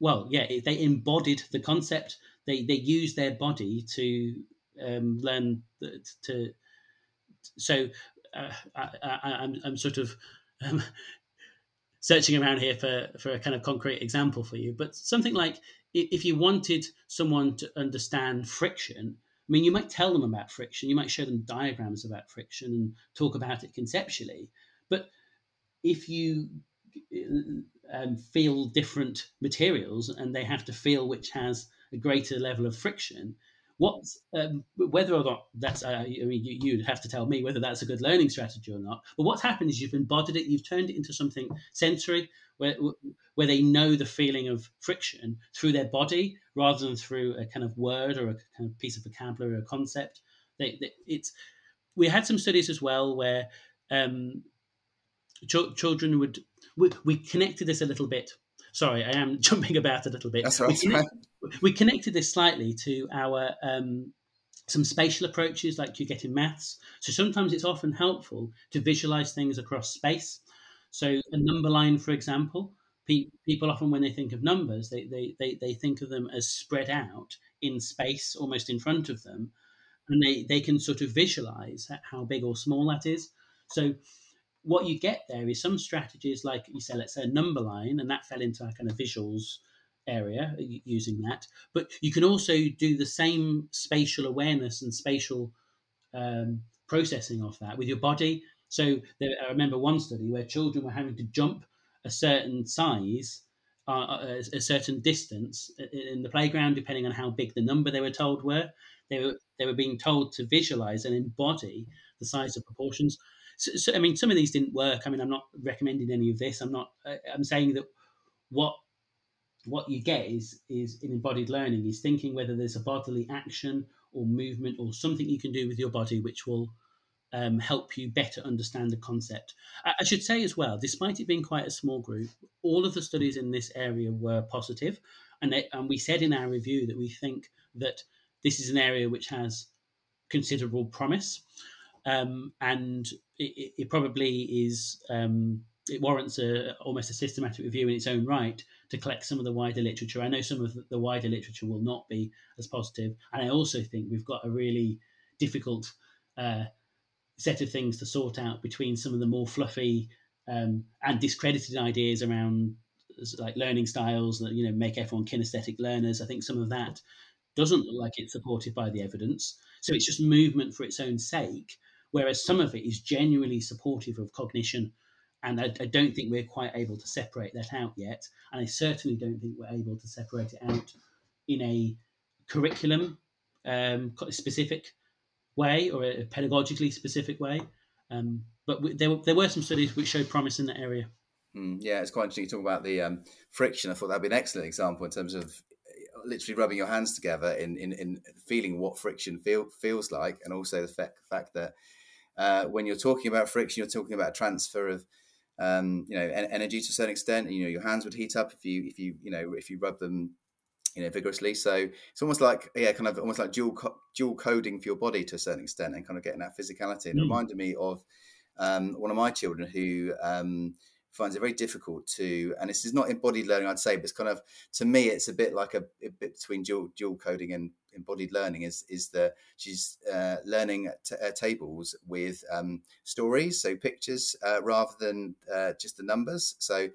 well, 0.00 0.26
yeah, 0.30 0.46
they 0.64 0.82
embodied 0.82 1.42
the 1.52 1.60
concept. 1.60 2.16
They 2.46 2.62
they 2.62 2.74
used 2.74 3.16
their 3.16 3.32
body 3.32 3.84
to 3.94 4.34
um, 4.84 5.18
learn 5.20 5.62
to. 6.24 6.52
So 7.58 7.88
uh, 8.34 8.50
I, 8.74 8.88
am 9.02 9.20
I'm, 9.22 9.60
I'm 9.64 9.76
sort 9.76 9.98
of 9.98 10.16
um, 10.64 10.82
searching 12.00 12.40
around 12.40 12.58
here 12.58 12.74
for 12.74 13.08
for 13.18 13.30
a 13.30 13.38
kind 13.38 13.56
of 13.56 13.62
concrete 13.62 14.02
example 14.02 14.44
for 14.44 14.56
you, 14.56 14.74
but 14.76 14.94
something 14.94 15.34
like 15.34 15.60
if 15.94 16.24
you 16.24 16.36
wanted 16.36 16.84
someone 17.06 17.56
to 17.56 17.70
understand 17.76 18.48
friction, 18.48 19.16
I 19.48 19.52
mean, 19.52 19.62
you 19.62 19.70
might 19.70 19.88
tell 19.88 20.12
them 20.12 20.24
about 20.24 20.50
friction, 20.50 20.88
you 20.88 20.96
might 20.96 21.10
show 21.10 21.24
them 21.24 21.44
diagrams 21.44 22.04
about 22.04 22.30
friction 22.30 22.72
and 22.72 22.94
talk 23.14 23.34
about 23.36 23.62
it 23.62 23.74
conceptually. 23.74 24.48
But 24.90 25.08
if 25.84 26.08
you 26.08 26.48
um, 27.92 28.16
feel 28.16 28.66
different 28.66 29.28
materials 29.40 30.08
and 30.08 30.34
they 30.34 30.44
have 30.44 30.64
to 30.64 30.72
feel 30.72 31.06
which 31.08 31.30
has 31.30 31.68
a 31.92 31.96
greater 31.96 32.38
level 32.40 32.66
of 32.66 32.76
friction, 32.76 33.36
what 33.78 34.04
um, 34.34 34.64
whether 34.76 35.14
or 35.14 35.24
not 35.24 35.46
that's 35.54 35.82
uh, 35.82 36.04
I 36.06 36.24
mean 36.24 36.44
you, 36.44 36.58
you'd 36.60 36.86
have 36.86 37.00
to 37.02 37.08
tell 37.08 37.26
me 37.26 37.42
whether 37.42 37.60
that's 37.60 37.82
a 37.82 37.86
good 37.86 38.00
learning 38.00 38.30
strategy 38.30 38.72
or 38.72 38.78
not. 38.78 39.02
But 39.16 39.24
what's 39.24 39.42
happened 39.42 39.70
is 39.70 39.80
you've 39.80 39.94
embodied 39.94 40.36
it, 40.36 40.46
you've 40.46 40.68
turned 40.68 40.90
it 40.90 40.96
into 40.96 41.12
something 41.12 41.48
sensory 41.72 42.30
where 42.58 42.76
where 43.34 43.46
they 43.46 43.62
know 43.62 43.96
the 43.96 44.06
feeling 44.06 44.48
of 44.48 44.70
friction 44.80 45.38
through 45.56 45.72
their 45.72 45.86
body 45.86 46.36
rather 46.54 46.86
than 46.86 46.96
through 46.96 47.34
a 47.36 47.46
kind 47.46 47.64
of 47.64 47.76
word 47.76 48.16
or 48.16 48.30
a 48.30 48.36
kind 48.56 48.70
of 48.70 48.78
piece 48.78 48.96
of 48.96 49.02
vocabulary 49.02 49.56
or 49.56 49.62
concept. 49.62 50.20
They, 50.58 50.78
they, 50.80 50.92
it's 51.06 51.32
we 51.96 52.08
had 52.08 52.26
some 52.26 52.38
studies 52.38 52.70
as 52.70 52.80
well 52.80 53.16
where 53.16 53.48
um, 53.90 54.42
ch- 55.48 55.74
children 55.76 56.20
would 56.20 56.38
we, 56.76 56.90
we 57.04 57.16
connected 57.16 57.66
this 57.66 57.80
a 57.80 57.86
little 57.86 58.06
bit 58.06 58.30
sorry, 58.74 59.04
I 59.04 59.16
am 59.16 59.40
jumping 59.40 59.78
about 59.78 60.04
a 60.04 60.10
little 60.10 60.30
bit. 60.30 60.44
That's 60.44 60.60
right. 60.60 60.68
We, 60.68 60.76
connect, 60.76 61.08
we 61.62 61.72
connected 61.72 62.12
this 62.12 62.32
slightly 62.32 62.74
to 62.84 63.08
our 63.10 63.50
um, 63.62 64.12
some 64.66 64.84
spatial 64.84 65.26
approaches 65.28 65.78
like 65.78 65.98
you 65.98 66.06
get 66.06 66.24
in 66.24 66.34
maths. 66.34 66.78
So 67.00 67.12
sometimes 67.12 67.52
it's 67.52 67.64
often 67.64 67.92
helpful 67.92 68.50
to 68.72 68.80
visualize 68.80 69.32
things 69.32 69.58
across 69.58 69.92
space. 69.92 70.40
So 70.90 71.20
a 71.32 71.36
number 71.36 71.68
line, 71.68 71.98
for 71.98 72.12
example, 72.12 72.72
pe- 73.06 73.28
people 73.46 73.70
often 73.70 73.90
when 73.90 74.02
they 74.02 74.12
think 74.12 74.32
of 74.32 74.42
numbers, 74.42 74.88
they, 74.88 75.04
they, 75.04 75.34
they, 75.38 75.58
they 75.60 75.74
think 75.74 76.00
of 76.00 76.08
them 76.08 76.30
as 76.34 76.48
spread 76.48 76.88
out 76.88 77.36
in 77.60 77.78
space, 77.80 78.36
almost 78.36 78.70
in 78.70 78.78
front 78.78 79.08
of 79.08 79.22
them, 79.22 79.50
and 80.08 80.22
they, 80.22 80.44
they 80.44 80.60
can 80.60 80.78
sort 80.78 81.02
of 81.02 81.10
visualize 81.10 81.90
how 82.10 82.24
big 82.24 82.42
or 82.42 82.56
small 82.56 82.86
that 82.88 83.06
is. 83.06 83.30
So 83.68 83.94
what 84.64 84.86
you 84.86 84.98
get 84.98 85.22
there 85.28 85.48
is 85.48 85.60
some 85.60 85.78
strategies 85.78 86.44
like 86.44 86.64
you 86.72 86.80
say, 86.80 86.94
let's 86.94 87.14
say 87.14 87.22
a 87.22 87.28
number 87.28 87.60
line, 87.60 88.00
and 88.00 88.10
that 88.10 88.26
fell 88.26 88.40
into 88.40 88.64
our 88.64 88.72
kind 88.72 88.90
of 88.90 88.96
visuals 88.96 89.58
area 90.06 90.54
using 90.58 91.20
that. 91.22 91.46
But 91.72 91.90
you 92.00 92.12
can 92.12 92.24
also 92.24 92.54
do 92.78 92.96
the 92.96 93.06
same 93.06 93.68
spatial 93.70 94.26
awareness 94.26 94.82
and 94.82 94.92
spatial 94.92 95.52
um, 96.14 96.62
processing 96.88 97.42
of 97.42 97.58
that 97.60 97.78
with 97.78 97.88
your 97.88 97.98
body. 97.98 98.42
So 98.68 99.00
there, 99.20 99.30
I 99.44 99.50
remember 99.50 99.78
one 99.78 100.00
study 100.00 100.28
where 100.28 100.44
children 100.44 100.84
were 100.84 100.90
having 100.90 101.16
to 101.16 101.22
jump 101.24 101.64
a 102.04 102.10
certain 102.10 102.66
size, 102.66 103.42
uh, 103.88 103.92
a, 103.92 104.42
a, 104.54 104.60
certain 104.60 105.00
distance 105.00 105.70
in 105.92 106.22
the 106.22 106.28
playground, 106.28 106.74
depending 106.74 107.06
on 107.06 107.12
how 107.12 107.30
big 107.30 107.54
the 107.54 107.62
number 107.62 107.90
they 107.90 108.00
were 108.00 108.10
told 108.10 108.44
were. 108.44 108.70
They 109.10 109.20
were 109.20 109.34
they 109.58 109.66
were 109.66 109.74
being 109.74 109.98
told 109.98 110.32
to 110.32 110.46
visualize 110.46 111.04
and 111.04 111.14
embody 111.14 111.86
the 112.20 112.26
size 112.26 112.56
of 112.56 112.64
proportions. 112.64 113.18
So, 113.56 113.72
so, 113.76 113.94
I 113.94 113.98
mean, 113.98 114.16
some 114.16 114.30
of 114.30 114.36
these 114.36 114.50
didn't 114.50 114.74
work. 114.74 115.02
I 115.06 115.10
mean, 115.10 115.20
I'm 115.20 115.30
not 115.30 115.44
recommending 115.62 116.10
any 116.10 116.30
of 116.30 116.38
this. 116.38 116.60
I'm 116.60 116.72
not. 116.72 116.90
I'm 117.32 117.44
saying 117.44 117.74
that 117.74 117.84
what 118.50 118.74
what 119.66 119.88
you 119.88 120.02
get 120.02 120.26
is 120.26 120.60
is 120.68 120.98
in 121.02 121.12
embodied 121.12 121.48
learning 121.48 121.86
is 121.86 122.00
thinking 122.00 122.34
whether 122.34 122.54
there's 122.54 122.76
a 122.76 122.80
bodily 122.80 123.26
action 123.30 123.86
or 124.12 124.26
movement 124.26 124.76
or 124.78 124.92
something 124.92 125.28
you 125.28 125.38
can 125.38 125.52
do 125.52 125.66
with 125.66 125.78
your 125.78 125.90
body 125.90 126.20
which 126.20 126.46
will 126.46 126.68
um, 127.32 127.58
help 127.58 127.96
you 127.96 128.10
better 128.10 128.40
understand 128.42 128.90
the 128.90 128.96
concept. 128.98 129.54
I, 129.84 129.92
I, 130.00 130.04
should 130.04 130.22
say 130.22 130.44
as 130.44 130.56
well, 130.56 130.78
despite 130.80 131.18
it 131.18 131.26
being 131.26 131.42
quite 131.42 131.66
a 131.66 131.70
small 131.70 132.00
group, 132.00 132.28
all 132.62 132.86
of 132.86 132.94
the 132.94 133.02
studies 133.02 133.36
in 133.36 133.50
this 133.50 133.72
area 133.74 134.12
were 134.12 134.42
positive, 134.42 135.00
and, 135.42 135.52
they, 135.52 135.68
and 135.72 135.88
we 135.88 135.98
said 135.98 136.22
in 136.22 136.32
our 136.32 136.48
review 136.48 136.86
that 136.86 136.96
we 136.96 137.08
think 137.08 137.50
that 137.74 138.02
this 138.44 138.60
is 138.60 138.70
an 138.70 138.78
area 138.78 139.08
which 139.08 139.28
has 139.28 139.66
considerable 140.30 140.84
promise 140.84 141.42
um, 142.06 142.52
and 142.60 143.06
it, 143.38 143.72
it, 143.78 143.90
probably 143.90 144.42
is 144.42 145.02
um, 145.10 145.62
it 145.88 146.00
warrants 146.00 146.38
a 146.38 146.74
almost 146.84 147.10
a 147.10 147.14
systematic 147.14 147.64
review 147.64 147.88
in 147.88 147.94
its 147.94 148.06
own 148.06 148.26
right 148.26 148.62
to 148.90 148.98
collect 148.98 149.24
some 149.24 149.38
of 149.38 149.44
the 149.44 149.52
wider 149.52 149.80
literature. 149.80 150.22
I 150.22 150.28
know 150.28 150.40
some 150.40 150.64
of 150.64 150.76
the 150.90 150.98
wider 150.98 151.28
literature 151.28 151.66
will 151.66 151.82
not 151.82 152.08
be 152.08 152.30
as 152.58 152.66
positive, 152.66 153.14
and 153.32 153.42
I 153.42 153.48
also 153.48 153.82
think 153.82 154.08
we've 154.10 154.24
got 154.24 154.44
a 154.44 154.50
really 154.50 154.98
difficult 155.38 155.90
uh, 156.36 156.64
set 157.38 157.60
of 157.60 157.70
things 157.70 157.98
to 157.98 158.06
sort 158.06 158.38
out 158.38 158.62
between 158.62 158.96
some 158.96 159.14
of 159.14 159.20
the 159.20 159.26
more 159.26 159.46
fluffy 159.46 160.08
um, 160.48 160.84
and 161.02 161.20
discredited 161.20 161.76
ideas 161.76 162.22
around 162.22 162.76
like 163.38 163.56
learning 163.56 163.86
styles 163.86 164.40
that 164.40 164.52
you 164.52 164.66
know 164.66 164.76
make 164.76 164.98
everyone 164.98 165.26
kinesthetic 165.26 165.76
learners. 165.78 166.20
I 166.20 166.26
think 166.26 166.42
some 166.42 166.60
of 166.60 166.68
that 166.70 167.00
doesn't 167.56 167.86
look 167.86 168.00
like 168.00 168.12
it's 168.16 168.32
supported 168.32 168.74
by 168.74 168.90
the 168.90 169.02
evidence. 169.02 169.58
So 169.80 169.94
it's 169.94 170.06
just 170.06 170.20
movement 170.20 170.74
for 170.74 170.84
its 170.84 170.98
own 170.98 171.18
sake 171.18 171.76
whereas 172.14 172.44
some 172.44 172.60
of 172.60 172.76
it 172.76 172.86
is 172.86 173.00
genuinely 173.00 173.58
supportive 173.58 174.20
of 174.20 174.30
cognition. 174.30 174.92
And 175.42 175.60
I, 175.60 175.64
I, 175.80 175.86
don't 175.86 176.14
think 176.14 176.30
we're 176.30 176.44
quite 176.44 176.70
able 176.76 176.96
to 176.96 177.08
separate 177.08 177.52
that 177.54 177.74
out 177.74 177.92
yet. 177.96 178.22
And 178.52 178.62
I 178.62 178.66
certainly 178.66 179.16
don't 179.16 179.40
think 179.40 179.54
we're 179.58 179.76
able 179.76 179.96
to 179.96 180.06
separate 180.06 180.52
it 180.52 180.60
out 180.62 180.92
in 181.48 181.60
a 181.60 181.96
curriculum 182.48 183.18
um, 183.66 184.14
specific 184.30 184.92
way 185.56 185.90
or 185.90 186.04
a 186.04 186.24
pedagogically 186.26 186.92
specific 186.92 187.40
way. 187.40 187.60
Um, 188.12 188.44
but 188.64 188.80
we, 188.80 188.94
there, 188.94 189.16
there 189.16 189.34
were 189.34 189.48
some 189.48 189.64
studies 189.64 189.96
which 189.96 190.06
showed 190.06 190.28
promise 190.28 190.60
in 190.60 190.66
that 190.66 190.78
area. 190.78 191.08
Mm, 191.56 191.78
yeah, 191.80 192.00
it's 192.00 192.12
quite 192.12 192.24
interesting 192.24 192.46
to 192.46 192.50
talk 192.52 192.64
about 192.64 192.84
the 192.84 193.02
um, 193.02 193.24
friction. 193.50 193.90
I 193.90 193.94
thought 193.94 194.06
that'd 194.06 194.22
be 194.22 194.28
an 194.28 194.34
excellent 194.34 194.68
example 194.68 195.04
in 195.04 195.10
terms 195.10 195.34
of 195.34 195.52
literally 196.24 196.56
rubbing 196.56 196.78
your 196.78 196.86
hands 196.86 197.16
together 197.16 197.54
in, 197.54 197.76
in, 197.76 197.92
in 197.92 198.20
feeling 198.46 198.78
what 198.78 199.00
friction 199.00 199.40
feel, 199.40 199.66
feels 199.80 200.12
like, 200.12 200.38
and 200.44 200.54
also 200.54 200.82
the 200.82 201.10
fact 201.28 201.54
that 201.54 201.72
uh, 202.36 202.64
when 202.64 202.86
you're 202.86 202.96
talking 202.96 203.28
about 203.28 203.48
friction, 203.48 203.80
you're 203.80 203.90
talking 203.90 204.14
about 204.14 204.34
transfer 204.34 204.88
of 204.88 205.04
um, 205.58 206.04
you 206.08 206.16
know 206.16 206.24
en- 206.24 206.50
energy 206.50 206.80
to 206.80 206.88
a 206.88 206.92
certain 206.92 207.12
extent. 207.12 207.46
And, 207.46 207.56
you 207.56 207.64
know, 207.64 207.70
your 207.70 207.82
hands 207.82 208.04
would 208.04 208.14
heat 208.14 208.36
up 208.36 208.52
if 208.52 208.64
you 208.64 208.84
if 208.86 208.98
you 208.98 209.14
you 209.22 209.30
know 209.30 209.52
if 209.56 209.70
you 209.70 209.78
rub 209.78 209.98
them 209.98 210.30
you 210.94 211.02
know 211.02 211.10
vigorously. 211.10 211.54
So 211.54 211.88
it's 212.12 212.22
almost 212.22 212.40
like 212.40 212.70
yeah, 212.74 212.92
kind 212.92 213.08
of 213.08 213.18
almost 213.18 213.38
like 213.38 213.52
dual 213.52 213.72
co- 213.72 213.96
dual 214.14 214.34
coding 214.34 214.80
for 214.80 214.88
your 214.88 214.96
body 214.96 215.24
to 215.24 215.36
a 215.36 215.38
certain 215.38 215.62
extent, 215.62 215.94
and 215.94 216.06
kind 216.06 216.18
of 216.18 216.24
getting 216.24 216.40
that 216.40 216.56
physicality. 216.58 217.06
And 217.06 217.18
mm. 217.18 217.22
it 217.22 217.22
reminded 217.22 217.56
me 217.56 217.74
of 217.74 218.02
um, 218.58 218.94
one 218.94 219.10
of 219.10 219.16
my 219.16 219.30
children 219.30 219.68
who. 219.68 220.12
Um, 220.22 220.74
finds 221.14 221.36
it 221.36 221.40
very 221.40 221.52
difficult 221.52 222.06
to, 222.08 222.54
and 222.60 222.68
this 222.68 222.84
is 222.84 222.92
not 222.92 223.08
embodied 223.08 223.46
learning, 223.46 223.68
I'd 223.68 223.78
say, 223.78 223.94
but 223.94 224.02
it's 224.02 224.12
kind 224.12 224.28
of, 224.28 224.40
to 224.72 224.84
me, 224.84 225.04
it's 225.04 225.28
a 225.28 225.32
bit 225.32 225.54
like 225.54 225.74
a, 225.74 225.84
a 226.02 226.08
bit 226.08 226.34
between 226.34 226.64
dual, 226.64 226.90
dual 226.96 227.14
coding 227.14 227.52
and 227.52 227.70
embodied 227.94 228.32
learning 228.32 228.62
is, 228.62 228.84
is 228.88 229.08
that 229.10 229.34
she's 229.56 229.98
uh, 230.12 230.36
learning 230.44 230.90
t- 231.04 231.14
uh, 231.24 231.30
tables 231.30 231.94
with 232.08 232.42
um, 232.50 232.82
stories, 233.04 233.62
so 233.62 233.76
pictures, 233.76 234.34
uh, 234.44 234.60
rather 234.62 234.92
than 234.98 235.36
uh, 235.54 235.72
just 235.80 235.96
the 235.96 236.02
numbers. 236.02 236.56
So 236.58 236.88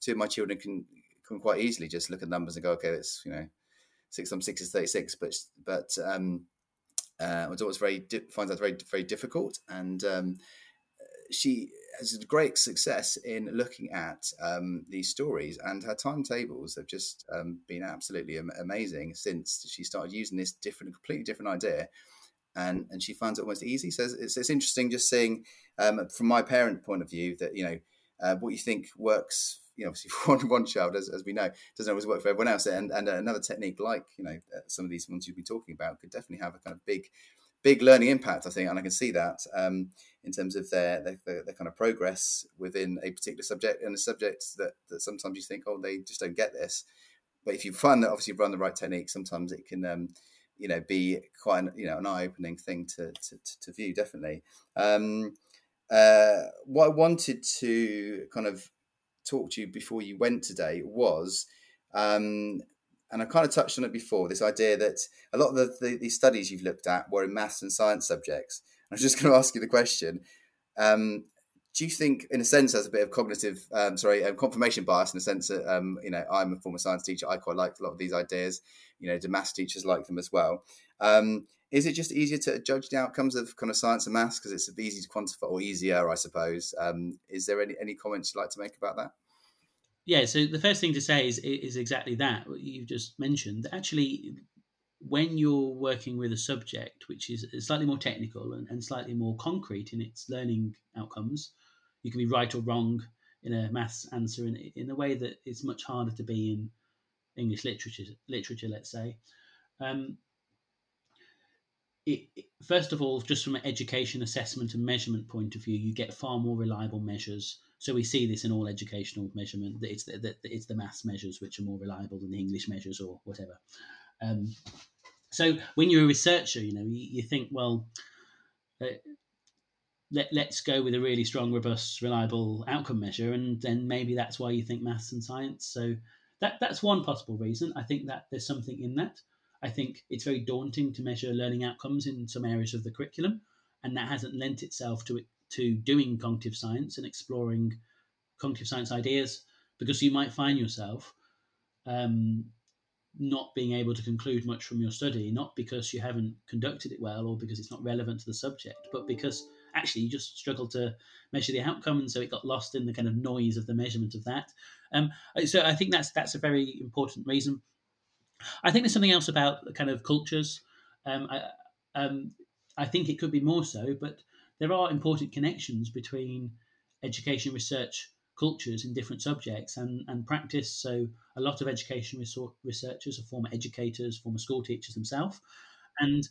two 0.00 0.12
of 0.12 0.16
my 0.16 0.26
children 0.26 0.58
can, 0.58 0.86
can 1.28 1.38
quite 1.38 1.60
easily 1.60 1.86
just 1.86 2.08
look 2.08 2.22
at 2.22 2.30
numbers 2.30 2.56
and 2.56 2.64
go, 2.64 2.72
okay, 2.72 2.88
it's, 2.88 3.22
you 3.26 3.32
know, 3.32 3.46
six 4.08 4.32
on 4.32 4.40
six 4.40 4.62
is 4.62 4.72
36, 4.72 5.16
but, 5.16 5.34
but, 5.66 5.98
um, 6.02 6.40
uh, 7.20 7.46
my 7.50 7.56
daughter's 7.56 7.76
very, 7.76 7.98
di- 7.98 8.20
finds 8.30 8.50
that 8.50 8.58
very, 8.58 8.76
very 8.90 9.04
difficult. 9.04 9.58
And, 9.68 10.02
um, 10.04 10.38
she 11.30 11.70
has 11.98 12.14
a 12.14 12.26
great 12.26 12.58
success 12.58 13.16
in 13.16 13.50
looking 13.56 13.92
at 13.92 14.30
um, 14.42 14.84
these 14.88 15.08
stories, 15.08 15.58
and 15.64 15.82
her 15.84 15.94
timetables 15.94 16.74
have 16.76 16.86
just 16.86 17.24
um, 17.32 17.60
been 17.68 17.82
absolutely 17.82 18.38
amazing 18.60 19.14
since 19.14 19.66
she 19.68 19.84
started 19.84 20.12
using 20.12 20.38
this 20.38 20.52
different, 20.52 20.94
completely 20.94 21.24
different 21.24 21.50
idea. 21.50 21.88
And, 22.54 22.86
and 22.90 23.02
she 23.02 23.12
finds 23.12 23.38
it 23.38 23.42
almost 23.42 23.62
easy. 23.62 23.90
So 23.90 24.04
it's, 24.04 24.38
it's 24.38 24.48
interesting 24.48 24.90
just 24.90 25.10
seeing 25.10 25.44
um, 25.78 26.08
from 26.08 26.26
my 26.26 26.40
parent 26.40 26.82
point 26.82 27.02
of 27.02 27.10
view 27.10 27.36
that 27.38 27.54
you 27.54 27.64
know 27.64 27.78
uh, 28.22 28.36
what 28.36 28.52
you 28.52 28.58
think 28.58 28.86
works 28.96 29.60
you 29.76 29.84
know, 29.84 29.90
obviously 29.90 30.10
for 30.10 30.36
one, 30.36 30.48
one 30.48 30.66
child, 30.66 30.96
as, 30.96 31.08
as 31.08 31.24
we 31.24 31.32
know, 31.32 31.50
doesn't 31.76 31.90
always 31.90 32.06
work 32.06 32.22
for 32.22 32.28
everyone 32.28 32.48
else. 32.48 32.66
And, 32.66 32.90
and 32.90 33.08
another 33.08 33.40
technique 33.40 33.78
like, 33.78 34.04
you 34.16 34.24
know, 34.24 34.30
uh, 34.54 34.60
some 34.66 34.84
of 34.84 34.90
these 34.90 35.08
ones 35.08 35.26
you've 35.26 35.36
been 35.36 35.44
talking 35.44 35.74
about 35.74 36.00
could 36.00 36.10
definitely 36.10 36.42
have 36.42 36.54
a 36.54 36.58
kind 36.58 36.74
of 36.74 36.84
big, 36.86 37.04
big 37.62 37.82
learning 37.82 38.08
impact, 38.08 38.46
I 38.46 38.50
think. 38.50 38.68
And 38.68 38.78
I 38.78 38.82
can 38.82 38.90
see 38.90 39.10
that 39.12 39.40
um, 39.54 39.90
in 40.24 40.32
terms 40.32 40.56
of 40.56 40.68
their, 40.70 41.02
their, 41.02 41.18
their, 41.24 41.54
kind 41.54 41.68
of 41.68 41.76
progress 41.76 42.46
within 42.58 42.98
a 43.02 43.10
particular 43.10 43.42
subject 43.42 43.82
and 43.82 43.94
a 43.94 43.98
subject 43.98 44.44
that, 44.58 44.72
that 44.88 45.00
sometimes 45.00 45.36
you 45.36 45.42
think, 45.42 45.64
oh, 45.66 45.80
they 45.80 45.98
just 45.98 46.20
don't 46.20 46.36
get 46.36 46.52
this. 46.52 46.84
But 47.44 47.54
if 47.54 47.64
you 47.64 47.72
find 47.72 48.02
that 48.02 48.10
obviously 48.10 48.34
you 48.34 48.38
run 48.38 48.50
the 48.50 48.58
right 48.58 48.74
technique, 48.74 49.08
sometimes 49.08 49.52
it 49.52 49.66
can, 49.68 49.84
um, 49.84 50.08
you 50.58 50.68
know, 50.68 50.82
be 50.86 51.18
quite 51.42 51.60
an, 51.60 51.72
you 51.76 51.86
know, 51.86 51.98
an 51.98 52.06
eye-opening 52.06 52.56
thing 52.56 52.86
to, 52.96 53.12
to, 53.12 53.38
to 53.62 53.72
view, 53.72 53.94
definitely. 53.94 54.42
Um, 54.74 55.34
uh, 55.90 56.42
what 56.64 56.86
I 56.86 56.88
wanted 56.88 57.44
to 57.60 58.26
kind 58.34 58.46
of 58.46 58.68
talk 59.24 59.50
to 59.52 59.60
you 59.60 59.68
before 59.68 60.02
you 60.02 60.18
went 60.18 60.42
today 60.42 60.82
was, 60.84 61.46
um, 61.94 62.62
and 63.16 63.22
I 63.22 63.24
kind 63.24 63.46
of 63.46 63.54
touched 63.54 63.78
on 63.78 63.84
it 63.86 63.94
before, 63.94 64.28
this 64.28 64.42
idea 64.42 64.76
that 64.76 64.98
a 65.32 65.38
lot 65.38 65.48
of 65.48 65.54
the, 65.54 65.74
the, 65.80 65.96
the 65.96 66.08
studies 66.10 66.50
you've 66.50 66.60
looked 66.60 66.86
at 66.86 67.10
were 67.10 67.24
in 67.24 67.32
maths 67.32 67.62
and 67.62 67.72
science 67.72 68.06
subjects. 68.06 68.60
I 68.90 68.94
was 68.94 69.00
just 69.00 69.18
going 69.18 69.32
to 69.32 69.38
ask 69.38 69.54
you 69.54 69.60
the 69.62 69.66
question. 69.66 70.20
Um, 70.76 71.24
do 71.74 71.84
you 71.86 71.90
think, 71.90 72.26
in 72.30 72.42
a 72.42 72.44
sense, 72.44 72.74
as 72.74 72.86
a 72.86 72.90
bit 72.90 73.00
of 73.00 73.10
cognitive, 73.10 73.66
um, 73.72 73.96
sorry, 73.96 74.22
um, 74.22 74.36
confirmation 74.36 74.84
bias, 74.84 75.14
in 75.14 75.18
a 75.18 75.22
sense 75.22 75.48
that, 75.48 75.66
um, 75.66 75.96
you 76.02 76.10
know, 76.10 76.24
I'm 76.30 76.52
a 76.52 76.56
former 76.56 76.76
science 76.76 77.04
teacher, 77.04 77.26
I 77.26 77.38
quite 77.38 77.56
like 77.56 77.72
a 77.80 77.82
lot 77.82 77.92
of 77.92 77.96
these 77.96 78.12
ideas. 78.12 78.60
You 78.98 79.08
know, 79.08 79.18
do 79.18 79.28
maths 79.28 79.54
teachers 79.54 79.86
like 79.86 80.06
them 80.06 80.18
as 80.18 80.30
well? 80.30 80.64
Um, 81.00 81.46
is 81.70 81.86
it 81.86 81.94
just 81.94 82.12
easier 82.12 82.38
to 82.38 82.62
judge 82.62 82.90
the 82.90 82.98
outcomes 82.98 83.34
of 83.34 83.56
kind 83.56 83.70
of 83.70 83.76
science 83.76 84.06
and 84.06 84.12
maths 84.12 84.38
because 84.38 84.52
it's 84.52 84.70
easy 84.78 85.00
to 85.00 85.08
quantify, 85.08 85.50
or 85.50 85.62
easier, 85.62 86.10
I 86.10 86.16
suppose? 86.16 86.74
Um, 86.78 87.18
is 87.30 87.46
there 87.46 87.62
any, 87.62 87.76
any 87.80 87.94
comments 87.94 88.34
you'd 88.34 88.42
like 88.42 88.50
to 88.50 88.60
make 88.60 88.76
about 88.76 88.96
that? 88.98 89.12
Yeah, 90.06 90.24
so 90.24 90.46
the 90.46 90.60
first 90.60 90.80
thing 90.80 90.94
to 90.94 91.00
say 91.00 91.26
is 91.28 91.38
is 91.40 91.76
exactly 91.76 92.14
that 92.14 92.48
what 92.48 92.60
you've 92.60 92.86
just 92.86 93.18
mentioned. 93.18 93.66
Actually, 93.72 94.36
when 95.00 95.36
you're 95.36 95.74
working 95.74 96.16
with 96.16 96.32
a 96.32 96.36
subject 96.36 97.08
which 97.08 97.28
is 97.28 97.44
slightly 97.66 97.86
more 97.86 97.98
technical 97.98 98.52
and, 98.54 98.68
and 98.70 98.82
slightly 98.82 99.14
more 99.14 99.36
concrete 99.36 99.92
in 99.92 100.00
its 100.00 100.30
learning 100.30 100.74
outcomes, 100.96 101.52
you 102.02 102.10
can 102.12 102.18
be 102.18 102.26
right 102.26 102.54
or 102.54 102.60
wrong 102.60 103.02
in 103.42 103.52
a 103.52 103.70
maths 103.72 104.06
answer 104.12 104.46
in, 104.46 104.56
in 104.76 104.90
a 104.90 104.94
way 104.94 105.14
that 105.14 105.40
is 105.44 105.64
much 105.64 105.82
harder 105.84 106.12
to 106.12 106.22
be 106.22 106.52
in 106.52 106.70
English 107.36 107.64
literature, 107.64 108.04
literature 108.28 108.68
let's 108.68 108.90
say. 108.90 109.16
Um, 109.80 110.18
it, 112.06 112.28
first 112.64 112.92
of 112.92 113.02
all, 113.02 113.20
just 113.20 113.44
from 113.44 113.56
an 113.56 113.66
education 113.66 114.22
assessment 114.22 114.74
and 114.74 114.84
measurement 114.84 115.28
point 115.28 115.56
of 115.56 115.64
view, 115.64 115.76
you 115.76 115.92
get 115.92 116.14
far 116.14 116.38
more 116.38 116.56
reliable 116.56 117.00
measures. 117.00 117.58
So 117.78 117.94
we 117.94 118.04
see 118.04 118.26
this 118.26 118.44
in 118.44 118.52
all 118.52 118.68
educational 118.68 119.30
measurement 119.34 119.80
that 119.80 119.90
it's 119.90 120.04
the, 120.04 120.18
that 120.18 120.36
it's 120.42 120.66
the 120.66 120.74
maths 120.74 121.04
measures 121.04 121.40
which 121.40 121.58
are 121.58 121.64
more 121.64 121.78
reliable 121.78 122.18
than 122.18 122.30
the 122.30 122.38
English 122.38 122.68
measures 122.68 123.00
or 123.00 123.20
whatever. 123.24 123.58
Um, 124.22 124.54
so 125.30 125.58
when 125.74 125.90
you're 125.90 126.04
a 126.04 126.06
researcher, 126.06 126.60
you 126.60 126.72
know 126.72 126.82
you, 126.82 127.08
you 127.12 127.22
think, 127.22 127.48
well, 127.50 127.86
uh, 128.80 128.86
let, 130.10 130.28
let's 130.32 130.60
go 130.60 130.82
with 130.82 130.94
a 130.94 131.00
really 131.00 131.24
strong, 131.24 131.52
robust, 131.52 132.00
reliable 132.00 132.64
outcome 132.68 133.00
measure, 133.00 133.32
and 133.32 133.60
then 133.60 133.88
maybe 133.88 134.14
that's 134.14 134.38
why 134.38 134.50
you 134.50 134.62
think 134.62 134.82
maths 134.82 135.12
and 135.12 135.22
science. 135.22 135.66
So 135.66 135.96
that 136.40 136.54
that's 136.60 136.82
one 136.82 137.04
possible 137.04 137.36
reason. 137.36 137.72
I 137.76 137.82
think 137.82 138.06
that 138.06 138.26
there's 138.30 138.46
something 138.46 138.80
in 138.80 138.94
that. 138.96 139.20
I 139.62 139.68
think 139.68 140.04
it's 140.10 140.24
very 140.24 140.40
daunting 140.40 140.92
to 140.94 141.02
measure 141.02 141.32
learning 141.32 141.64
outcomes 141.64 142.06
in 142.06 142.28
some 142.28 142.44
areas 142.44 142.74
of 142.74 142.84
the 142.84 142.90
curriculum, 142.90 143.40
and 143.82 143.96
that 143.96 144.08
hasn't 144.08 144.38
lent 144.38 144.62
itself 144.62 145.04
to 145.06 145.18
it, 145.18 145.26
to 145.56 145.74
doing 145.74 146.18
cognitive 146.18 146.56
science 146.56 146.98
and 146.98 147.06
exploring 147.06 147.72
cognitive 148.40 148.66
science 148.66 148.92
ideas 148.92 149.42
because 149.78 150.02
you 150.02 150.10
might 150.10 150.32
find 150.32 150.58
yourself 150.58 151.14
um, 151.86 152.44
not 153.18 153.54
being 153.54 153.72
able 153.72 153.94
to 153.94 154.02
conclude 154.02 154.44
much 154.44 154.64
from 154.64 154.80
your 154.80 154.90
study, 154.90 155.30
not 155.30 155.56
because 155.56 155.92
you 155.92 156.00
haven't 156.00 156.34
conducted 156.48 156.92
it 156.92 157.00
well 157.00 157.26
or 157.26 157.36
because 157.36 157.58
it's 157.58 157.70
not 157.70 157.82
relevant 157.82 158.20
to 158.20 158.26
the 158.26 158.34
subject, 158.34 158.76
but 158.92 159.06
because 159.06 159.48
actually 159.74 160.02
you 160.02 160.10
just 160.10 160.38
struggled 160.38 160.70
to 160.70 160.94
measure 161.32 161.52
the 161.52 161.60
outcome, 161.60 161.98
and 162.00 162.10
so 162.10 162.20
it 162.20 162.30
got 162.30 162.44
lost 162.44 162.74
in 162.74 162.86
the 162.86 162.92
kind 162.92 163.08
of 163.08 163.16
noise 163.16 163.56
of 163.56 163.66
the 163.66 163.74
measurement 163.74 164.14
of 164.14 164.24
that. 164.24 164.52
Um, 164.92 165.10
so 165.44 165.62
I 165.62 165.74
think 165.74 165.92
that's 165.92 166.12
that's 166.12 166.34
a 166.34 166.38
very 166.40 166.78
important 166.80 167.26
reason. 167.26 167.62
I 168.62 168.70
think 168.70 168.82
there's 168.84 168.92
something 168.92 169.12
else 169.12 169.28
about 169.28 169.64
the 169.64 169.72
kind 169.72 169.90
of 169.90 170.02
cultures. 170.02 170.60
Um, 171.06 171.28
I, 171.30 171.42
um, 171.94 172.32
I 172.76 172.84
think 172.84 173.08
it 173.08 173.18
could 173.18 173.30
be 173.30 173.40
more 173.40 173.64
so, 173.64 173.96
but 173.98 174.18
there 174.58 174.72
are 174.72 174.90
important 174.90 175.32
connections 175.32 175.90
between 175.90 176.52
education 177.02 177.52
research 177.52 178.10
cultures 178.38 178.84
in 178.84 178.92
different 178.92 179.22
subjects 179.22 179.76
and, 179.76 180.04
and 180.08 180.26
practice. 180.26 180.70
So 180.70 181.08
a 181.36 181.40
lot 181.40 181.60
of 181.60 181.68
education 181.68 182.22
researchers 182.64 183.18
are 183.18 183.22
former 183.22 183.48
educators, 183.52 184.18
former 184.18 184.38
school 184.38 184.62
teachers 184.62 184.94
themselves, 184.94 185.40
and 186.00 186.28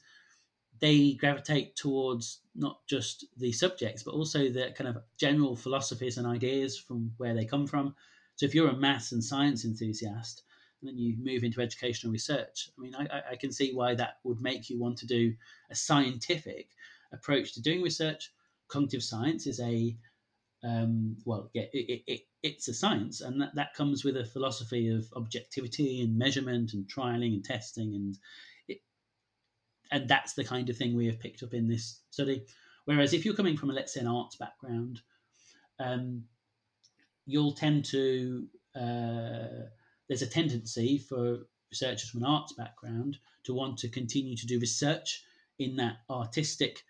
they 0.80 1.14
gravitate 1.14 1.76
towards 1.76 2.42
not 2.54 2.86
just 2.88 3.26
the 3.38 3.52
subjects, 3.52 4.04
but 4.04 4.14
also 4.14 4.50
the 4.50 4.74
kind 4.78 4.90
of 4.90 5.04
general 5.18 5.56
philosophies 5.56 6.18
and 6.18 6.28
ideas 6.28 6.78
from 6.78 7.12
where 7.18 7.34
they 7.34 7.46
come 7.46 7.66
from. 7.66 7.96
So 8.36 8.46
if 8.46 8.54
you're 8.54 8.70
a 8.70 8.76
maths 8.76 9.12
and 9.12 9.24
science 9.24 9.66
enthusiast, 9.66 10.44
and 10.82 10.90
then 10.90 10.98
you 10.98 11.16
move 11.18 11.44
into 11.44 11.62
educational 11.62 12.12
research, 12.12 12.70
I 12.78 12.82
mean, 12.82 12.94
I, 12.96 13.22
I 13.32 13.36
can 13.38 13.52
see 13.52 13.74
why 13.74 13.96
that 13.96 14.18
would 14.24 14.42
make 14.42 14.70
you 14.70 14.78
want 14.78 14.98
to 15.00 15.08
do 15.08 15.34
a 15.72 15.76
scientific 15.76 16.75
approach 17.14 17.54
to 17.54 17.62
doing 17.62 17.82
research. 17.82 18.32
Cognitive 18.68 19.04
science 19.04 19.48
is 19.48 19.60
a 19.60 19.96
um, 20.64 21.18
well, 21.26 21.52
yeah, 21.54 21.66
it, 21.74 22.04
it, 22.08 22.22
it's 22.42 22.68
a 22.68 22.74
science, 22.74 23.22
and 23.22 23.40
that, 23.40 23.54
that 23.54 23.76
comes 23.76 24.04
with 24.04 24.18
a 24.18 24.26
philosophy 24.26 24.90
of 24.90 25.06
objectivity 25.16 26.02
and 26.02 26.18
measurement 26.18 26.74
and 26.74 26.88
trialing 26.88 27.34
and 27.34 27.46
testing, 27.46 27.94
and 27.94 28.18
it, 28.68 28.80
and 29.92 30.08
that's 30.08 30.34
the 30.34 30.44
kind 30.44 30.70
of 30.70 30.78
thing 30.78 30.96
we 30.96 31.06
have 31.06 31.20
picked 31.20 31.44
up 31.44 31.54
in 31.54 31.68
this 31.68 32.02
study. 32.10 32.46
Whereas 32.86 33.14
if 33.14 33.26
you're 33.26 33.36
coming 33.36 33.58
from, 33.58 33.70
a, 33.70 33.74
let's 33.74 33.94
say, 33.94 34.02
an 34.02 34.08
arts 34.08 34.38
background, 34.38 35.02
um, 35.80 36.24
you'll 37.28 37.54
tend 37.54 37.86
to 37.86 38.48
uh, 38.76 39.68
there's 40.08 40.22
a 40.22 40.28
tendency 40.28 40.98
for 40.98 41.40
researchers 41.72 42.10
from 42.10 42.24
an 42.24 42.30
arts 42.30 42.54
background 42.54 43.18
to 43.44 43.54
want 43.54 43.78
to 43.80 43.90
continue 43.90 44.36
to 44.36 44.48
do 44.48 44.60
research 44.60 45.24
in 45.60 45.76
that 45.76 45.98
artistic 46.10 46.84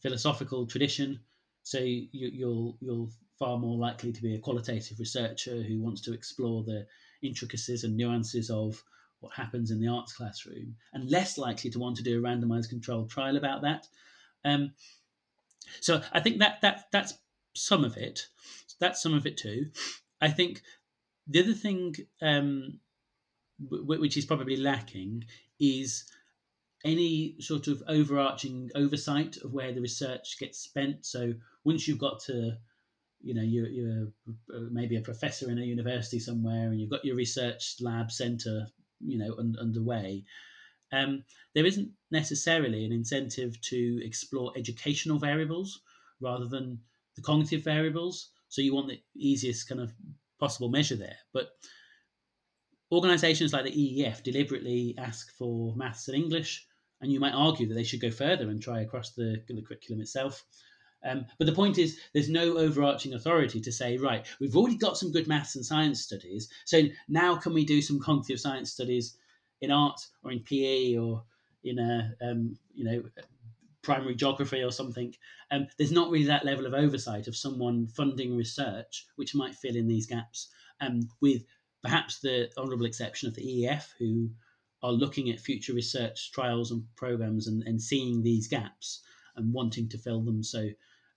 philosophical 0.00 0.66
tradition 0.66 1.20
so 1.62 1.78
you, 1.78 2.08
you'll 2.12 2.76
you'll 2.80 3.10
far 3.38 3.58
more 3.58 3.78
likely 3.78 4.12
to 4.12 4.22
be 4.22 4.34
a 4.34 4.40
qualitative 4.40 4.98
researcher 4.98 5.62
who 5.62 5.80
wants 5.80 6.00
to 6.02 6.12
explore 6.12 6.62
the 6.62 6.86
intricacies 7.22 7.84
and 7.84 7.96
nuances 7.96 8.50
of 8.50 8.82
what 9.20 9.32
happens 9.34 9.70
in 9.70 9.80
the 9.80 9.88
arts 9.88 10.12
classroom, 10.12 10.76
and 10.92 11.10
less 11.10 11.38
likely 11.38 11.70
to 11.70 11.78
want 11.78 11.96
to 11.96 12.02
do 12.02 12.18
a 12.18 12.22
randomized 12.22 12.68
controlled 12.68 13.10
trial 13.10 13.36
about 13.36 13.62
that. 13.62 13.86
Um, 14.44 14.72
so 15.80 16.02
I 16.12 16.20
think 16.20 16.38
that 16.40 16.60
that 16.62 16.86
that's 16.90 17.14
some 17.54 17.84
of 17.84 17.96
it. 17.96 18.26
That's 18.80 19.00
some 19.02 19.14
of 19.14 19.26
it 19.26 19.36
too. 19.36 19.70
I 20.20 20.28
think 20.28 20.62
the 21.28 21.40
other 21.40 21.54
thing 21.54 21.94
um, 22.20 22.80
w- 23.62 24.00
which 24.00 24.16
is 24.16 24.24
probably 24.24 24.56
lacking 24.56 25.24
is 25.60 26.04
any 26.84 27.36
sort 27.40 27.68
of 27.68 27.82
overarching 27.88 28.70
oversight 28.74 29.36
of 29.38 29.52
where 29.52 29.72
the 29.72 29.80
research 29.80 30.36
gets 30.38 30.58
spent. 30.58 31.06
So 31.06 31.34
once 31.64 31.86
you've 31.86 31.98
got 31.98 32.20
to, 32.24 32.56
you 33.20 33.34
know, 33.34 33.42
you're, 33.42 33.68
you're 33.68 34.08
maybe 34.70 34.96
a 34.96 35.00
professor 35.00 35.50
in 35.50 35.58
a 35.58 35.62
university 35.62 36.18
somewhere 36.18 36.70
and 36.70 36.80
you've 36.80 36.90
got 36.90 37.04
your 37.04 37.16
research 37.16 37.76
lab 37.80 38.10
center, 38.10 38.66
you 39.00 39.18
know, 39.18 39.34
un- 39.38 39.56
underway, 39.60 40.24
um, 40.92 41.24
there 41.54 41.64
isn't 41.64 41.90
necessarily 42.10 42.84
an 42.84 42.92
incentive 42.92 43.60
to 43.62 44.00
explore 44.04 44.52
educational 44.56 45.18
variables 45.18 45.80
rather 46.20 46.46
than 46.46 46.80
the 47.16 47.22
cognitive 47.22 47.62
variables. 47.62 48.30
So 48.48 48.60
you 48.60 48.74
want 48.74 48.88
the 48.88 49.00
easiest 49.14 49.68
kind 49.68 49.80
of 49.80 49.92
possible 50.38 50.68
measure 50.68 50.96
there. 50.96 51.16
But 51.32 51.52
organizations 52.90 53.52
like 53.52 53.64
the 53.64 53.70
EEF 53.70 54.22
deliberately 54.22 54.94
ask 54.98 55.32
for 55.38 55.74
maths 55.76 56.08
and 56.08 56.16
English 56.16 56.66
and 57.02 57.12
you 57.12 57.20
might 57.20 57.34
argue 57.34 57.66
that 57.66 57.74
they 57.74 57.84
should 57.84 58.00
go 58.00 58.10
further 58.10 58.48
and 58.48 58.62
try 58.62 58.80
across 58.80 59.10
the, 59.10 59.42
the 59.48 59.60
curriculum 59.60 60.00
itself. 60.00 60.44
Um, 61.04 61.26
but 61.36 61.46
the 61.46 61.52
point 61.52 61.78
is, 61.78 61.98
there's 62.14 62.28
no 62.28 62.56
overarching 62.56 63.12
authority 63.14 63.60
to 63.60 63.72
say, 63.72 63.96
right, 63.96 64.24
we've 64.40 64.56
already 64.56 64.76
got 64.76 64.96
some 64.96 65.10
good 65.10 65.26
maths 65.26 65.56
and 65.56 65.66
science 65.66 66.00
studies, 66.00 66.48
so 66.64 66.82
now 67.08 67.34
can 67.34 67.52
we 67.52 67.64
do 67.64 67.82
some 67.82 67.98
cognitive 67.98 68.38
science 68.38 68.70
studies 68.70 69.16
in 69.60 69.72
art 69.72 70.00
or 70.22 70.30
in 70.30 70.40
PE 70.40 70.96
or 70.96 71.24
in 71.64 71.80
a, 71.80 72.14
um, 72.22 72.56
you 72.74 72.84
know, 72.84 73.02
primary 73.82 74.14
geography 74.14 74.62
or 74.62 74.70
something? 74.70 75.12
Um, 75.50 75.66
there's 75.76 75.90
not 75.90 76.08
really 76.08 76.26
that 76.26 76.44
level 76.44 76.66
of 76.66 76.74
oversight 76.74 77.26
of 77.26 77.36
someone 77.36 77.88
funding 77.88 78.36
research 78.36 79.06
which 79.16 79.34
might 79.34 79.56
fill 79.56 79.74
in 79.74 79.88
these 79.88 80.06
gaps, 80.06 80.48
um, 80.80 81.08
with 81.20 81.42
perhaps 81.82 82.20
the 82.20 82.48
honourable 82.56 82.86
exception 82.86 83.28
of 83.28 83.34
the 83.34 83.42
EEF, 83.42 83.88
who 83.98 84.30
are 84.82 84.92
looking 84.92 85.30
at 85.30 85.40
future 85.40 85.72
research 85.72 86.32
trials 86.32 86.70
and 86.70 86.84
programs 86.96 87.46
and, 87.46 87.62
and 87.64 87.80
seeing 87.80 88.22
these 88.22 88.48
gaps 88.48 89.02
and 89.36 89.52
wanting 89.52 89.88
to 89.88 89.98
fill 89.98 90.22
them. 90.22 90.42
So 90.42 90.68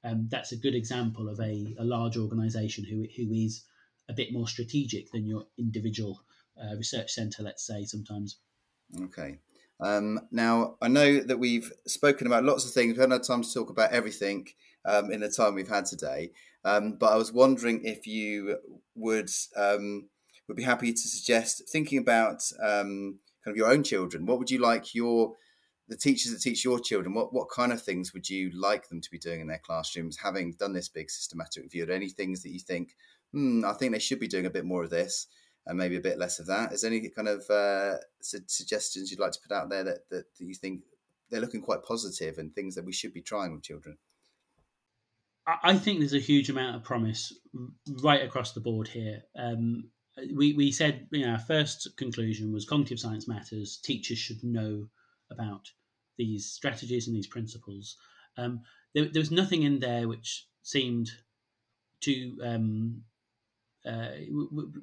um, 0.03 0.27
that's 0.29 0.51
a 0.51 0.57
good 0.57 0.75
example 0.75 1.29
of 1.29 1.39
a, 1.39 1.75
a 1.79 1.83
large 1.83 2.17
organization 2.17 2.85
who, 2.85 3.05
who 3.15 3.33
is 3.33 3.63
a 4.07 4.13
bit 4.13 4.31
more 4.31 4.47
strategic 4.47 5.11
than 5.11 5.25
your 5.25 5.45
individual 5.57 6.21
uh, 6.61 6.75
research 6.75 7.11
center, 7.11 7.41
let's 7.43 7.65
say, 7.65 7.85
sometimes. 7.85 8.37
Okay. 9.01 9.39
Um, 9.79 10.21
now, 10.31 10.75
I 10.81 10.87
know 10.87 11.19
that 11.19 11.39
we've 11.39 11.71
spoken 11.87 12.27
about 12.27 12.45
lots 12.45 12.65
of 12.65 12.71
things. 12.71 12.93
We 12.93 13.01
haven't 13.01 13.19
had 13.19 13.23
time 13.23 13.43
to 13.43 13.53
talk 13.53 13.69
about 13.69 13.91
everything 13.91 14.47
um, 14.85 15.11
in 15.11 15.21
the 15.21 15.29
time 15.29 15.55
we've 15.55 15.67
had 15.67 15.85
today. 15.85 16.31
Um, 16.63 16.93
but 16.93 17.11
I 17.11 17.15
was 17.15 17.33
wondering 17.33 17.83
if 17.83 18.07
you 18.07 18.57
would 18.95 19.29
um, 19.57 20.09
would 20.47 20.57
be 20.57 20.63
happy 20.63 20.93
to 20.93 20.99
suggest 20.99 21.63
thinking 21.69 21.97
about 21.97 22.43
um, 22.61 23.19
kind 23.45 23.53
of 23.53 23.57
your 23.57 23.71
own 23.71 23.83
children. 23.83 24.25
What 24.25 24.39
would 24.39 24.51
you 24.51 24.59
like 24.59 24.93
your 24.93 25.33
the 25.87 25.95
teachers 25.95 26.31
that 26.31 26.41
teach 26.41 26.65
your 26.65 26.79
children? 26.79 27.13
What 27.13 27.33
what 27.33 27.49
kind 27.49 27.71
of 27.71 27.81
things 27.81 28.13
would 28.13 28.29
you 28.29 28.51
like 28.59 28.89
them 28.89 29.01
to 29.01 29.11
be 29.11 29.19
doing 29.19 29.39
in 29.39 29.47
their 29.47 29.61
classrooms? 29.63 30.17
Having 30.17 30.53
done 30.53 30.73
this 30.73 30.89
big 30.89 31.09
systematic 31.09 31.63
review, 31.63 31.83
are 31.83 31.85
there 31.85 31.95
any 31.95 32.09
things 32.09 32.43
that 32.43 32.51
you 32.51 32.59
think, 32.59 32.95
hmm, 33.31 33.63
I 33.63 33.73
think 33.73 33.93
they 33.93 33.99
should 33.99 34.19
be 34.19 34.27
doing 34.27 34.47
a 34.47 34.51
bit 34.51 34.65
more 34.65 34.83
of 34.83 34.89
this? 34.89 35.27
and 35.67 35.77
maybe 35.77 35.95
a 35.95 36.01
bit 36.01 36.19
less 36.19 36.39
of 36.39 36.47
that. 36.47 36.73
Is 36.73 36.81
there 36.81 36.91
any 36.91 37.09
kind 37.09 37.27
of 37.27 37.49
uh, 37.49 37.97
su- 38.21 38.43
suggestions 38.47 39.09
you'd 39.09 39.19
like 39.19 39.31
to 39.31 39.39
put 39.41 39.55
out 39.55 39.69
there 39.69 39.83
that, 39.83 40.09
that, 40.11 40.25
that, 40.37 40.45
you 40.45 40.53
think 40.53 40.81
they're 41.29 41.41
looking 41.41 41.61
quite 41.61 41.83
positive 41.83 42.37
and 42.37 42.53
things 42.53 42.75
that 42.75 42.85
we 42.85 42.93
should 42.93 43.13
be 43.13 43.21
trying 43.21 43.51
with 43.51 43.63
children? 43.63 43.97
I 45.63 45.77
think 45.77 45.99
there's 45.99 46.13
a 46.13 46.19
huge 46.19 46.49
amount 46.49 46.75
of 46.75 46.83
promise 46.83 47.31
right 48.01 48.23
across 48.23 48.53
the 48.53 48.61
board 48.61 48.87
here. 48.87 49.23
Um, 49.37 49.91
we, 50.33 50.53
we 50.53 50.71
said, 50.71 51.07
you 51.11 51.25
know, 51.25 51.33
our 51.33 51.39
first 51.39 51.97
conclusion 51.97 52.53
was 52.53 52.65
cognitive 52.65 52.99
science 52.99 53.27
matters. 53.27 53.77
Teachers 53.77 54.17
should 54.17 54.43
know 54.43 54.87
about 55.31 55.69
these 56.17 56.45
strategies 56.45 57.07
and 57.07 57.15
these 57.15 57.27
principles. 57.27 57.97
Um, 58.37 58.61
there, 58.93 59.05
there 59.05 59.19
was 59.19 59.31
nothing 59.31 59.63
in 59.63 59.79
there 59.79 60.07
which 60.07 60.47
seemed 60.61 61.11
to 62.01 62.37
um, 62.43 63.03
uh, 63.85 64.09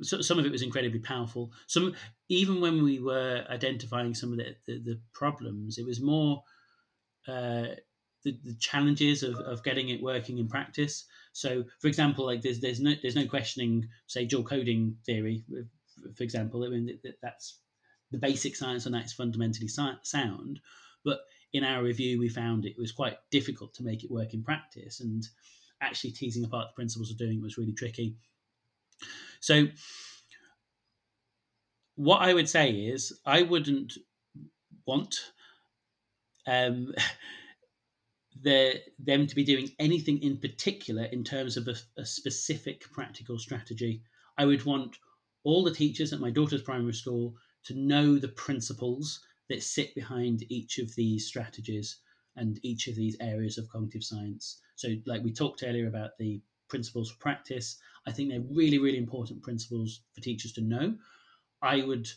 some 0.03 0.39
of 0.39 0.47
it 0.47 0.53
was 0.53 0.63
incredibly 0.63 1.01
powerful. 1.01 1.51
Some, 1.67 1.95
even 2.29 2.61
when 2.61 2.83
we 2.83 3.01
were 3.01 3.45
identifying 3.51 4.15
some 4.15 4.33
of 4.33 4.39
the, 4.39 4.55
the, 4.67 4.79
the 4.79 5.01
problems, 5.13 5.79
it 5.79 5.87
was 5.87 6.01
more 6.01 6.43
uh, 7.27 7.67
the, 8.25 8.39
the, 8.45 8.55
challenges 8.55 9.23
of, 9.23 9.37
of 9.37 9.63
getting 9.65 9.89
it 9.89 10.03
working 10.03 10.39
in 10.39 10.49
practice. 10.49 11.05
So, 11.33 11.65
for 11.81 11.89
example, 11.89 12.27
like 12.27 12.43
there's 12.43 12.61
there's 12.61 12.81
no 12.81 12.95
there's 13.01 13.17
no 13.17 13.27
questioning, 13.27 13.89
say, 14.07 14.25
dual 14.25 14.45
coding 14.45 14.97
theory, 15.05 15.45
for 16.17 16.23
example. 16.23 16.65
I 16.65 16.69
mean, 16.69 16.99
that's 17.23 17.59
the 18.11 18.19
basic 18.19 18.57
science 18.57 18.87
on 18.87 18.93
that 18.93 19.07
is 19.07 19.13
fundamentally 19.13 19.69
sound, 19.69 20.61
but 21.05 21.21
in 21.53 21.65
our 21.65 21.83
review, 21.83 22.19
we 22.19 22.29
found 22.29 22.65
it 22.65 22.79
was 22.79 22.93
quite 22.93 23.17
difficult 23.31 23.75
to 23.75 23.83
make 23.83 24.05
it 24.05 24.11
work 24.11 24.35
in 24.35 24.43
practice, 24.43 25.01
and 25.01 25.27
actually 25.81 26.13
teasing 26.13 26.45
apart 26.45 26.69
the 26.71 26.77
principles 26.77 27.11
of 27.11 27.19
doing 27.19 27.39
it 27.39 27.43
was 27.43 27.59
really 27.59 27.73
tricky. 27.73 28.17
So, 29.41 29.67
what 31.97 32.23
I 32.23 32.33
would 32.33 32.49
say 32.49 32.71
is, 32.71 33.19
I 33.27 33.43
wouldn't 33.43 33.95
want 34.87 35.17
um, 36.47 36.95
the, 38.43 38.81
them 38.99 39.27
to 39.27 39.35
be 39.35 39.45
doing 39.45 39.71
anything 39.79 40.23
in 40.23 40.39
particular 40.39 41.05
in 41.05 41.25
terms 41.25 41.57
of 41.57 41.69
a, 41.69 41.75
a 42.01 42.05
specific 42.05 42.91
practical 42.93 43.39
strategy. 43.39 44.03
I 44.39 44.45
would 44.45 44.65
want 44.65 44.97
all 45.45 45.65
the 45.65 45.75
teachers 45.75 46.13
at 46.13 46.21
my 46.21 46.31
daughter's 46.31 46.63
primary 46.63 46.95
school 46.95 47.35
to 47.65 47.75
know 47.75 48.19
the 48.19 48.29
principles 48.29 49.21
that 49.49 49.63
sit 49.63 49.95
behind 49.95 50.45
each 50.49 50.79
of 50.79 50.95
these 50.95 51.27
strategies 51.27 51.99
and 52.37 52.59
each 52.63 52.89
of 52.89 52.95
these 52.95 53.17
areas 53.21 53.59
of 53.59 53.69
cognitive 53.69 54.05
science. 54.05 54.61
So, 54.77 54.89
like 55.07 55.23
we 55.23 55.33
talked 55.33 55.63
earlier 55.67 55.87
about 55.87 56.17
the 56.19 56.41
principles 56.73 57.11
for 57.11 57.19
practice. 57.19 57.79
I 58.07 58.13
think 58.13 58.31
they're 58.31 58.41
really, 58.51 58.79
really 58.79 58.97
important 58.97 59.43
principles 59.43 60.01
for 60.15 60.23
teachers 60.23 60.55
to 60.55 60.63
know. 60.63 60.97
I 61.61 61.83
would 61.83 62.09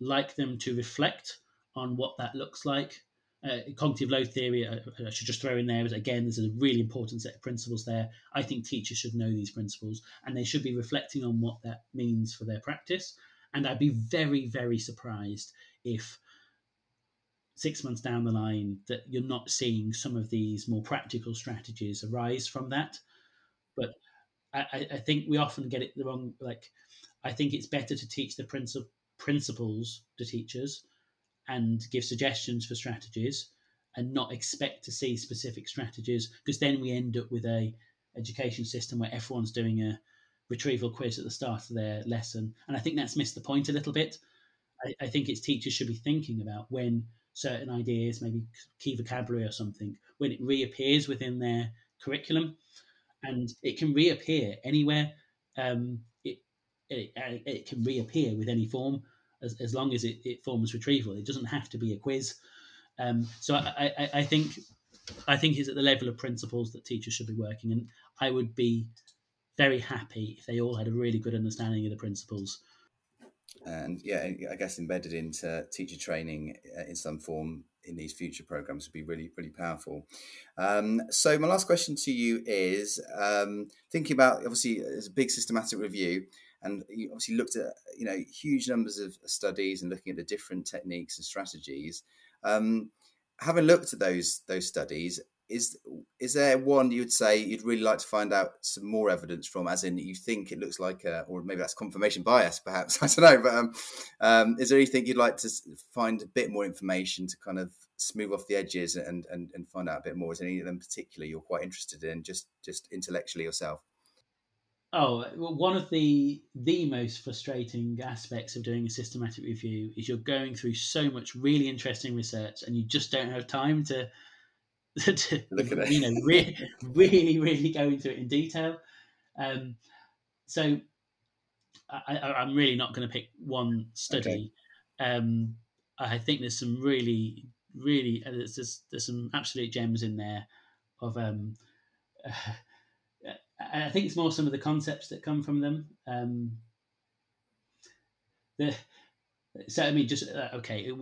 like 0.00 0.36
them 0.36 0.58
to 0.58 0.76
reflect 0.76 1.38
on 1.74 1.96
what 1.96 2.14
that 2.18 2.34
looks 2.34 2.66
like. 2.66 3.00
Uh, 3.44 3.58
cognitive 3.76 4.10
load 4.10 4.32
theory, 4.32 4.66
I, 4.66 4.72
uh, 4.72 5.06
I 5.06 5.10
should 5.10 5.26
just 5.26 5.40
throw 5.40 5.56
in 5.56 5.66
there, 5.66 5.84
again, 5.86 6.24
there's 6.24 6.38
a 6.38 6.50
really 6.58 6.80
important 6.80 7.22
set 7.22 7.34
of 7.34 7.42
principles 7.42 7.84
there. 7.84 8.08
I 8.34 8.42
think 8.42 8.64
teachers 8.64 8.98
should 8.98 9.14
know 9.14 9.30
these 9.30 9.52
principles 9.52 10.02
and 10.24 10.36
they 10.36 10.42
should 10.42 10.62
be 10.62 10.74
reflecting 10.74 11.22
on 11.22 11.40
what 11.40 11.62
that 11.62 11.82
means 11.94 12.34
for 12.34 12.44
their 12.44 12.60
practice. 12.60 13.14
And 13.54 13.66
I'd 13.66 13.78
be 13.78 13.90
very, 13.90 14.48
very 14.48 14.78
surprised 14.78 15.52
if 15.84 16.18
six 17.54 17.84
months 17.84 18.00
down 18.00 18.24
the 18.24 18.32
line 18.32 18.78
that 18.88 19.02
you're 19.08 19.22
not 19.22 19.50
seeing 19.50 19.92
some 19.92 20.16
of 20.16 20.28
these 20.30 20.68
more 20.68 20.82
practical 20.82 21.34
strategies 21.34 22.04
arise 22.04 22.48
from 22.48 22.70
that. 22.70 22.98
But 23.76 23.94
I, 24.52 24.86
I 24.92 24.98
think 24.98 25.26
we 25.28 25.36
often 25.36 25.68
get 25.68 25.82
it 25.82 25.92
the 25.96 26.04
wrong. 26.04 26.34
Like, 26.40 26.70
I 27.22 27.32
think 27.32 27.54
it's 27.54 27.66
better 27.66 27.94
to 27.94 28.08
teach 28.08 28.36
the 28.36 28.44
princip- 28.44 28.88
principles 29.18 30.02
to 30.18 30.24
teachers 30.24 30.84
and 31.48 31.82
give 31.90 32.04
suggestions 32.04 32.66
for 32.66 32.74
strategies 32.74 33.50
and 33.96 34.12
not 34.12 34.32
expect 34.32 34.84
to 34.84 34.92
see 34.92 35.16
specific 35.16 35.68
strategies 35.68 36.30
because 36.44 36.58
then 36.58 36.80
we 36.80 36.92
end 36.92 37.16
up 37.16 37.30
with 37.30 37.44
a 37.44 37.74
education 38.16 38.64
system 38.64 38.98
where 38.98 39.12
everyone's 39.12 39.52
doing 39.52 39.82
a 39.82 39.98
retrieval 40.48 40.90
quiz 40.90 41.18
at 41.18 41.24
the 41.24 41.30
start 41.30 41.68
of 41.68 41.74
their 41.74 42.02
lesson. 42.06 42.54
And 42.68 42.76
i 42.76 42.80
think 42.80 42.96
that's 42.96 43.16
missed 43.16 43.34
the 43.34 43.40
point 43.40 43.68
a 43.68 43.72
little 43.72 43.92
bit. 43.92 44.18
I, 44.84 44.94
I, 45.00 45.06
think 45.06 45.28
it's 45.28 45.40
teachers 45.40 45.72
should 45.72 45.88
be 45.88 45.94
thinking 45.94 46.42
about 46.42 46.66
when 46.70 47.04
certain 47.32 47.70
ideas 47.70 48.22
maybe 48.22 48.44
key 48.78 48.96
vocabulary 48.96 49.44
or 49.44 49.52
something 49.52 49.96
when 50.18 50.32
it 50.32 50.40
reappears 50.40 51.08
within 51.08 51.38
their 51.38 51.70
curriculum. 52.02 52.56
And 53.22 53.48
it 53.62 53.78
can 53.78 53.92
reappear 53.92 54.56
anywhere. 54.62 55.12
Um, 55.56 56.00
it, 56.24 56.38
it, 56.88 57.12
it 57.16 57.66
can 57.66 57.82
reappear 57.82 58.36
with 58.36 58.48
any 58.48 58.66
form 58.66 59.02
as, 59.42 59.56
as 59.60 59.74
long 59.74 59.94
as 59.94 60.04
it, 60.04 60.18
it 60.24 60.44
forms 60.44 60.74
retrieval. 60.74 61.16
It 61.16 61.26
doesn't 61.26 61.46
have 61.46 61.68
to 61.70 61.78
be 61.78 61.92
a 61.92 61.98
quiz. 61.98 62.34
Um, 62.98 63.28
so 63.40 63.54
I, 63.54 63.92
I, 63.98 64.10
I 64.14 64.22
think 64.22 64.58
I 65.28 65.36
think 65.36 65.56
it's 65.56 65.68
at 65.68 65.74
the 65.74 65.82
level 65.82 66.08
of 66.08 66.18
principles 66.18 66.72
that 66.72 66.84
teachers 66.84 67.14
should 67.14 67.26
be 67.26 67.34
working, 67.34 67.72
and 67.72 67.86
I 68.20 68.30
would 68.30 68.54
be 68.54 68.86
very 69.56 69.78
happy 69.78 70.36
if 70.38 70.46
they 70.46 70.60
all 70.60 70.76
had 70.76 70.88
a 70.88 70.92
really 70.92 71.18
good 71.18 71.34
understanding 71.34 71.84
of 71.86 71.90
the 71.90 71.96
principles. 71.96 72.60
And 73.64 74.00
yeah, 74.02 74.28
I 74.50 74.56
guess 74.56 74.78
embedded 74.78 75.12
into 75.12 75.66
teacher 75.72 75.98
training 75.98 76.56
uh, 76.78 76.84
in 76.88 76.96
some 76.96 77.18
form 77.18 77.64
in 77.84 77.96
these 77.96 78.12
future 78.12 78.44
programs 78.44 78.86
would 78.86 78.92
be 78.92 79.02
really, 79.02 79.30
really 79.36 79.50
powerful. 79.50 80.06
Um, 80.58 81.00
so, 81.10 81.38
my 81.38 81.46
last 81.46 81.66
question 81.66 81.96
to 81.96 82.12
you 82.12 82.42
is 82.46 83.00
um, 83.18 83.68
thinking 83.90 84.14
about 84.14 84.38
obviously, 84.38 84.80
there's 84.80 85.06
a 85.06 85.12
big 85.12 85.30
systematic 85.30 85.78
review, 85.78 86.26
and 86.62 86.84
you 86.88 87.08
obviously 87.10 87.36
looked 87.36 87.56
at 87.56 87.72
you 87.96 88.04
know 88.04 88.18
huge 88.30 88.68
numbers 88.68 88.98
of 88.98 89.16
studies 89.26 89.82
and 89.82 89.90
looking 89.90 90.10
at 90.10 90.16
the 90.16 90.24
different 90.24 90.66
techniques 90.66 91.18
and 91.18 91.24
strategies. 91.24 92.02
Um, 92.44 92.90
having 93.40 93.64
looked 93.64 93.92
at 93.92 93.98
those 93.98 94.42
those 94.48 94.66
studies, 94.66 95.20
is 95.48 95.78
is 96.18 96.34
there 96.34 96.58
one 96.58 96.90
you 96.90 97.00
would 97.00 97.12
say 97.12 97.36
you'd 97.36 97.62
really 97.62 97.82
like 97.82 97.98
to 97.98 98.06
find 98.06 98.32
out 98.32 98.54
some 98.62 98.90
more 98.90 99.10
evidence 99.10 99.46
from 99.46 99.68
as 99.68 99.84
in 99.84 99.96
you 99.98 100.14
think 100.14 100.50
it 100.50 100.58
looks 100.58 100.80
like 100.80 101.04
a, 101.04 101.24
or 101.28 101.42
maybe 101.42 101.60
that's 101.60 101.74
confirmation 101.74 102.22
bias 102.22 102.58
perhaps? 102.58 103.02
I 103.02 103.06
don't 103.06 103.36
know 103.36 103.42
but 103.42 103.54
um, 103.54 103.72
um, 104.20 104.56
is 104.58 104.70
there 104.70 104.78
anything 104.78 105.06
you'd 105.06 105.16
like 105.16 105.36
to 105.38 105.50
find 105.94 106.22
a 106.22 106.26
bit 106.26 106.50
more 106.50 106.64
information 106.64 107.26
to 107.28 107.36
kind 107.36 107.58
of 107.58 107.70
smooth 107.96 108.32
off 108.32 108.46
the 108.48 108.56
edges 108.56 108.96
and 108.96 109.24
and, 109.30 109.50
and 109.54 109.68
find 109.68 109.88
out 109.88 109.98
a 109.98 110.04
bit 110.04 110.16
more? 110.16 110.32
Is 110.32 110.40
there 110.40 110.48
any 110.48 110.60
of 110.60 110.66
them 110.66 110.78
particular 110.78 111.26
you're 111.26 111.40
quite 111.40 111.62
interested 111.62 112.02
in 112.02 112.22
just 112.22 112.48
just 112.64 112.88
intellectually 112.90 113.44
yourself 113.44 113.80
Oh, 114.98 115.26
well, 115.36 115.54
one 115.54 115.76
of 115.76 115.90
the 115.90 116.40
the 116.54 116.88
most 116.88 117.22
frustrating 117.22 117.98
aspects 118.02 118.56
of 118.56 118.62
doing 118.62 118.86
a 118.86 118.90
systematic 118.90 119.44
review 119.44 119.90
is 119.94 120.08
you're 120.08 120.16
going 120.16 120.54
through 120.54 120.72
so 120.72 121.10
much 121.10 121.34
really 121.34 121.68
interesting 121.68 122.16
research 122.16 122.62
and 122.62 122.74
you 122.74 122.82
just 122.82 123.12
don't 123.12 123.30
have 123.30 123.46
time 123.46 123.84
to 123.84 124.08
to 124.98 125.42
Look 125.50 125.70
at 125.70 125.92
you 125.92 126.00
know 126.00 126.18
re- 126.24 126.56
really 126.94 127.38
really 127.38 127.68
go 127.72 127.82
into 127.82 128.10
it 128.10 128.16
in 128.16 128.28
detail. 128.28 128.78
Um, 129.38 129.76
so 130.46 130.80
I, 131.90 132.42
am 132.42 132.54
really 132.54 132.76
not 132.76 132.94
going 132.94 133.06
to 133.06 133.12
pick 133.12 133.28
one 133.38 133.88
study. 133.92 134.50
Okay. 134.98 135.10
Um, 135.10 135.56
I 135.98 136.16
think 136.16 136.40
there's 136.40 136.58
some 136.58 136.80
really 136.80 137.44
really 137.78 138.22
uh, 138.26 138.30
there's, 138.30 138.54
there's, 138.56 138.80
there's 138.90 139.04
some 139.04 139.28
absolute 139.34 139.72
gems 139.72 140.02
in 140.02 140.16
there 140.16 140.46
of 141.02 141.18
um, 141.18 141.52
uh, 142.26 142.30
I 143.58 143.88
think 143.88 144.06
it's 144.06 144.16
more 144.16 144.32
some 144.32 144.46
of 144.46 144.52
the 144.52 144.58
concepts 144.58 145.08
that 145.08 145.22
come 145.22 145.42
from 145.42 145.60
them. 145.60 145.88
Um, 146.06 146.58
the 148.58 148.74
so 149.68 149.82
I 149.82 149.90
mean, 149.90 150.08
just 150.08 150.30
uh, 150.30 150.48
okay. 150.54 150.80
It, 150.80 150.94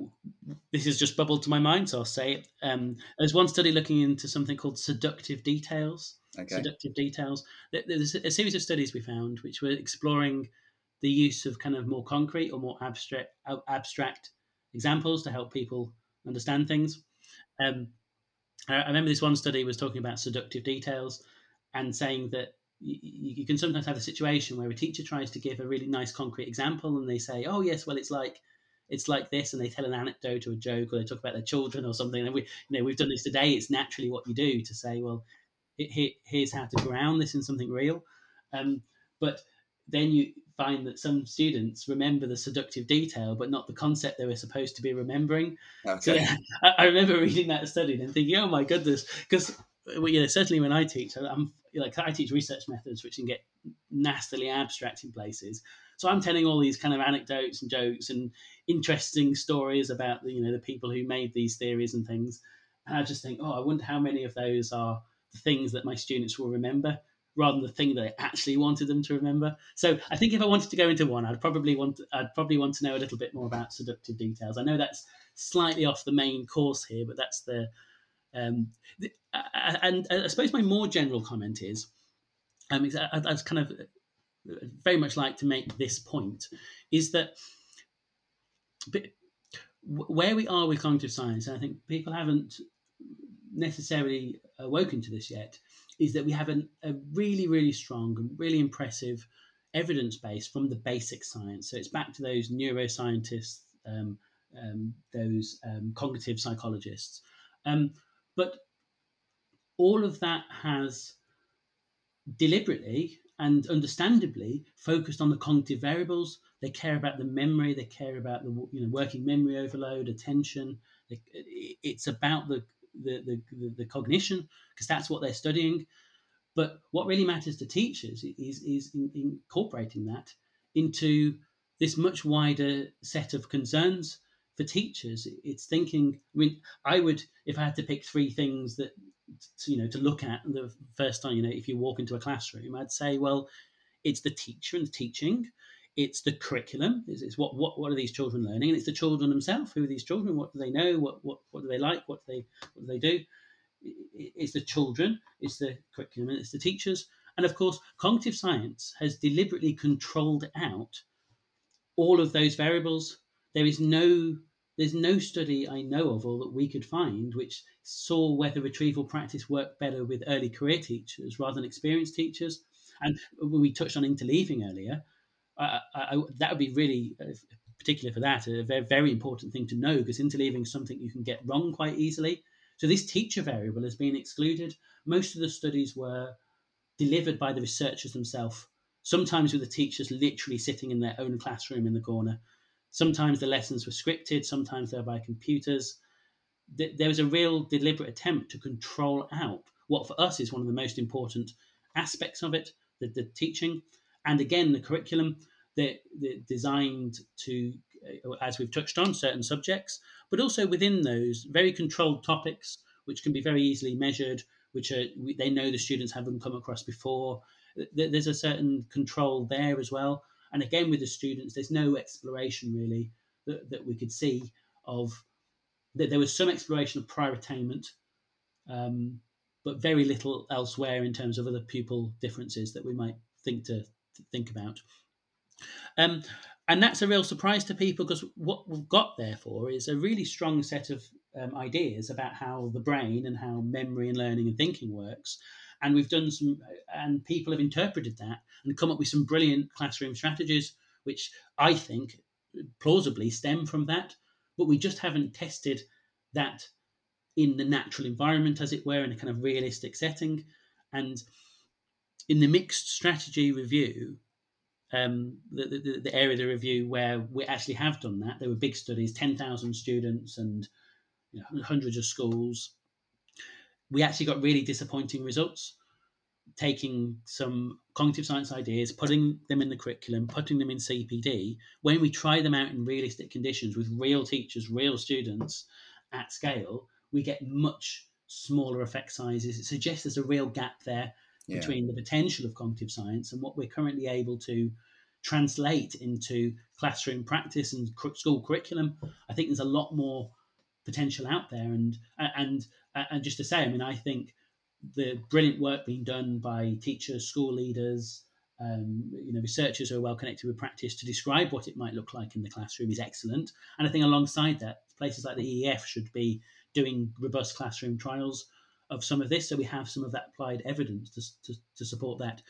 this 0.73 0.85
has 0.85 0.99
just 0.99 1.17
bubbled 1.17 1.43
to 1.45 1.51
my 1.51 1.59
mind, 1.59 1.89
so 1.89 1.99
I'll 1.99 2.05
say 2.05 2.35
it. 2.35 2.49
Um, 2.63 2.97
there's 3.19 3.35
one 3.35 3.49
study 3.49 3.73
looking 3.73 4.01
into 4.01 4.29
something 4.29 4.57
called 4.57 4.79
seductive 4.79 5.43
details. 5.43 6.17
Okay. 6.39 6.57
Seductive 6.57 6.95
details. 6.95 7.45
There's 7.73 8.15
a 8.15 8.31
series 8.31 8.55
of 8.55 8.63
studies 8.63 8.93
we 8.93 9.01
found 9.01 9.41
which 9.41 9.63
were 9.63 9.71
exploring 9.71 10.49
the 11.01 11.11
use 11.11 11.47
of 11.47 11.59
kind 11.59 11.77
of 11.77 11.87
more 11.87 12.05
concrete 12.05 12.51
or 12.51 12.59
more 12.59 12.77
abstract 12.81 13.31
abstract 13.69 14.31
examples 14.73 15.23
to 15.25 15.31
help 15.31 15.53
people 15.53 15.93
understand 16.27 16.67
things. 16.67 17.03
Um, 17.65 17.89
I 18.69 18.87
remember 18.87 19.11
this 19.11 19.23
one 19.23 19.37
study 19.37 19.65
was 19.65 19.77
talking 19.77 19.99
about 19.99 20.19
seductive 20.19 20.65
details 20.65 21.23
and 21.75 21.95
saying 21.95 22.31
that 22.31 22.55
you, 22.81 22.99
you 23.03 23.47
can 23.47 23.59
sometimes 23.59 23.87
have 23.87 23.97
a 23.97 24.01
situation 24.01 24.57
where 24.57 24.71
a 24.71 24.75
teacher 24.75 25.03
tries 25.03 25.31
to 25.33 25.39
give 25.39 25.61
a 25.61 25.67
really 25.67 25.87
nice 25.87 26.13
concrete 26.13 26.49
example 26.49 26.99
and 26.99 27.09
they 27.09 27.19
say, 27.19 27.45
"Oh 27.45 27.61
yes, 27.61 27.87
well 27.87 27.97
it's 27.97 28.11
like." 28.11 28.41
It's 28.91 29.09
like 29.09 29.31
this, 29.31 29.55
and 29.55 29.63
they 29.63 29.71
tell 29.71 29.87
an 29.87 29.95
anecdote 29.95 30.47
or 30.47 30.51
a 30.53 30.57
joke, 30.57 30.93
or 30.93 30.99
they 30.99 31.07
talk 31.07 31.19
about 31.19 31.33
their 31.33 31.41
children 31.41 31.87
or 31.87 31.95
something. 31.95 32.23
And 32.23 32.35
we, 32.35 32.43
you 32.69 32.79
know, 32.79 32.85
we've 32.85 32.99
done 32.99 33.09
this 33.09 33.23
today. 33.23 33.53
It's 33.53 33.71
naturally 33.71 34.11
what 34.11 34.27
you 34.27 34.35
do 34.35 34.61
to 34.61 34.75
say, 34.75 35.01
well, 35.01 35.25
here's 35.79 36.53
how 36.53 36.67
to 36.67 36.85
ground 36.85 37.21
this 37.21 37.35
in 37.35 37.43
something 37.43 37.71
real. 37.71 38.05
Um, 38.53 38.83
but 39.21 39.41
then 39.89 40.11
you 40.11 40.33
find 40.57 40.87
that 40.87 40.99
some 40.99 41.27
students 41.27 41.89
remember 41.89 42.27
the 42.27 42.37
seductive 42.37 42.87
detail, 42.87 43.35
but 43.35 43.51
not 43.51 43.67
the 43.67 43.73
concept 43.73 44.19
they 44.19 44.27
were 44.27 44.37
supposed 44.37 44.77
to 44.77 44.83
be 44.83 44.95
remembering. 44.95 45.57
Okay. 45.87 46.01
So 46.01 46.15
yeah, 46.15 46.37
I, 46.63 46.73
I, 46.79 46.85
remember 46.85 47.19
reading 47.19 47.49
that 47.49 47.69
study 47.69 48.01
and 48.01 48.13
thinking, 48.13 48.37
oh 48.37 48.47
my 48.47 48.65
goodness, 48.65 49.07
because 49.29 49.57
well, 49.87 50.09
you 50.09 50.21
know, 50.21 50.27
certainly 50.27 50.61
when 50.61 50.73
I 50.73 50.85
teach, 50.85 51.17
I'm 51.17 51.53
like 51.75 51.99
I 51.99 52.11
teach 52.11 52.31
research 52.31 52.69
methods 52.69 53.03
which 53.03 53.17
can 53.17 53.27
get 53.27 53.45
nastily 53.91 54.49
abstract 54.49 55.05
in 55.05 55.13
places. 55.13 55.63
So 55.97 56.09
I'm 56.09 56.21
telling 56.21 56.45
all 56.45 56.59
these 56.59 56.77
kind 56.77 56.95
of 56.95 57.01
anecdotes 57.01 57.63
and 57.63 57.71
jokes 57.71 58.11
and 58.11 58.31
interesting 58.67 59.35
stories 59.35 59.91
about 59.91 60.23
the, 60.23 60.33
you 60.33 60.43
know 60.43 60.53
the 60.53 60.59
people 60.59 60.91
who 60.91 61.07
made 61.07 61.33
these 61.35 61.57
theories 61.57 61.95
and 61.95 62.07
things. 62.07 62.41
And 62.87 62.99
I 62.99 63.03
just 63.03 63.23
think, 63.23 63.41
oh, 63.43 63.53
I 63.53 63.61
wonder 63.61 63.85
how 63.85 63.99
many 63.99 64.25
of 64.25 64.35
those 64.35 64.73
are 64.73 65.03
the 65.33 65.39
things 65.39 65.73
that 65.73 65.85
my 65.85 65.95
students 65.95 66.39
will 66.39 66.49
remember 66.49 66.99
rather 67.37 67.57
than 67.57 67.67
the 67.67 67.73
thing 67.73 67.95
that 67.95 68.05
I 68.05 68.13
actually 68.25 68.57
wanted 68.57 68.87
them 68.87 69.03
to 69.03 69.15
remember. 69.15 69.57
So 69.75 69.99
I 70.11 70.17
think 70.17 70.33
if 70.33 70.43
I 70.43 70.47
wanted 70.47 70.71
to 70.71 70.77
go 70.77 70.89
into 70.89 71.07
one, 71.07 71.27
I'd 71.27 71.41
probably 71.41 71.77
want 71.77 72.01
I'd 72.13 72.35
probably 72.35 72.59
want 72.59 72.75
to 72.75 72.85
know 72.85 72.97
a 72.97 72.99
little 72.99 73.19
bit 73.19 73.35
more 73.35 73.47
about 73.47 73.73
seductive 73.73 74.17
details. 74.17 74.59
I 74.59 74.63
know 74.63 74.77
that's 74.77 75.05
slightly 75.35 75.85
off 75.85 76.05
the 76.05 76.13
main 76.13 76.47
course 76.47 76.85
here, 76.85 77.05
but 77.07 77.17
that's 77.17 77.41
the 77.41 77.69
um, 78.35 78.69
and 79.33 80.07
I 80.11 80.27
suppose 80.27 80.53
my 80.53 80.63
more 80.63 80.87
general 80.87 81.23
comment 81.23 81.63
is, 81.63 81.87
um, 82.71 82.89
I, 83.13 83.19
I, 83.19 83.35
kind 83.37 83.59
of 83.59 83.73
very 84.83 84.97
much 84.97 85.17
like 85.17 85.37
to 85.39 85.47
make 85.47 85.77
this 85.77 85.99
point, 85.99 86.49
is 86.91 87.13
that 87.13 87.35
where 89.87 90.37
we 90.37 90.49
are 90.49 90.67
with 90.67 90.83
cognitive 90.83 91.13
science, 91.13 91.47
and 91.47 91.57
I 91.57 91.61
think 91.61 91.77
people 91.89 92.13
haven't 92.13 92.61
necessarily 93.55 94.41
awoken 94.59 95.01
to 95.03 95.11
this 95.11 95.31
yet, 95.31 95.59
is 95.99 96.13
that 96.15 96.25
we 96.25 96.33
have 96.33 96.49
an, 96.49 96.69
a 96.83 96.95
really, 97.13 97.47
really 97.47 97.73
strong 97.73 98.17
and 98.19 98.31
really 98.39 98.59
impressive 98.59 99.27
evidence 99.75 100.17
base 100.17 100.47
from 100.47 100.69
the 100.69 100.77
basic 100.77 101.25
science. 101.25 101.71
So 101.71 101.77
it's 101.77 101.89
back 101.89 102.13
to 102.15 102.23
those 102.23 102.51
neuroscientists, 102.51 103.61
um, 103.87 104.19
um, 104.61 104.95
those 105.13 105.61
um, 105.65 105.93
cognitive 105.95 106.41
psychologists. 106.41 107.23
But 108.37 108.57
all 109.77 110.05
of 110.05 110.21
that 110.21 110.45
has 110.63 111.15
deliberately 112.39 113.19
and 113.39 113.67
understandably 113.69 114.65
focused 114.77 115.21
on 115.21 115.31
the 115.31 115.37
cognitive 115.37 115.81
variables. 115.81 116.39
They 116.63 116.71
care 116.71 116.97
about 116.97 117.19
the 117.19 117.25
memory. 117.25 117.75
They 117.75 117.85
care 117.85 118.17
about 118.17 118.45
the 118.45 118.51
you 118.73 118.83
know 118.83 118.89
working 118.89 119.25
memory 119.25 119.59
overload, 119.59 120.09
attention. 120.09 120.79
It's 121.09 122.07
about 122.07 122.49
the 122.49 122.65
the, 123.03 123.41
the, 123.51 123.75
the 123.77 123.87
cognition 123.87 124.49
because 124.75 124.87
that's 124.87 125.11
what 125.11 125.21
they're 125.21 125.35
studying. 125.35 125.87
But 126.55 126.79
what 126.93 127.07
really 127.07 127.25
matters 127.25 127.57
to 127.57 127.67
teachers 127.67 128.25
is, 128.25 128.63
is 128.63 128.93
in, 128.95 129.11
incorporating 129.15 130.07
that 130.07 130.33
into 130.77 131.35
this 131.81 131.97
much 131.97 132.25
wider 132.25 132.87
set 133.03 133.35
of 133.35 133.49
concerns 133.49 134.21
for 134.57 134.65
teachers. 134.65 135.27
It's 135.43 135.67
thinking. 135.67 136.21
I 136.35 136.39
mean, 136.39 136.61
I 136.85 137.01
would 137.01 137.23
if 137.47 137.59
I 137.59 137.65
had 137.65 137.77
to 137.77 137.83
pick 137.83 138.05
three 138.05 138.31
things 138.31 138.77
that 138.77 138.93
you 139.67 139.77
know 139.77 139.89
to 139.89 139.99
look 139.99 140.23
at 140.23 140.41
the 140.45 140.73
first 140.97 141.23
time. 141.23 141.37
You 141.37 141.43
know, 141.43 141.53
if 141.53 141.69
you 141.69 141.79
walk 141.79 141.99
into 141.99 142.15
a 142.15 142.21
classroom, 142.21 142.75
I'd 142.77 142.93
say, 142.93 143.19
well, 143.19 143.49
it's 144.05 144.21
the 144.21 144.31
teacher 144.31 144.77
and 144.77 144.87
the 144.87 144.91
teaching 144.91 145.51
it's 145.97 146.23
the 146.23 146.33
curriculum. 146.33 147.05
It's, 147.07 147.23
it's, 147.23 147.39
what, 147.39 147.55
what 147.57 147.79
what 147.79 147.93
are 147.93 147.97
these 147.97 148.13
children 148.13 148.45
learning, 148.45 148.71
and 148.71 148.77
it's 148.77 148.87
the 148.87 148.93
children 148.93 149.31
themselves. 149.31 149.73
Who 149.73 149.85
are 149.85 149.89
these 149.89 150.05
children? 150.05 150.37
What 150.37 150.53
do 150.53 150.59
they 150.59 150.71
know? 150.71 150.99
What 150.99 151.25
what, 151.25 151.39
what 151.51 151.63
do 151.63 151.69
they 151.69 151.79
like? 151.79 152.03
What 152.07 152.21
do 152.27 152.33
they 152.33 152.47
what 152.75 152.87
do 152.87 152.93
they 152.93 152.99
do? 152.99 153.25
It's 154.15 154.53
the 154.53 154.61
children. 154.61 155.21
It's 155.41 155.59
the 155.59 155.79
curriculum, 155.95 156.31
and 156.31 156.39
it's 156.39 156.51
the 156.51 156.59
teachers. 156.59 157.07
And 157.37 157.47
of 157.47 157.55
course, 157.55 157.79
cognitive 157.99 158.35
science 158.35 158.95
has 158.99 159.19
deliberately 159.19 159.73
controlled 159.73 160.49
out 160.57 161.01
all 161.97 162.21
of 162.21 162.33
those 162.33 162.55
variables. 162.55 163.19
There 163.55 163.67
is 163.67 163.81
no 163.81 164.37
there's 164.77 164.95
no 164.95 165.19
study 165.19 165.69
I 165.69 165.83
know 165.83 166.11
of 166.11 166.27
or 166.27 166.39
that 166.41 166.53
we 166.53 166.69
could 166.69 166.85
find 166.85 167.33
which 167.35 167.63
saw 167.85 168.35
whether 168.35 168.61
retrieval 168.61 169.05
practice 169.05 169.49
worked 169.49 169.79
better 169.79 170.05
with 170.05 170.25
early 170.27 170.51
career 170.51 170.81
teachers 170.81 171.39
rather 171.39 171.55
than 171.55 171.65
experienced 171.65 172.17
teachers. 172.17 172.65
And 173.01 173.19
we 173.41 173.73
touched 173.73 173.97
on 173.97 174.03
interleaving 174.03 174.69
earlier, 174.69 175.05
I, 175.59 175.81
that 176.39 176.51
would 176.51 176.59
be 176.59 176.73
really, 176.73 177.17
uh, 177.21 177.35
particularly 177.79 178.15
for 178.15 178.21
that, 178.21 178.47
a 178.49 178.65
very, 178.65 178.81
very 178.81 179.13
important 179.13 179.53
thing 179.53 179.67
to 179.69 179.77
know 179.77 179.99
because 179.99 180.19
interleaving 180.19 180.63
is 180.63 180.73
something 180.73 180.99
you 180.99 181.11
can 181.11 181.23
get 181.23 181.47
wrong 181.47 181.73
quite 181.73 181.97
easily. 181.97 182.43
So 182.79 182.87
this 182.87 183.07
teacher 183.07 183.43
variable 183.43 183.83
has 183.85 183.95
been 183.95 184.17
excluded. 184.17 184.75
Most 185.07 185.35
of 185.37 185.41
the 185.41 185.49
studies 185.49 185.95
were 185.95 186.35
delivered 186.99 187.39
by 187.39 187.53
the 187.53 187.61
researchers 187.61 188.13
themselves, 188.13 188.67
sometimes 189.03 189.53
with 189.53 189.63
the 189.63 189.69
teachers 189.69 190.11
literally 190.11 190.59
sitting 190.59 190.91
in 190.91 191.01
their 191.01 191.15
own 191.19 191.39
classroom 191.39 191.87
in 191.87 191.95
the 191.95 192.01
corner. 192.01 192.41
Sometimes 192.95 193.41
the 193.41 193.49
lessons 193.49 193.87
were 193.87 193.93
scripted, 193.93 194.45
sometimes 194.45 194.93
they 194.93 194.97
were 194.99 195.03
by 195.03 195.19
computers. 195.19 195.99
There 196.77 197.09
was 197.09 197.19
a 197.19 197.27
real 197.27 197.65
deliberate 197.65 198.09
attempt 198.09 198.53
to 198.53 198.59
control 198.59 199.29
out 199.33 199.65
what 199.89 200.07
for 200.07 200.15
us 200.21 200.39
is 200.39 200.53
one 200.53 200.61
of 200.61 200.69
the 200.69 200.73
most 200.73 200.97
important 200.97 201.51
aspects 201.97 202.45
of 202.45 202.55
it, 202.55 202.71
the, 203.01 203.09
the 203.09 203.25
teaching, 203.35 203.83
and 204.25 204.41
again, 204.41 204.71
the 204.71 204.79
curriculum 204.79 205.39
they're, 205.77 205.97
they're 206.21 206.39
designed 206.47 207.19
to, 207.39 207.75
uh, 208.25 208.35
as 208.41 208.61
we've 208.61 208.71
touched 208.71 208.97
on, 208.97 209.13
certain 209.13 209.43
subjects, 209.43 209.99
but 210.31 210.39
also 210.39 210.65
within 210.65 211.03
those 211.03 211.49
very 211.51 211.73
controlled 211.73 212.23
topics, 212.23 212.79
which 213.07 213.25
can 213.25 213.33
be 213.33 213.43
very 213.43 213.61
easily 213.61 213.97
measured, 213.97 214.41
which 214.71 214.93
are 214.93 215.07
they 215.37 215.51
know 215.51 215.69
the 215.69 215.79
students 215.79 216.13
haven't 216.13 216.41
come 216.45 216.55
across 216.55 216.85
before. 216.85 217.43
There's 217.93 218.29
a 218.29 218.35
certain 218.35 218.87
control 218.93 219.47
there 219.47 219.81
as 219.81 219.91
well. 219.91 220.23
And 220.55 220.63
again, 220.63 220.89
with 220.89 221.01
the 221.01 221.07
students, 221.07 221.53
there's 221.53 221.73
no 221.73 221.97
exploration 221.97 222.73
really 222.75 223.11
that, 223.47 223.69
that 223.71 223.85
we 223.85 223.97
could 223.97 224.13
see 224.13 224.43
of 224.87 225.13
that 225.97 226.11
there 226.11 226.19
was 226.19 226.35
some 226.35 226.49
exploration 226.49 227.01
of 227.01 227.09
prior 227.09 227.33
attainment, 227.33 227.89
um, 228.71 229.21
but 229.65 229.83
very 229.83 230.05
little 230.05 230.47
elsewhere 230.51 231.05
in 231.05 231.13
terms 231.13 231.39
of 231.39 231.47
other 231.47 231.61
pupil 231.61 232.13
differences 232.21 232.73
that 232.73 232.85
we 232.85 232.95
might 232.95 233.17
think 233.45 233.65
to 233.65 233.85
think 234.31 234.51
about. 234.51 234.81
Um, 235.99 236.23
and 236.69 236.83
that's 236.83 237.03
a 237.03 237.09
real 237.09 237.25
surprise 237.25 237.65
to 237.65 237.75
people 237.75 238.05
because 238.05 238.25
what 238.37 238.69
we've 238.69 238.89
got 238.89 239.17
therefore 239.19 239.71
is 239.71 239.89
a 239.89 239.97
really 239.97 240.25
strong 240.25 240.63
set 240.63 240.89
of 240.91 241.03
um, 241.41 241.57
ideas 241.57 242.11
about 242.11 242.33
how 242.33 242.71
the 242.73 242.81
brain 242.81 243.27
and 243.27 243.37
how 243.37 243.61
memory 243.61 244.09
and 244.09 244.17
learning 244.17 244.49
and 244.49 244.57
thinking 244.57 244.93
works. 244.93 245.39
And 245.85 245.95
we've 245.95 246.09
done 246.09 246.31
some, 246.31 246.63
and 246.95 247.23
people 247.25 247.53
have 247.53 247.61
interpreted 247.61 248.17
that 248.17 248.41
and 248.65 248.77
come 248.77 248.91
up 248.91 248.99
with 248.99 249.09
some 249.09 249.25
brilliant 249.25 249.73
classroom 249.75 250.15
strategies, 250.15 250.75
which 251.05 251.31
I 251.59 251.75
think 251.75 252.19
plausibly 252.81 253.29
stem 253.29 253.67
from 253.67 253.85
that. 253.87 254.17
But 254.57 254.67
we 254.67 254.79
just 254.79 254.99
haven't 254.99 255.35
tested 255.35 255.83
that 256.33 256.67
in 257.37 257.59
the 257.59 257.67
natural 257.67 258.07
environment, 258.07 258.63
as 258.63 258.73
it 258.73 258.87
were, 258.87 259.05
in 259.05 259.13
a 259.13 259.17
kind 259.17 259.29
of 259.29 259.43
realistic 259.43 259.95
setting. 259.95 260.45
And 260.93 261.23
in 262.31 262.41
the 262.41 262.47
mixed 262.47 262.89
strategy 262.89 263.53
review, 263.53 264.17
um, 264.95 265.39
the, 265.53 265.65
the, 265.65 266.01
the, 266.05 266.15
area 266.15 266.33
of 266.33 266.39
the 266.39 266.47
review 266.47 266.89
where 266.89 267.19
we 267.31 267.45
actually 267.45 267.75
have 267.75 268.01
done 268.01 268.21
that, 268.21 268.39
there 268.39 268.49
were 268.49 268.55
big 268.55 268.77
studies, 268.77 269.13
10,000 269.13 269.75
students 269.75 270.39
and 270.39 270.67
you 271.33 271.43
know, 271.53 271.63
hundreds 271.63 271.99
of 271.99 272.07
schools. 272.07 272.71
We 273.95 274.03
actually 274.03 274.27
got 274.27 274.43
really 274.43 274.63
disappointing 274.63 275.23
results, 275.25 275.77
taking 276.57 277.19
some 277.25 277.79
cognitive 277.95 278.27
science 278.27 278.53
ideas, 278.53 278.93
putting 278.93 279.39
them 279.49 279.63
in 279.63 279.69
the 279.69 279.77
curriculum, 279.77 280.27
putting 280.27 280.59
them 280.59 280.71
in 280.71 280.79
CPD. 280.79 281.57
When 281.83 282.01
we 282.01 282.11
try 282.11 282.43
them 282.43 282.55
out 282.55 282.73
in 282.73 282.85
realistic 282.85 283.31
conditions 283.31 283.77
with 283.77 283.97
real 283.97 284.27
teachers, 284.27 284.69
real 284.69 284.99
students 284.99 285.67
at 286.13 286.33
scale, 286.33 286.89
we 287.13 287.23
get 287.23 287.47
much 287.47 288.09
smaller 288.27 288.83
effect 288.83 289.13
sizes. 289.13 289.59
It 289.59 289.65
suggests 289.65 290.03
there's 290.03 290.19
a 290.19 290.25
real 290.25 290.47
gap 290.47 290.83
there 290.85 291.13
yeah. 291.47 291.61
between 291.61 291.87
the 291.87 291.93
potential 291.93 292.47
of 292.47 292.55
cognitive 292.55 292.91
science 292.91 293.33
and 293.33 293.41
what 293.41 293.57
we're 293.57 293.69
currently 293.69 294.09
able 294.09 294.39
to 294.41 294.71
translate 295.23 295.95
into 295.95 296.53
classroom 296.79 297.25
practice 297.25 297.73
and 297.73 297.89
school 298.15 298.43
curriculum. 298.43 298.97
I 299.31 299.35
think 299.35 299.49
there's 299.49 299.61
a 299.61 299.65
lot 299.65 299.95
more 299.95 300.31
potential 300.85 301.27
out 301.27 301.51
there, 301.51 301.73
and 301.73 301.97
and 302.19 302.67
and 302.95 303.23
just 303.23 303.37
to 303.39 303.45
say, 303.45 303.59
I 303.59 303.69
mean, 303.69 303.83
I 303.83 303.95
think 303.95 304.35
the 304.95 305.21
brilliant 305.31 305.61
work 305.61 305.87
being 305.87 306.05
done 306.05 306.39
by 306.39 306.77
teachers, 306.81 307.29
school 307.29 307.53
leaders, 307.53 308.23
um, 308.61 309.11
you 309.13 309.33
know, 309.33 309.41
researchers 309.41 309.91
who 309.91 309.99
are 309.99 310.01
well 310.01 310.17
connected 310.17 310.47
with 310.47 310.59
practice 310.59 310.95
to 310.97 311.07
describe 311.07 311.51
what 311.51 311.69
it 311.69 311.77
might 311.77 311.95
look 311.95 312.15
like 312.15 312.37
in 312.37 312.43
the 312.43 312.51
classroom 312.51 312.91
is 312.91 313.01
excellent. 313.01 313.51
And 313.79 313.89
I 313.89 313.91
think 313.91 314.05
alongside 314.05 314.61
that, 314.61 314.83
places 314.97 315.25
like 315.25 315.37
the 315.37 315.65
EEF 315.65 315.85
should 315.85 316.13
be 316.13 316.41
doing 316.73 317.13
robust 317.19 317.57
classroom 317.57 317.99
trials 317.99 318.47
of 318.91 319.05
some 319.05 319.21
of 319.21 319.29
this, 319.29 319.49
so 319.49 319.57
we 319.57 319.65
have 319.65 319.89
some 319.89 320.05
of 320.05 320.13
that 320.13 320.29
applied 320.33 320.63
evidence 320.65 321.11
to, 321.11 321.53
to, 321.53 321.59
to 321.77 321.85
support 321.85 322.19
that. 322.21 322.43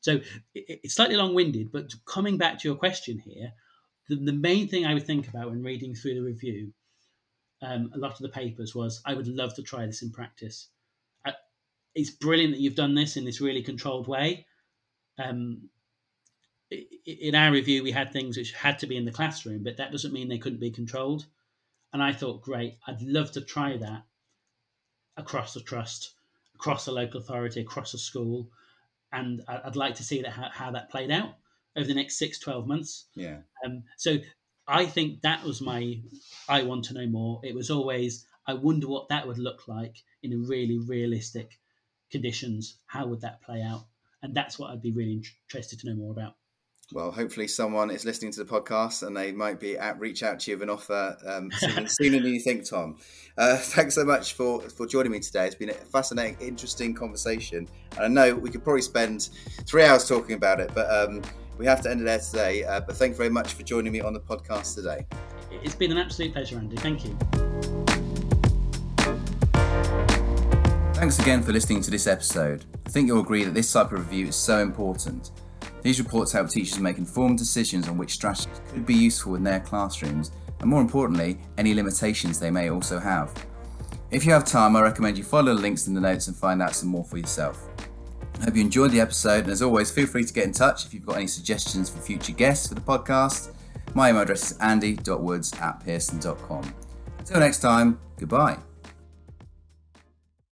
So 0.00 0.20
it, 0.54 0.80
it's 0.84 0.94
slightly 0.94 1.16
long 1.16 1.34
winded, 1.34 1.72
but 1.72 1.92
coming 2.06 2.38
back 2.38 2.58
to 2.58 2.68
your 2.68 2.76
question 2.76 3.18
here, 3.18 3.52
the, 4.08 4.16
the, 4.16 4.32
main 4.32 4.68
thing 4.68 4.84
I 4.84 4.94
would 4.94 5.06
think 5.06 5.28
about 5.28 5.50
when 5.50 5.62
reading 5.62 5.94
through 5.94 6.14
the 6.14 6.22
review, 6.22 6.72
um, 7.62 7.90
a 7.94 7.98
lot 7.98 8.12
of 8.12 8.18
the 8.18 8.28
papers 8.28 8.74
was 8.74 9.00
I 9.06 9.14
would 9.14 9.28
love 9.28 9.54
to 9.54 9.62
try 9.62 9.86
this 9.86 10.02
in 10.02 10.10
practice. 10.10 10.68
I, 11.24 11.32
it's 11.94 12.10
brilliant 12.10 12.54
that 12.54 12.60
you've 12.60 12.74
done 12.74 12.94
this 12.94 13.16
in 13.16 13.24
this 13.24 13.40
really 13.40 13.62
controlled 13.62 14.08
way. 14.08 14.46
Um, 15.18 15.68
in 17.06 17.34
our 17.34 17.52
review, 17.52 17.82
we 17.82 17.92
had 17.92 18.12
things 18.12 18.36
which 18.36 18.52
had 18.52 18.78
to 18.80 18.86
be 18.86 18.96
in 18.96 19.04
the 19.04 19.12
classroom, 19.12 19.62
but 19.62 19.76
that 19.76 19.92
doesn't 19.92 20.12
mean 20.12 20.28
they 20.28 20.38
couldn't 20.38 20.60
be 20.60 20.70
controlled. 20.70 21.26
And 21.92 22.02
I 22.02 22.12
thought, 22.12 22.42
great, 22.42 22.78
I'd 22.86 23.02
love 23.02 23.32
to 23.32 23.42
try 23.42 23.76
that 23.76 24.04
across 25.16 25.52
the 25.52 25.60
trust, 25.60 26.14
across 26.54 26.86
the 26.86 26.92
local 26.92 27.20
authority, 27.20 27.60
across 27.60 27.92
the 27.92 27.98
school. 27.98 28.50
And 29.12 29.42
I'd 29.46 29.76
like 29.76 29.94
to 29.96 30.04
see 30.04 30.22
that 30.22 30.32
how, 30.32 30.48
how 30.50 30.70
that 30.70 30.90
played 30.90 31.10
out 31.10 31.34
over 31.76 31.86
the 31.86 31.94
next 31.94 32.18
six, 32.18 32.38
12 32.38 32.66
months. 32.66 33.06
Yeah. 33.14 33.38
Um, 33.64 33.82
so 33.98 34.16
I 34.66 34.86
think 34.86 35.22
that 35.22 35.44
was 35.44 35.60
my, 35.60 36.00
I 36.48 36.62
want 36.62 36.84
to 36.86 36.94
know 36.94 37.06
more. 37.06 37.40
It 37.42 37.54
was 37.54 37.70
always, 37.70 38.26
I 38.46 38.54
wonder 38.54 38.88
what 38.88 39.08
that 39.08 39.26
would 39.26 39.38
look 39.38 39.66
like 39.68 39.96
in 40.22 40.32
a 40.32 40.36
really 40.36 40.78
realistic 40.78 41.58
conditions. 42.10 42.76
How 42.86 43.06
would 43.06 43.22
that 43.22 43.42
play 43.42 43.62
out? 43.62 43.86
And 44.22 44.34
that's 44.34 44.58
what 44.58 44.70
I'd 44.70 44.82
be 44.82 44.92
really 44.92 45.22
interested 45.48 45.80
to 45.80 45.88
know 45.88 45.96
more 45.96 46.12
about 46.12 46.34
well, 46.92 47.10
hopefully 47.10 47.48
someone 47.48 47.90
is 47.90 48.04
listening 48.04 48.32
to 48.32 48.44
the 48.44 48.50
podcast 48.50 49.06
and 49.06 49.16
they 49.16 49.32
might 49.32 49.58
be 49.58 49.78
at 49.78 49.98
reach 49.98 50.22
out 50.22 50.40
to 50.40 50.50
you 50.50 50.56
with 50.56 50.62
an 50.62 50.70
offer 50.70 51.16
um, 51.26 51.50
sooner, 51.52 51.86
sooner, 51.88 52.20
than 52.20 52.34
you 52.34 52.40
think, 52.40 52.68
Tom. 52.68 52.98
Uh, 53.36 53.56
thanks 53.56 53.94
so 53.94 54.04
much 54.04 54.34
for 54.34 54.60
for 54.62 54.86
joining 54.86 55.12
me 55.12 55.20
today. 55.20 55.46
It's 55.46 55.54
been 55.54 55.70
a 55.70 55.74
fascinating, 55.74 56.36
interesting 56.40 56.94
conversation, 56.94 57.68
and 57.96 58.04
I 58.04 58.08
know 58.08 58.34
we 58.34 58.50
could 58.50 58.62
probably 58.64 58.82
spend 58.82 59.30
three 59.66 59.84
hours 59.84 60.08
talking 60.08 60.34
about 60.34 60.60
it, 60.60 60.70
but 60.74 60.90
um, 60.90 61.22
we 61.58 61.66
have 61.66 61.80
to 61.82 61.90
end 61.90 62.00
it 62.00 62.04
there 62.04 62.18
today. 62.18 62.64
Uh, 62.64 62.80
but 62.80 62.96
thank 62.96 63.12
you 63.12 63.16
very 63.16 63.30
much 63.30 63.54
for 63.54 63.62
joining 63.62 63.92
me 63.92 64.00
on 64.00 64.12
the 64.12 64.20
podcast 64.20 64.74
today. 64.74 65.06
It's 65.50 65.74
been 65.74 65.92
an 65.92 65.98
absolute 65.98 66.32
pleasure, 66.32 66.56
Andy. 66.56 66.76
Thank 66.76 67.04
you. 67.04 67.16
Thanks 70.94 71.18
again 71.18 71.42
for 71.42 71.52
listening 71.52 71.82
to 71.82 71.90
this 71.90 72.06
episode. 72.06 72.64
I 72.86 72.90
think 72.90 73.08
you'll 73.08 73.20
agree 73.20 73.44
that 73.44 73.54
this 73.54 73.72
type 73.72 73.92
of 73.92 73.98
review 73.98 74.28
is 74.28 74.36
so 74.36 74.60
important 74.60 75.30
these 75.82 75.98
reports 75.98 76.30
help 76.30 76.48
teachers 76.48 76.78
make 76.78 76.98
informed 76.98 77.38
decisions 77.38 77.88
on 77.88 77.98
which 77.98 78.12
strategies 78.12 78.60
could 78.68 78.86
be 78.86 78.94
useful 78.94 79.34
in 79.34 79.42
their 79.42 79.58
classrooms, 79.58 80.30
and 80.60 80.70
more 80.70 80.80
importantly, 80.80 81.38
any 81.58 81.74
limitations 81.74 82.38
they 82.38 82.52
may 82.52 82.70
also 82.70 83.00
have. 83.00 83.34
If 84.12 84.24
you 84.24 84.32
have 84.32 84.44
time, 84.44 84.76
I 84.76 84.82
recommend 84.82 85.18
you 85.18 85.24
follow 85.24 85.54
the 85.54 85.60
links 85.60 85.88
in 85.88 85.94
the 85.94 86.00
notes 86.00 86.28
and 86.28 86.36
find 86.36 86.62
out 86.62 86.76
some 86.76 86.88
more 86.88 87.04
for 87.04 87.18
yourself. 87.18 87.66
Hope 88.42 88.56
you 88.56 88.62
enjoyed 88.62 88.90
the 88.90 89.00
episode, 89.00 89.44
and 89.44 89.52
as 89.52 89.62
always, 89.62 89.90
feel 89.90 90.06
free 90.06 90.24
to 90.24 90.32
get 90.32 90.44
in 90.44 90.52
touch 90.52 90.84
if 90.84 90.92
you've 90.92 91.06
got 91.06 91.16
any 91.16 91.28
suggestions 91.28 91.88
for 91.88 92.00
future 92.00 92.32
guests 92.32 92.66
for 92.66 92.74
the 92.74 92.80
podcast. 92.80 93.54
My 93.94 94.10
email 94.10 94.22
address 94.22 94.50
is 94.50 94.58
andy.woods 94.58 95.52
at 95.60 95.84
pearson.com. 95.84 96.74
Until 97.18 97.38
next 97.38 97.60
time, 97.60 98.00
goodbye. 98.18 98.58